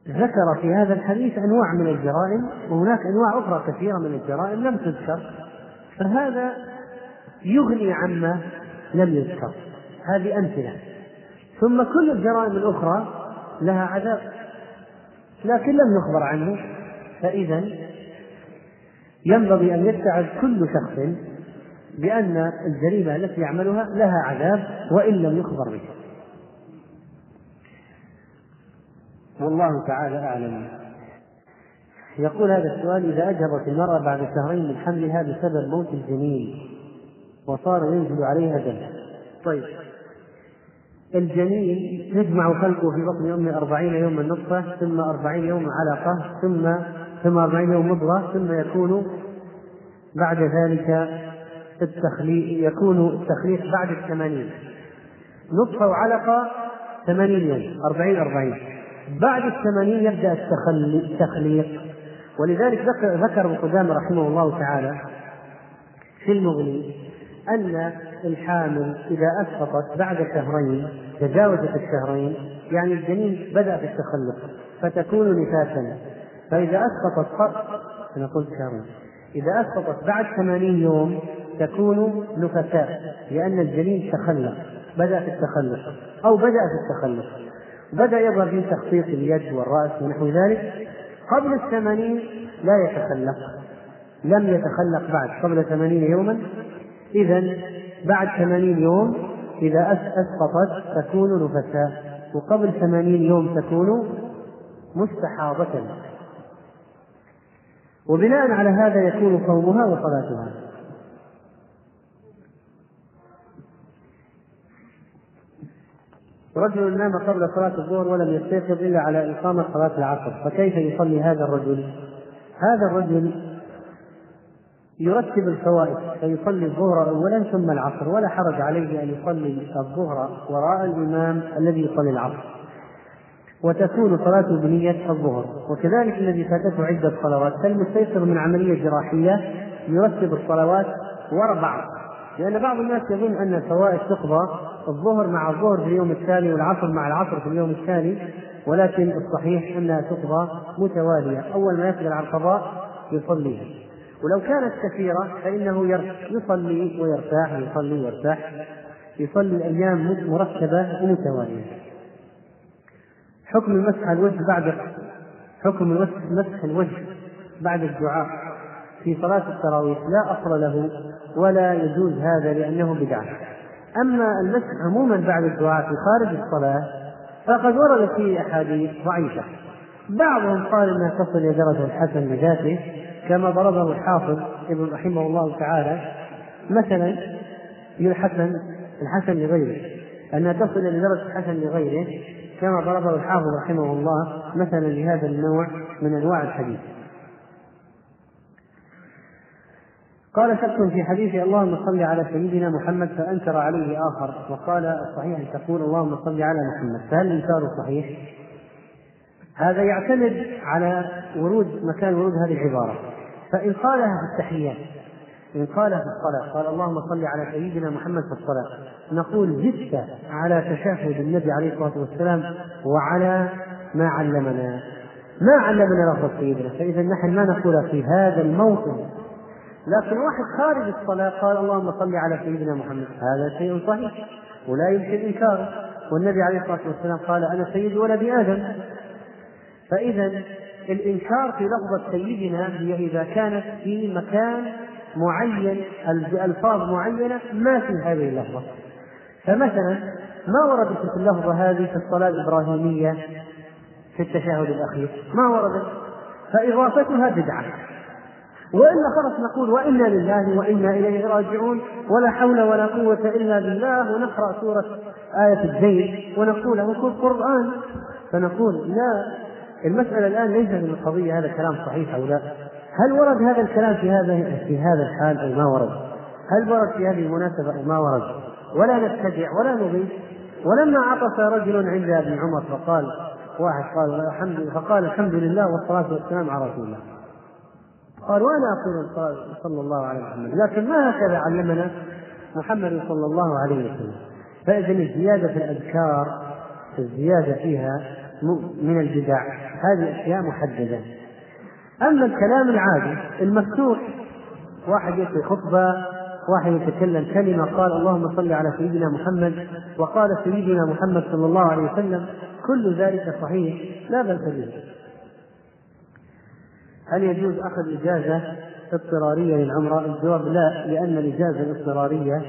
ذكر 0.08 0.62
في 0.62 0.74
هذا 0.74 0.94
الحديث 0.94 1.38
أنواع 1.38 1.74
من 1.74 1.88
الجرائم 1.88 2.50
وهناك 2.70 3.00
أنواع 3.00 3.40
أخرى 3.40 3.74
كثيرة 3.74 3.98
من 3.98 4.14
الجرائم 4.14 4.64
لم 4.68 4.78
تذكر 4.78 5.32
فهذا 5.98 6.54
يغني 7.46 7.94
عما 7.94 8.42
لم 8.94 9.16
يذكر. 9.16 9.54
هذه 10.16 10.40
أمثلة. 10.40 10.76
ثم 11.62 11.84
كل 11.84 12.12
الجرائم 12.12 12.52
الأخرى 12.52 13.08
لها 13.62 13.86
عذاب 13.86 14.20
لكن 15.46 15.72
لم 15.72 15.98
يخبر 15.98 16.24
عنه 16.24 16.58
فاذا 17.22 17.64
ينبغي 19.26 19.76
أن 19.76 19.86
يتعظ 19.86 20.26
كل 20.42 20.68
شخص 20.74 21.00
بأن 21.98 22.52
الجريمة 22.66 23.16
التي 23.16 23.42
يعملها 23.42 23.84
لها 23.84 24.24
عذاب 24.26 24.92
وإن 24.92 25.14
لم 25.14 25.38
يخبر 25.38 25.70
بها 25.70 25.96
والله 29.42 29.88
تعالى 29.88 30.18
أعلم. 30.18 30.68
يقول 32.20 32.52
هذا 32.52 32.76
السؤال 32.76 33.14
إذا 33.14 33.30
أجهضت 33.30 33.68
المرأة 33.68 34.00
بعد 34.00 34.20
شهرين 34.36 34.68
من 34.68 34.78
حملها 34.78 35.22
بسبب 35.24 35.70
موت 35.70 35.94
الجنين 35.94 36.60
وصار 37.48 37.94
ينزل 37.94 38.24
عليها 38.24 38.58
دم. 38.58 38.80
طيب. 39.46 39.64
الجنين 41.16 41.78
يجمع 42.18 42.62
خلقه 42.62 42.92
في 42.92 43.06
بطن 43.06 43.32
أمه 43.32 43.58
أربعين 43.58 43.94
يوما 43.94 44.24
نطفة 44.24 44.76
ثم 44.80 45.00
أربعين 45.00 45.46
يوما 45.46 45.70
علقة 45.72 46.40
ثم 46.42 46.76
ثم 47.24 47.38
أربعين 47.38 47.72
يوم 47.72 47.92
مضغة 47.92 48.34
ثم 48.34 48.60
يكون 48.60 49.06
بعد 50.16 50.38
ذلك 50.38 51.10
التخليق 51.82 52.72
يكون 52.72 53.08
التخليق 53.08 53.72
بعد 53.72 53.90
الثمانين. 53.90 54.50
نطفة 55.54 55.88
وعلقة 55.88 56.52
ثمانين 57.08 57.50
يوم 57.50 57.82
أربعين 57.92 58.18
أربعين. 58.18 58.56
بعد 59.22 59.44
الثمانين 59.44 60.14
يبدأ 60.14 60.38
التخليق. 61.12 61.82
ولذلك 62.40 62.80
ذكر 62.80 63.26
ذكر 63.26 63.46
ابن 63.46 63.56
قدامة 63.56 63.94
رحمه 63.94 64.28
الله 64.28 64.60
تعالى 64.60 65.02
في 66.26 66.32
المغني 66.32 66.96
أن 67.50 67.92
الحامل 68.26 68.98
إذا 69.12 69.28
أسقطت 69.42 69.98
بعد 69.98 70.18
شهرين 70.18 70.88
تجاوزت 71.20 71.76
الشهرين 71.76 72.36
يعني 72.72 72.94
الجنين 72.94 73.54
بدأ 73.54 73.78
في 73.78 73.86
التخلق 73.86 74.50
فتكون 74.82 75.42
نفاسا. 75.42 75.98
فإذا 76.52 76.82
أسقطت 76.86 77.56
أنا 78.18 78.28
قلت 78.28 78.48
شهرين. 78.50 78.86
إذا 79.36 79.62
أسقطت 79.62 80.04
بعد 80.08 80.26
ثمانين 80.38 80.80
يوم 80.80 81.20
تكون 81.60 82.26
نفساء 82.38 83.16
لأن 83.32 83.60
الجنين 83.60 84.12
تخلق 84.12 84.54
بدأ 84.98 85.20
في 85.20 85.28
التخلق 85.28 85.80
أو 86.26 86.38
بدأ 86.38 86.50
في 86.50 87.06
التخلق 87.06 87.26
بدأ 87.94 88.20
يظهر 88.20 88.50
في 88.50 88.62
تخطيط 88.62 89.06
اليد 89.06 89.54
والرأس 89.54 90.02
ونحو 90.02 90.28
ذلك. 90.28 90.88
قبل 91.32 91.54
الثمانين 91.54 92.20
لا 92.64 92.74
يتخلق 92.84 93.36
لم 94.24 94.48
يتخلق 94.48 95.12
بعد 95.12 95.30
قبل 95.44 95.66
ثمانين 95.66 96.12
يوما. 96.12 96.40
إذا 97.16 97.58
بعد 98.06 98.28
ثمانين 98.38 98.80
يوم 98.80 99.18
إذا 99.62 99.92
أسقطت 99.92 101.06
تكون 101.06 101.44
نفساء 101.44 102.20
وقبل 102.36 102.74
ثمانين 102.80 103.22
يوم 103.22 103.60
تكون 103.60 104.10
مستحاضة. 104.96 105.88
وبناء 108.10 108.52
على 108.52 108.70
هذا 108.70 109.02
يكون 109.02 109.44
صومها 109.48 109.86
وصلاتها. 109.86 110.69
رجل 116.60 116.98
نام 116.98 117.12
قبل 117.28 117.50
صلاة 117.56 117.78
الظهر 117.78 118.08
ولم 118.08 118.34
يستيقظ 118.34 118.82
إلا 118.82 119.00
على 119.00 119.32
إقامة 119.32 119.66
صلاة 119.74 119.98
العصر 119.98 120.32
فكيف 120.44 120.76
يصلي 120.76 121.22
هذا 121.22 121.44
الرجل؟ 121.44 121.84
هذا 122.60 122.92
الرجل 122.92 123.32
يرتب 125.00 125.48
الفوائد 125.48 125.98
فيصلي 126.20 126.66
الظهر 126.66 127.10
أولا 127.10 127.44
ثم 127.52 127.72
العصر 127.72 128.10
ولا 128.10 128.28
حرج 128.28 128.62
عليه 128.62 129.04
أن 129.04 129.10
يصلي 129.10 129.68
الظهر 129.76 130.30
وراء 130.50 130.86
الإمام 130.86 131.42
الذي 131.58 131.82
يصلي 131.82 132.10
العصر 132.10 132.60
وتكون 133.64 134.18
صلاته 134.18 134.62
بنية 134.62 135.10
الظهر 135.12 135.46
وكذلك 135.70 136.18
الذي 136.18 136.44
فاتته 136.44 136.86
عدة 136.86 137.14
صلوات 137.24 137.54
كالمستيسر 137.64 138.26
من 138.26 138.38
عملية 138.38 138.84
جراحية 138.84 139.54
يرتب 139.88 140.34
الصلوات 140.34 140.86
بعض 141.62 141.84
لأن 142.40 142.60
بعض 142.62 142.80
الناس 142.80 143.02
يظن 143.12 143.38
أن 143.38 143.54
الفوائد 143.54 144.00
تقضى 144.00 144.48
الظهر 144.88 145.28
مع 145.28 145.50
الظهر 145.50 145.78
في 145.78 145.84
اليوم 145.84 146.12
التالي 146.12 146.54
والعصر 146.54 146.88
مع 146.88 147.08
العصر 147.08 147.40
في 147.40 147.48
اليوم 147.48 147.70
التالي 147.70 148.34
ولكن 148.68 149.12
الصحيح 149.12 149.78
أنها 149.78 150.02
تقضى 150.02 150.50
متوالية. 150.78 151.40
أول 151.54 151.78
ما 151.78 151.90
يقدر 151.90 152.14
على 152.14 152.28
القضاء 152.28 152.90
يصليها 153.12 153.66
ولو 154.24 154.42
كانت 154.48 154.74
كثيرة 154.84 155.28
فإنه 155.44 155.86
يصلي 156.32 157.02
ويرتاح 157.02 157.54
يصلي 157.54 158.04
ويرتاح. 158.04 158.52
يصلي 159.20 159.56
الأيام 159.56 160.30
مرتبة 160.30 161.00
ومتوالية. 161.04 161.64
حكم 163.46 163.72
مسح 163.72 164.10
الوجه 164.10 164.48
بعد 164.48 164.74
حكم 165.64 165.92
مسح 166.32 166.64
الوجه 166.64 167.06
بعد 167.62 167.84
الدعاء 167.84 168.28
في 169.04 169.18
صلاة 169.22 169.56
التراويح 169.56 169.98
لا 169.98 170.32
أصل 170.32 170.62
له. 170.62 170.90
ولا 171.38 171.74
يجوز 171.74 172.14
هذا 172.14 172.54
لأنه 172.54 172.94
بدعة. 172.94 173.26
أما 174.02 174.26
المسح 174.46 174.68
عموما 174.86 175.18
بعد 175.18 175.44
الدعاء 175.44 175.82
في 175.82 175.96
خارج 176.06 176.38
الصلاة 176.40 176.84
فقد 177.48 177.78
ورد 177.78 178.10
فيه 178.16 178.42
أحاديث 178.42 178.92
ضعيفة. 179.06 179.44
بعضهم 180.10 180.64
قال 180.64 180.90
إنها 180.90 181.10
تصل 181.10 181.38
إلى 181.38 181.54
درجة 181.54 181.86
الحسن 181.86 182.30
بذاته 182.30 182.80
كما 183.28 183.50
ضربه 183.50 183.92
الحافظ 183.92 184.40
ابن 184.70 184.90
رحمه 184.94 185.22
الله 185.22 185.60
تعالى. 185.60 186.02
مثلا 186.70 187.16
الحسن 188.00 188.54
الحسن 189.02 189.34
لغيره. 189.34 190.00
أنها 190.34 190.54
تصل 190.54 190.80
إلى 190.80 191.00
درجة 191.00 191.26
الحسن 191.26 191.54
لغيره 191.54 192.08
كما 192.62 192.82
ضربه 192.82 193.16
الحافظ 193.16 193.48
رحمه 193.64 193.94
الله 193.94 194.44
مثلا 194.56 194.88
لهذا 194.88 195.28
النوع 195.28 195.68
من 196.02 196.16
أنواع 196.16 196.44
الحديث. 196.44 196.80
قال 200.34 200.58
شك 200.58 200.90
في 200.94 201.04
حديث 201.04 201.36
اللهم 201.36 201.86
صل 201.86 202.04
على 202.04 202.26
سيدنا 202.34 202.70
محمد 202.70 203.10
فأنكر 203.18 203.58
عليه 203.58 203.98
آخر 203.98 204.34
وقال 204.50 204.86
الصحيح 204.86 205.40
أن 205.40 205.46
تقول 205.54 205.82
اللهم 205.82 206.16
صل 206.26 206.42
على 206.42 206.60
محمد 206.76 207.02
فهل 207.12 207.28
الإنكار 207.28 207.62
صحيح؟ 207.84 208.06
هذا 209.56 209.84
يعتمد 209.84 210.48
على 210.64 211.06
ورود 211.38 211.68
مكان 211.84 212.14
ورود 212.14 212.34
هذه 212.46 212.54
العبارة 212.54 213.00
فإن 213.52 213.74
قالها 213.74 214.18
في 214.20 214.34
التحيات 214.34 214.78
إن 215.56 215.66
قال 215.66 215.92
في 215.92 216.04
الصلاة 216.04 216.54
قال 216.54 216.68
اللهم 216.74 216.96
صل 217.10 217.26
على 217.26 217.52
سيدنا 217.52 217.90
محمد 217.90 218.24
في 218.24 218.42
الصلاة 218.42 218.66
نقول 219.12 219.50
زدت 219.50 220.06
على 220.32 220.62
تشهد 220.62 221.20
النبي 221.20 221.52
عليه 221.52 221.74
الصلاة 221.74 221.98
والسلام 221.98 222.44
وعلى 222.86 223.50
ما 223.96 224.08
علمنا 224.08 224.82
ما 225.42 225.54
علمنا 225.62 226.14
لفظ 226.14 226.40
سيدنا 226.40 226.70
فإذا 226.70 227.02
نحن 227.02 227.36
ما 227.36 227.46
نقول 227.46 227.90
في 227.92 228.04
هذا 228.04 228.42
الموطن 228.42 229.19
لكن 229.88 230.18
واحد 230.18 230.58
خارج 230.58 230.94
الصلاة 231.02 231.30
قال 231.30 231.58
اللهم 231.58 231.92
صل 231.92 232.16
على 232.16 232.40
سيدنا 232.44 232.76
محمد. 232.76 233.08
هذا 233.08 233.58
شيء 233.58 233.88
صحيح 233.88 234.12
ولا 234.68 234.90
يمكن 234.90 235.26
إنكاره. 235.26 235.70
والنبي 236.12 236.42
عليه 236.42 236.62
الصلاة 236.62 236.80
والسلام 236.88 237.18
قال 237.18 237.44
أنا 237.44 237.74
سيد 237.74 237.98
ولد 237.98 238.24
آدم. 238.24 238.64
فإذا 239.92 240.42
الإنكار 240.90 241.52
في 241.58 241.64
لفظة 241.64 242.12
سيدنا 242.12 242.68
هي 242.80 242.96
إذا 242.96 243.24
كانت 243.24 243.64
في 243.84 244.14
مكان 244.14 244.66
معين 245.16 245.84
بألفاظ 246.32 246.90
معينة 246.94 247.40
ما 247.54 247.80
في 247.80 247.94
هذه 248.06 248.30
اللفظة. 248.30 248.62
فمثلا 249.46 250.00
ما 250.48 250.74
وردت 250.74 251.12
في 251.12 251.18
اللفظة 251.18 251.54
هذه 251.54 251.86
في 251.86 251.96
الصلاة 251.96 252.28
الإبراهيمية 252.28 253.18
في 254.18 254.24
التشهد 254.24 254.70
الأخير؟ 254.70 255.10
ما 255.34 255.48
وردت 255.48 255.88
فإضافتها 256.54 257.30
بدعة. 257.30 257.89
والا 258.74 259.10
خلاص 259.16 259.40
نقول 259.40 259.70
وإنا 259.70 260.04
لله 260.04 260.58
وإنا 260.58 260.92
إليه 260.92 261.28
راجعون 261.28 261.82
ولا 262.10 262.32
حول 262.32 262.62
ولا 262.62 262.86
قوة 262.86 263.30
إلا 263.30 263.60
بالله. 263.60 264.16
ونقرأ 264.16 264.62
سورة 264.62 264.86
آية 265.46 265.64
الدين 265.64 266.34
ونقول 266.38 266.80
هو 266.80 267.10
قرآن. 267.10 267.72
فنقول 268.32 268.76
لا 268.76 269.26
المسألة 269.86 270.28
الآن 270.28 270.52
ليس 270.52 270.70
من 270.70 270.90
القضية 270.90 271.40
هذا 271.40 271.48
كلام 271.48 271.76
صحيح 271.86 272.16
أو 272.16 272.26
لا. 272.26 272.42
هل 273.00 273.12
ورد 273.12 273.42
هذا 273.42 273.62
الكلام 273.62 273.96
في 273.96 274.12
هذا 274.12 274.36
في 274.68 274.80
هذا 274.80 275.04
الحال 275.04 275.40
أو 275.40 275.58
ما 275.58 275.66
ورد؟ 275.66 275.90
هل 276.52 276.72
ورد 276.72 276.92
في 276.98 277.08
هذه 277.08 277.26
المناسبة 277.26 277.80
أو 277.80 277.84
ما 277.84 278.00
ورد؟ 278.00 278.24
ولا 278.76 278.98
نبتدع 278.98 279.50
ولا 279.60 279.76
نضيف 279.76 280.10
ولما 280.66 281.00
عطس 281.00 281.40
رجل 281.40 281.90
عند 281.90 282.10
ابن 282.10 282.40
عمر 282.40 282.64
فقال 282.70 283.06
واحد 283.60 283.96
قال 283.96 284.28
الحمد 284.28 284.70
فقال 284.74 285.06
الحمد 285.06 285.34
لله 285.34 285.66
والصلاة 285.68 286.14
والسلام 286.14 286.50
على 286.50 286.72
رسول 286.72 286.84
الله. 286.84 287.19
قال 288.30 288.42
وأنا 288.42 288.66
أقول 288.82 289.06
صلى 289.64 289.82
الله 289.82 290.06
عليه 290.06 290.20
وسلم. 290.20 290.52
لكن 290.64 290.90
ما 290.90 291.10
هكذا 291.10 291.38
علمنا 291.38 291.92
محمد 292.56 293.02
صلى 293.08 293.26
الله 293.26 293.60
عليه 293.60 293.76
وسلم. 293.76 294.16
فاذا 294.68 294.92
الزيادة 294.92 295.48
في 295.48 295.58
الأذكار 295.58 296.28
الزيادة 297.00 297.54
فيها 297.54 298.02
من 298.82 299.00
البدع. 299.00 299.42
هذه 299.84 300.22
أشياء 300.22 300.42
محددة. 300.42 301.00
أما 302.02 302.26
الكلام 302.26 302.70
العادي 302.70 303.18
المفتوح 303.42 304.00
واحد 304.88 305.20
يلقي 305.20 305.44
خطبة 305.44 305.86
واحد 306.50 306.72
يتكلم 306.72 307.34
كلمة 307.34 307.66
قال 307.78 307.92
اللهم 307.92 308.36
صل 308.36 308.54
على 308.54 308.74
سيدنا 308.78 309.10
محمد 309.10 309.68
وقال 309.98 310.30
سيدنا 310.44 310.86
محمد 310.86 311.24
صلى 311.32 311.46
الله 311.46 311.72
عليه 311.72 311.94
وسلم 311.94 312.26
كل 312.68 312.96
ذلك 312.96 313.36
صحيح 313.42 313.82
لا 314.10 314.22
بأس 314.22 314.42
به. 314.42 314.74
هل 317.12 317.24
يجوز 317.24 317.54
أخذ 317.60 318.02
إجازة 318.02 318.42
اضطرارية 318.94 319.56
للعمرة؟ 319.56 320.06
الجواب 320.06 320.46
لا 320.48 320.86
لأن 320.88 321.18
الإجازة 321.18 321.60
الاضطرارية 321.60 322.42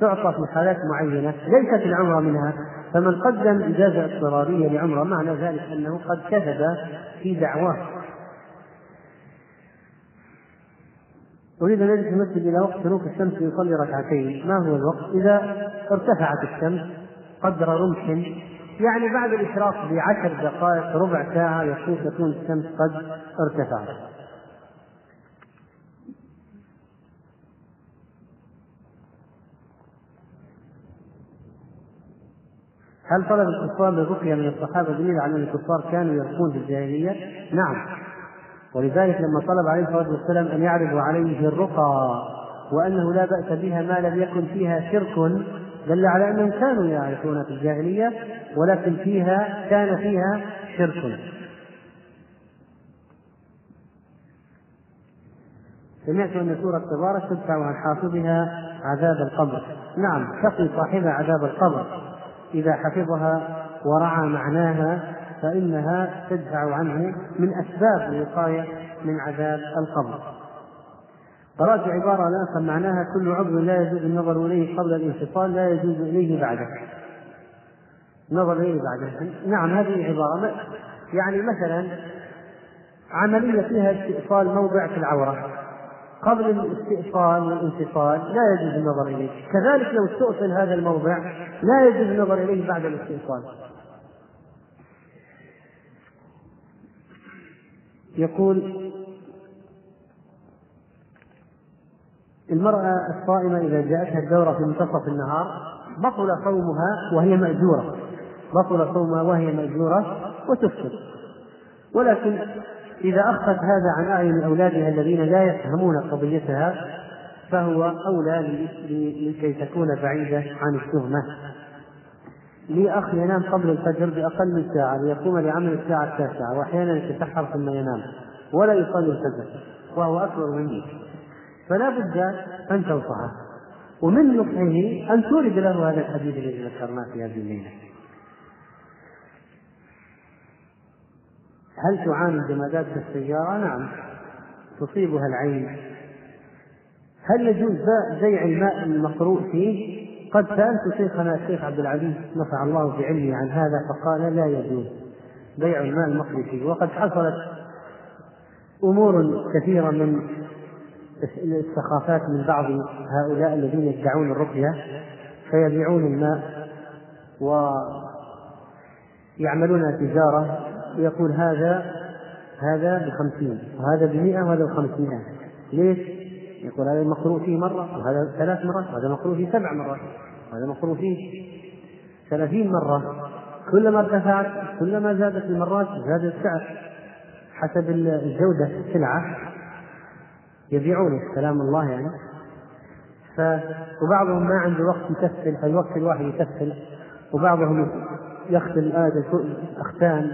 تعطى 0.00 0.32
في 0.32 0.54
حالات 0.54 0.76
معينة 0.92 1.30
ليست 1.30 1.86
العمرة 1.86 2.20
منها 2.20 2.52
فمن 2.94 3.20
قدم 3.20 3.62
إجازة 3.62 4.04
اضطرارية 4.04 4.68
لعمرة 4.68 5.02
معنى 5.04 5.34
ذلك 5.34 5.62
أنه 5.72 5.98
قد 5.98 6.20
كذب 6.30 6.76
في 7.22 7.34
دعواه 7.34 7.76
أريد 11.62 11.82
أن 11.82 11.90
أجلس 11.90 12.06
المسجد 12.06 12.46
إلى 12.46 12.58
وقت 12.58 12.82
شروق 12.82 13.02
الشمس 13.02 13.32
يصلي 13.32 13.74
ركعتين، 13.74 14.48
ما 14.48 14.58
هو 14.58 14.76
الوقت؟ 14.76 15.14
إذا 15.14 15.66
ارتفعت 15.90 16.38
الشمس 16.42 16.80
قدر 17.42 17.68
رمح 17.68 18.08
يعني 18.80 19.12
بعد 19.12 19.32
الإشراق 19.32 19.74
بعشر 19.90 20.42
دقائق 20.42 20.96
ربع 20.96 21.34
ساعة 21.34 21.62
يكون 21.62 21.98
تكون 22.04 22.30
الشمس 22.30 22.64
قد 22.66 23.20
ارتفعت. 23.40 24.12
هل 33.12 33.28
طلب 33.28 33.48
الكفار 33.48 33.90
للرقية 33.90 34.34
من 34.34 34.48
الصحابة 34.48 34.92
دليل 34.92 35.20
على 35.20 35.34
أن 35.34 35.42
الكفار 35.42 35.90
كانوا 35.92 36.14
يرقون 36.14 36.52
في 36.52 36.58
الجاهلية؟ 36.58 37.10
نعم 37.54 37.86
ولذلك 38.74 39.16
لما 39.20 39.40
طلب 39.40 39.66
عليه 39.68 39.82
الصلاة 39.82 40.10
والسلام 40.10 40.46
أن 40.46 40.62
يعرضوا 40.62 41.00
عليه 41.00 41.48
الرقى 41.48 42.22
وأنه 42.72 43.12
لا 43.14 43.24
بأس 43.24 43.58
بها 43.58 43.82
ما 43.82 44.08
لم 44.08 44.22
يكن 44.22 44.46
فيها 44.46 44.92
شرك 44.92 45.18
دل 45.88 46.06
على 46.06 46.30
أنهم 46.30 46.50
كانوا 46.50 46.84
يعرفون 46.84 47.44
في 47.44 47.50
الجاهلية 47.50 48.12
ولكن 48.56 48.96
فيها 48.96 49.66
كان 49.70 49.96
فيها 49.96 50.40
شرك. 50.78 51.18
سمعت 56.06 56.30
أن 56.30 56.56
سورة 56.62 56.78
تبارك 56.78 57.22
تدفع 57.30 57.66
عن 57.66 57.74
حافظها 57.74 58.68
عذاب 58.84 59.16
القبر. 59.16 59.62
نعم 59.96 60.42
تقي 60.42 60.68
صاحبها 60.76 61.10
عذاب 61.10 61.44
القبر. 61.44 61.86
إذا 62.54 62.72
حفظها 62.72 63.66
ورعى 63.84 64.26
معناها 64.28 65.14
فإنها 65.42 66.26
تدفع 66.30 66.74
عنه 66.74 67.14
من 67.38 67.48
أسباب 67.54 68.12
الوقاية 68.12 68.64
من 69.04 69.20
عذاب 69.20 69.60
القبر. 69.78 70.41
قرأت 71.62 71.88
عبارة 71.88 72.28
لا 72.28 72.60
معناها 72.60 73.06
كل 73.14 73.32
عضو 73.32 73.58
لا 73.58 73.82
يجوز 73.82 74.02
النظر 74.02 74.46
إليه 74.46 74.78
قبل 74.78 74.94
الانفصال 74.94 75.54
لا 75.54 75.68
يجوز 75.68 76.00
إليه 76.00 76.40
بعده. 76.40 76.68
النظر 78.32 78.52
إليه 78.52 78.80
بعده. 78.82 79.32
نعم 79.46 79.70
هذه 79.70 80.04
عبارة. 80.04 80.54
يعني 81.12 81.42
مثلا 81.42 81.98
عملية 83.10 83.68
فيها 83.68 83.92
استئصال 83.92 84.54
موضع 84.54 84.86
في 84.86 84.96
العورة. 84.96 85.50
قبل 86.22 86.50
الاستئصال 86.50 87.42
والانفصال 87.42 88.20
لا 88.34 88.60
يجوز 88.60 88.74
النظر 88.74 89.06
إليه. 89.06 89.30
كذلك 89.52 89.94
لو 89.94 90.06
استؤصل 90.06 90.52
هذا 90.52 90.74
الموضع 90.74 91.18
لا 91.62 91.86
يجوز 91.86 92.10
النظر 92.10 92.34
إليه 92.34 92.68
بعد 92.68 92.84
الاستئصال. 92.84 93.42
يقول 98.16 98.92
المرأة 102.52 102.96
الصائمة 103.20 103.58
إذا 103.58 103.80
جاءتها 103.80 104.18
الدورة 104.18 104.52
في 104.52 104.62
منتصف 104.62 105.08
النهار 105.08 105.46
بطل 105.98 106.28
صومها 106.44 107.14
وهي 107.14 107.36
مأجورة. 107.36 107.96
بطل 108.54 108.94
صومها 108.94 109.22
وهي 109.22 109.52
مأجورة 109.52 110.16
وتفطر. 110.48 110.92
ولكن 111.94 112.38
إذا 113.04 113.20
أخفت 113.20 113.58
هذا 113.58 113.92
عن 113.98 114.04
أعين 114.04 114.42
أولادها 114.42 114.88
الذين 114.88 115.20
لا 115.20 115.42
يفهمون 115.42 116.10
قضيتها 116.10 116.74
فهو 117.50 117.82
أولى 118.06 118.68
لكي 118.82 119.66
تكون 119.66 119.88
بعيدة 120.02 120.44
عن 120.60 120.74
التهمة. 120.74 121.22
لي 122.68 122.90
أخ 122.90 123.14
ينام 123.14 123.42
قبل 123.42 123.70
الفجر 123.70 124.10
بأقل 124.10 124.54
من 124.54 124.74
ساعة 124.74 124.96
ليقوم 124.96 125.38
لعمل 125.38 125.72
الساعة 125.72 126.04
التاسعة 126.04 126.58
وأحيانا 126.58 126.96
يتسحر 126.96 127.44
ثم 127.52 127.68
ينام 127.68 128.02
ولا 128.52 128.74
يصلي 128.74 129.10
الفجر 129.12 129.60
وهو 129.96 130.18
أكبر 130.18 130.50
مني. 130.50 131.01
فلا 131.68 131.90
بد 131.90 132.16
أن 132.70 132.84
تنصحه 132.84 133.30
ومن 134.02 134.36
نصحه 134.36 135.14
أن 135.14 135.22
تورد 135.22 135.58
له 135.58 135.90
هذا 135.90 136.00
الحديث 136.00 136.36
الذي 136.36 136.64
ذكرناه 136.64 137.04
في 137.12 137.24
هذه 137.24 137.36
الليلة. 137.36 137.70
هل 141.76 142.04
تعاني 142.04 142.48
جمادات 142.48 142.86
السيارة؟ 142.96 143.58
نعم. 143.58 143.88
تصيبها 144.80 145.26
العين. 145.26 145.76
هل 147.24 147.48
يجوز 147.48 147.76
بيع 148.20 148.44
الماء 148.44 148.82
المقروء 148.82 149.50
فيه؟ 149.52 150.02
قد 150.30 150.46
سألت 150.48 150.96
شيخنا 150.96 151.34
الشيخ 151.34 151.64
عبد 151.64 151.78
العزيز 151.78 152.14
نفع 152.36 152.62
الله 152.62 152.96
بعلمي 152.96 153.34
عن 153.34 153.48
هذا 153.48 153.80
فقال 153.88 154.36
لا 154.36 154.46
يجوز 154.46 154.86
بيع 155.58 155.80
الماء 155.80 156.08
المقروء 156.08 156.42
فيه. 156.42 156.64
وقد 156.64 156.88
حصلت 156.88 157.34
أمور 158.84 159.44
كثيرة 159.54 159.90
من 159.90 160.41
السخافات 161.44 162.28
من 162.28 162.44
بعض 162.46 162.64
هؤلاء 163.10 163.54
الذين 163.54 163.80
يدعون 163.80 164.32
الرقية 164.32 164.74
فيبيعون 165.50 166.06
الماء 166.06 166.68
ويعملون 169.40 169.98
تجارة 169.98 170.58
ويقول 170.98 171.32
هذا 171.32 171.84
هذا 172.62 173.06
بخمسين 173.06 173.58
وهذا 173.78 174.06
بمئة 174.06 174.42
وهذا 174.42 174.64
بخمسمائة. 174.64 175.20
ليش؟ 175.72 175.98
يقول 176.64 176.88
هذا 176.88 177.02
مقروء 177.02 177.44
فيه 177.44 177.56
مرة 177.56 177.98
وهذا 177.98 178.32
ثلاث 178.38 178.64
مرات 178.64 178.94
وهذا 178.94 179.08
مقروء 179.08 179.36
فيه 179.36 179.52
سبع 179.52 179.72
مرات 179.72 180.00
وهذا 180.52 180.66
مقروء 180.66 180.96
فيه 180.96 181.42
ثلاثين 182.30 182.72
مرة. 182.72 183.30
كلما 183.70 184.00
ارتفعت 184.00 184.46
كلما 184.80 185.14
زادت 185.14 185.44
المرات 185.44 185.86
زاد 186.06 186.24
السعر 186.24 186.78
حسب 187.52 187.90
الجودة 187.90 188.70
السلعة. 188.86 189.51
يبيعونه 190.72 191.20
كلام 191.34 191.60
الله 191.60 191.90
يعني. 191.90 192.10
ف 193.36 193.40
وبعضهم 194.02 194.48
ما 194.48 194.54
عنده 194.54 194.84
وقت 194.84 195.10
يكفل 195.10 195.56
فالوقت 195.62 195.96
الواحد 195.96 196.24
يكفل. 196.24 196.72
وبعضهم 197.32 197.88
يختم 198.50 198.80
آية 198.80 199.24
الأختام 199.76 200.30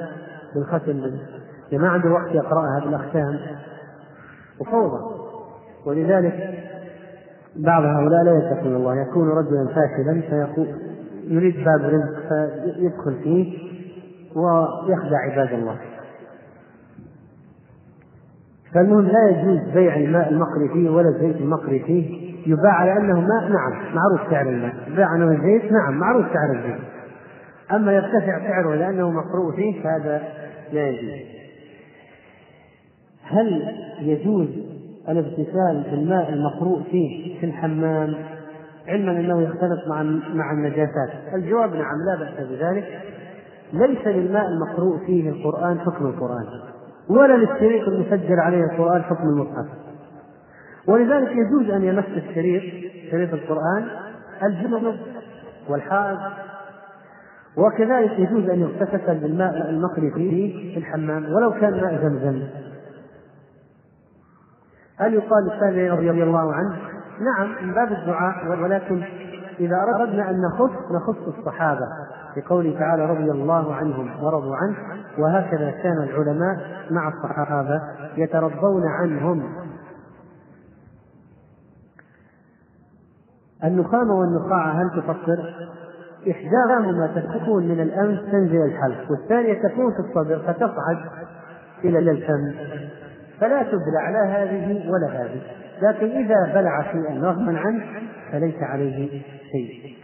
بالختم. 0.54 1.18
ما 1.72 1.88
عنده 1.88 2.10
وقت 2.10 2.30
يقرأها 2.30 2.80
بالأختام 2.84 3.38
وفوضى. 4.60 5.00
ولذلك 5.86 6.64
بعض 7.56 7.82
هؤلاء 7.82 8.24
لا 8.24 8.38
يتقون 8.38 8.76
الله. 8.76 8.94
يكون 8.94 9.28
رجلا 9.28 9.66
فاشلا 9.66 10.20
فيقول 10.20 10.68
يريد 11.24 11.64
باب 11.64 11.80
رزق 11.80 12.28
فيدخل 12.28 13.14
فيه 13.22 13.58
ويخدع 14.36 15.18
عباد 15.18 15.52
الله. 15.52 15.76
فالمهم 18.74 19.04
لا 19.04 19.28
يجوز 19.30 19.58
بيع 19.74 19.96
الماء 19.96 20.28
المقري 20.30 20.68
فيه 20.72 20.90
ولا 20.90 21.08
الزيت 21.08 21.36
المقري 21.36 21.78
فيه 21.80 22.28
يباع 22.46 22.72
على 22.72 22.92
أنه 22.92 23.20
ماء 23.20 23.48
نعم 23.48 23.94
معروف 23.94 24.30
سعر 24.30 24.48
الماء. 24.48 24.74
يباع 24.88 25.14
أنه 25.16 25.42
زيت 25.42 25.72
نعم 25.72 25.98
معروف 25.98 26.26
سعر 26.32 26.56
الزيت. 26.56 26.80
أما 27.72 27.92
يرتفع 27.92 28.38
سعره 28.48 28.74
لأنه 28.74 29.10
مقروء 29.10 29.56
فيه 29.56 29.82
فهذا 29.82 30.22
لا 30.72 30.88
يجوز. 30.88 31.28
هل 33.24 33.74
يجوز 34.00 34.48
الاغتسال 35.08 35.84
بالماء 35.90 36.32
المقروء 36.32 36.82
فيه 36.90 37.40
في 37.40 37.46
الحمام؟ 37.46 38.14
علما 38.88 39.12
أنه 39.12 39.42
يختلط 39.42 39.88
مع 39.88 40.02
مع 40.34 40.52
النجاسات. 40.52 41.10
الجواب 41.34 41.74
نعم 41.74 41.96
لا 42.06 42.16
بأس 42.18 42.48
بذلك. 42.48 43.00
ليس 43.72 44.06
للماء 44.06 44.48
المقروء 44.48 44.98
فيه 45.06 45.30
القرآن 45.30 45.80
حكم 45.80 46.06
القرآن. 46.06 46.67
ولا 47.08 47.36
للشريط 47.36 47.88
المسجل 47.88 48.40
عليه 48.40 48.64
القرآن 48.64 49.02
حكم 49.02 49.28
المصحف. 49.28 49.66
ولذلك 50.86 51.30
يجوز 51.30 51.70
أن 51.70 51.84
يمس 51.84 52.04
الشريط 52.04 52.62
شريط 53.10 53.34
القرآن 53.34 53.88
الجنب 54.42 54.96
والحائض. 55.68 56.18
وكذلك 57.56 58.18
يجوز 58.18 58.50
أن 58.50 58.60
يغتسل 58.60 59.18
بالماء 59.18 59.70
المقري 59.70 60.10
فيه 60.10 60.74
في 60.74 60.78
الحمام 60.78 61.32
ولو 61.32 61.52
كان 61.52 61.80
ماء 61.80 62.02
زمزم. 62.02 62.42
هل 64.96 65.14
يقال 65.14 65.44
للتابعي 65.44 65.90
رضي 65.90 66.22
الله 66.22 66.52
عنه؟ 66.52 66.76
نعم 67.20 67.66
من 67.66 67.74
باب 67.74 67.92
الدعاء 67.92 68.60
ولكن 68.62 69.02
إذا 69.60 69.76
أردنا 69.98 70.30
أن 70.30 70.40
نخص 70.40 70.70
نخص 70.90 71.38
الصحابة. 71.38 71.86
لقوله 72.36 72.78
تعالى 72.78 73.06
رضي 73.06 73.30
الله 73.30 73.74
عنهم 73.74 74.24
ورضوا 74.24 74.56
عنه 74.56 74.76
وهكذا 75.18 75.70
كان 75.70 76.02
العلماء 76.02 76.56
مع 76.90 77.08
الصحابة 77.08 77.82
يترضون 78.16 78.82
عنهم 78.86 79.42
النخامة 83.64 84.14
والنخاعة 84.14 84.82
هل 84.82 85.02
تفطر؟ 85.02 85.68
إحداهما 86.30 87.06
تكون 87.34 87.68
من 87.68 87.80
الأنف 87.80 88.20
تنزل 88.32 88.62
الحلق 88.64 89.10
والثانية 89.10 89.62
تكون 89.62 89.92
في 89.92 89.98
الصدر 89.98 90.38
فتصعد 90.38 90.98
إلى 91.84 91.98
الفم 91.98 92.54
فلا 93.40 93.62
تبلع 93.62 94.10
لا 94.10 94.24
هذه 94.24 94.90
ولا 94.90 95.06
هذه 95.06 95.42
لكن 95.82 96.06
إذا 96.06 96.54
بلع 96.54 96.92
شيئا 96.92 97.20
رغما 97.22 97.58
عنه 97.58 97.84
فليس 98.32 98.62
عليه 98.62 99.22
شيء 99.52 99.97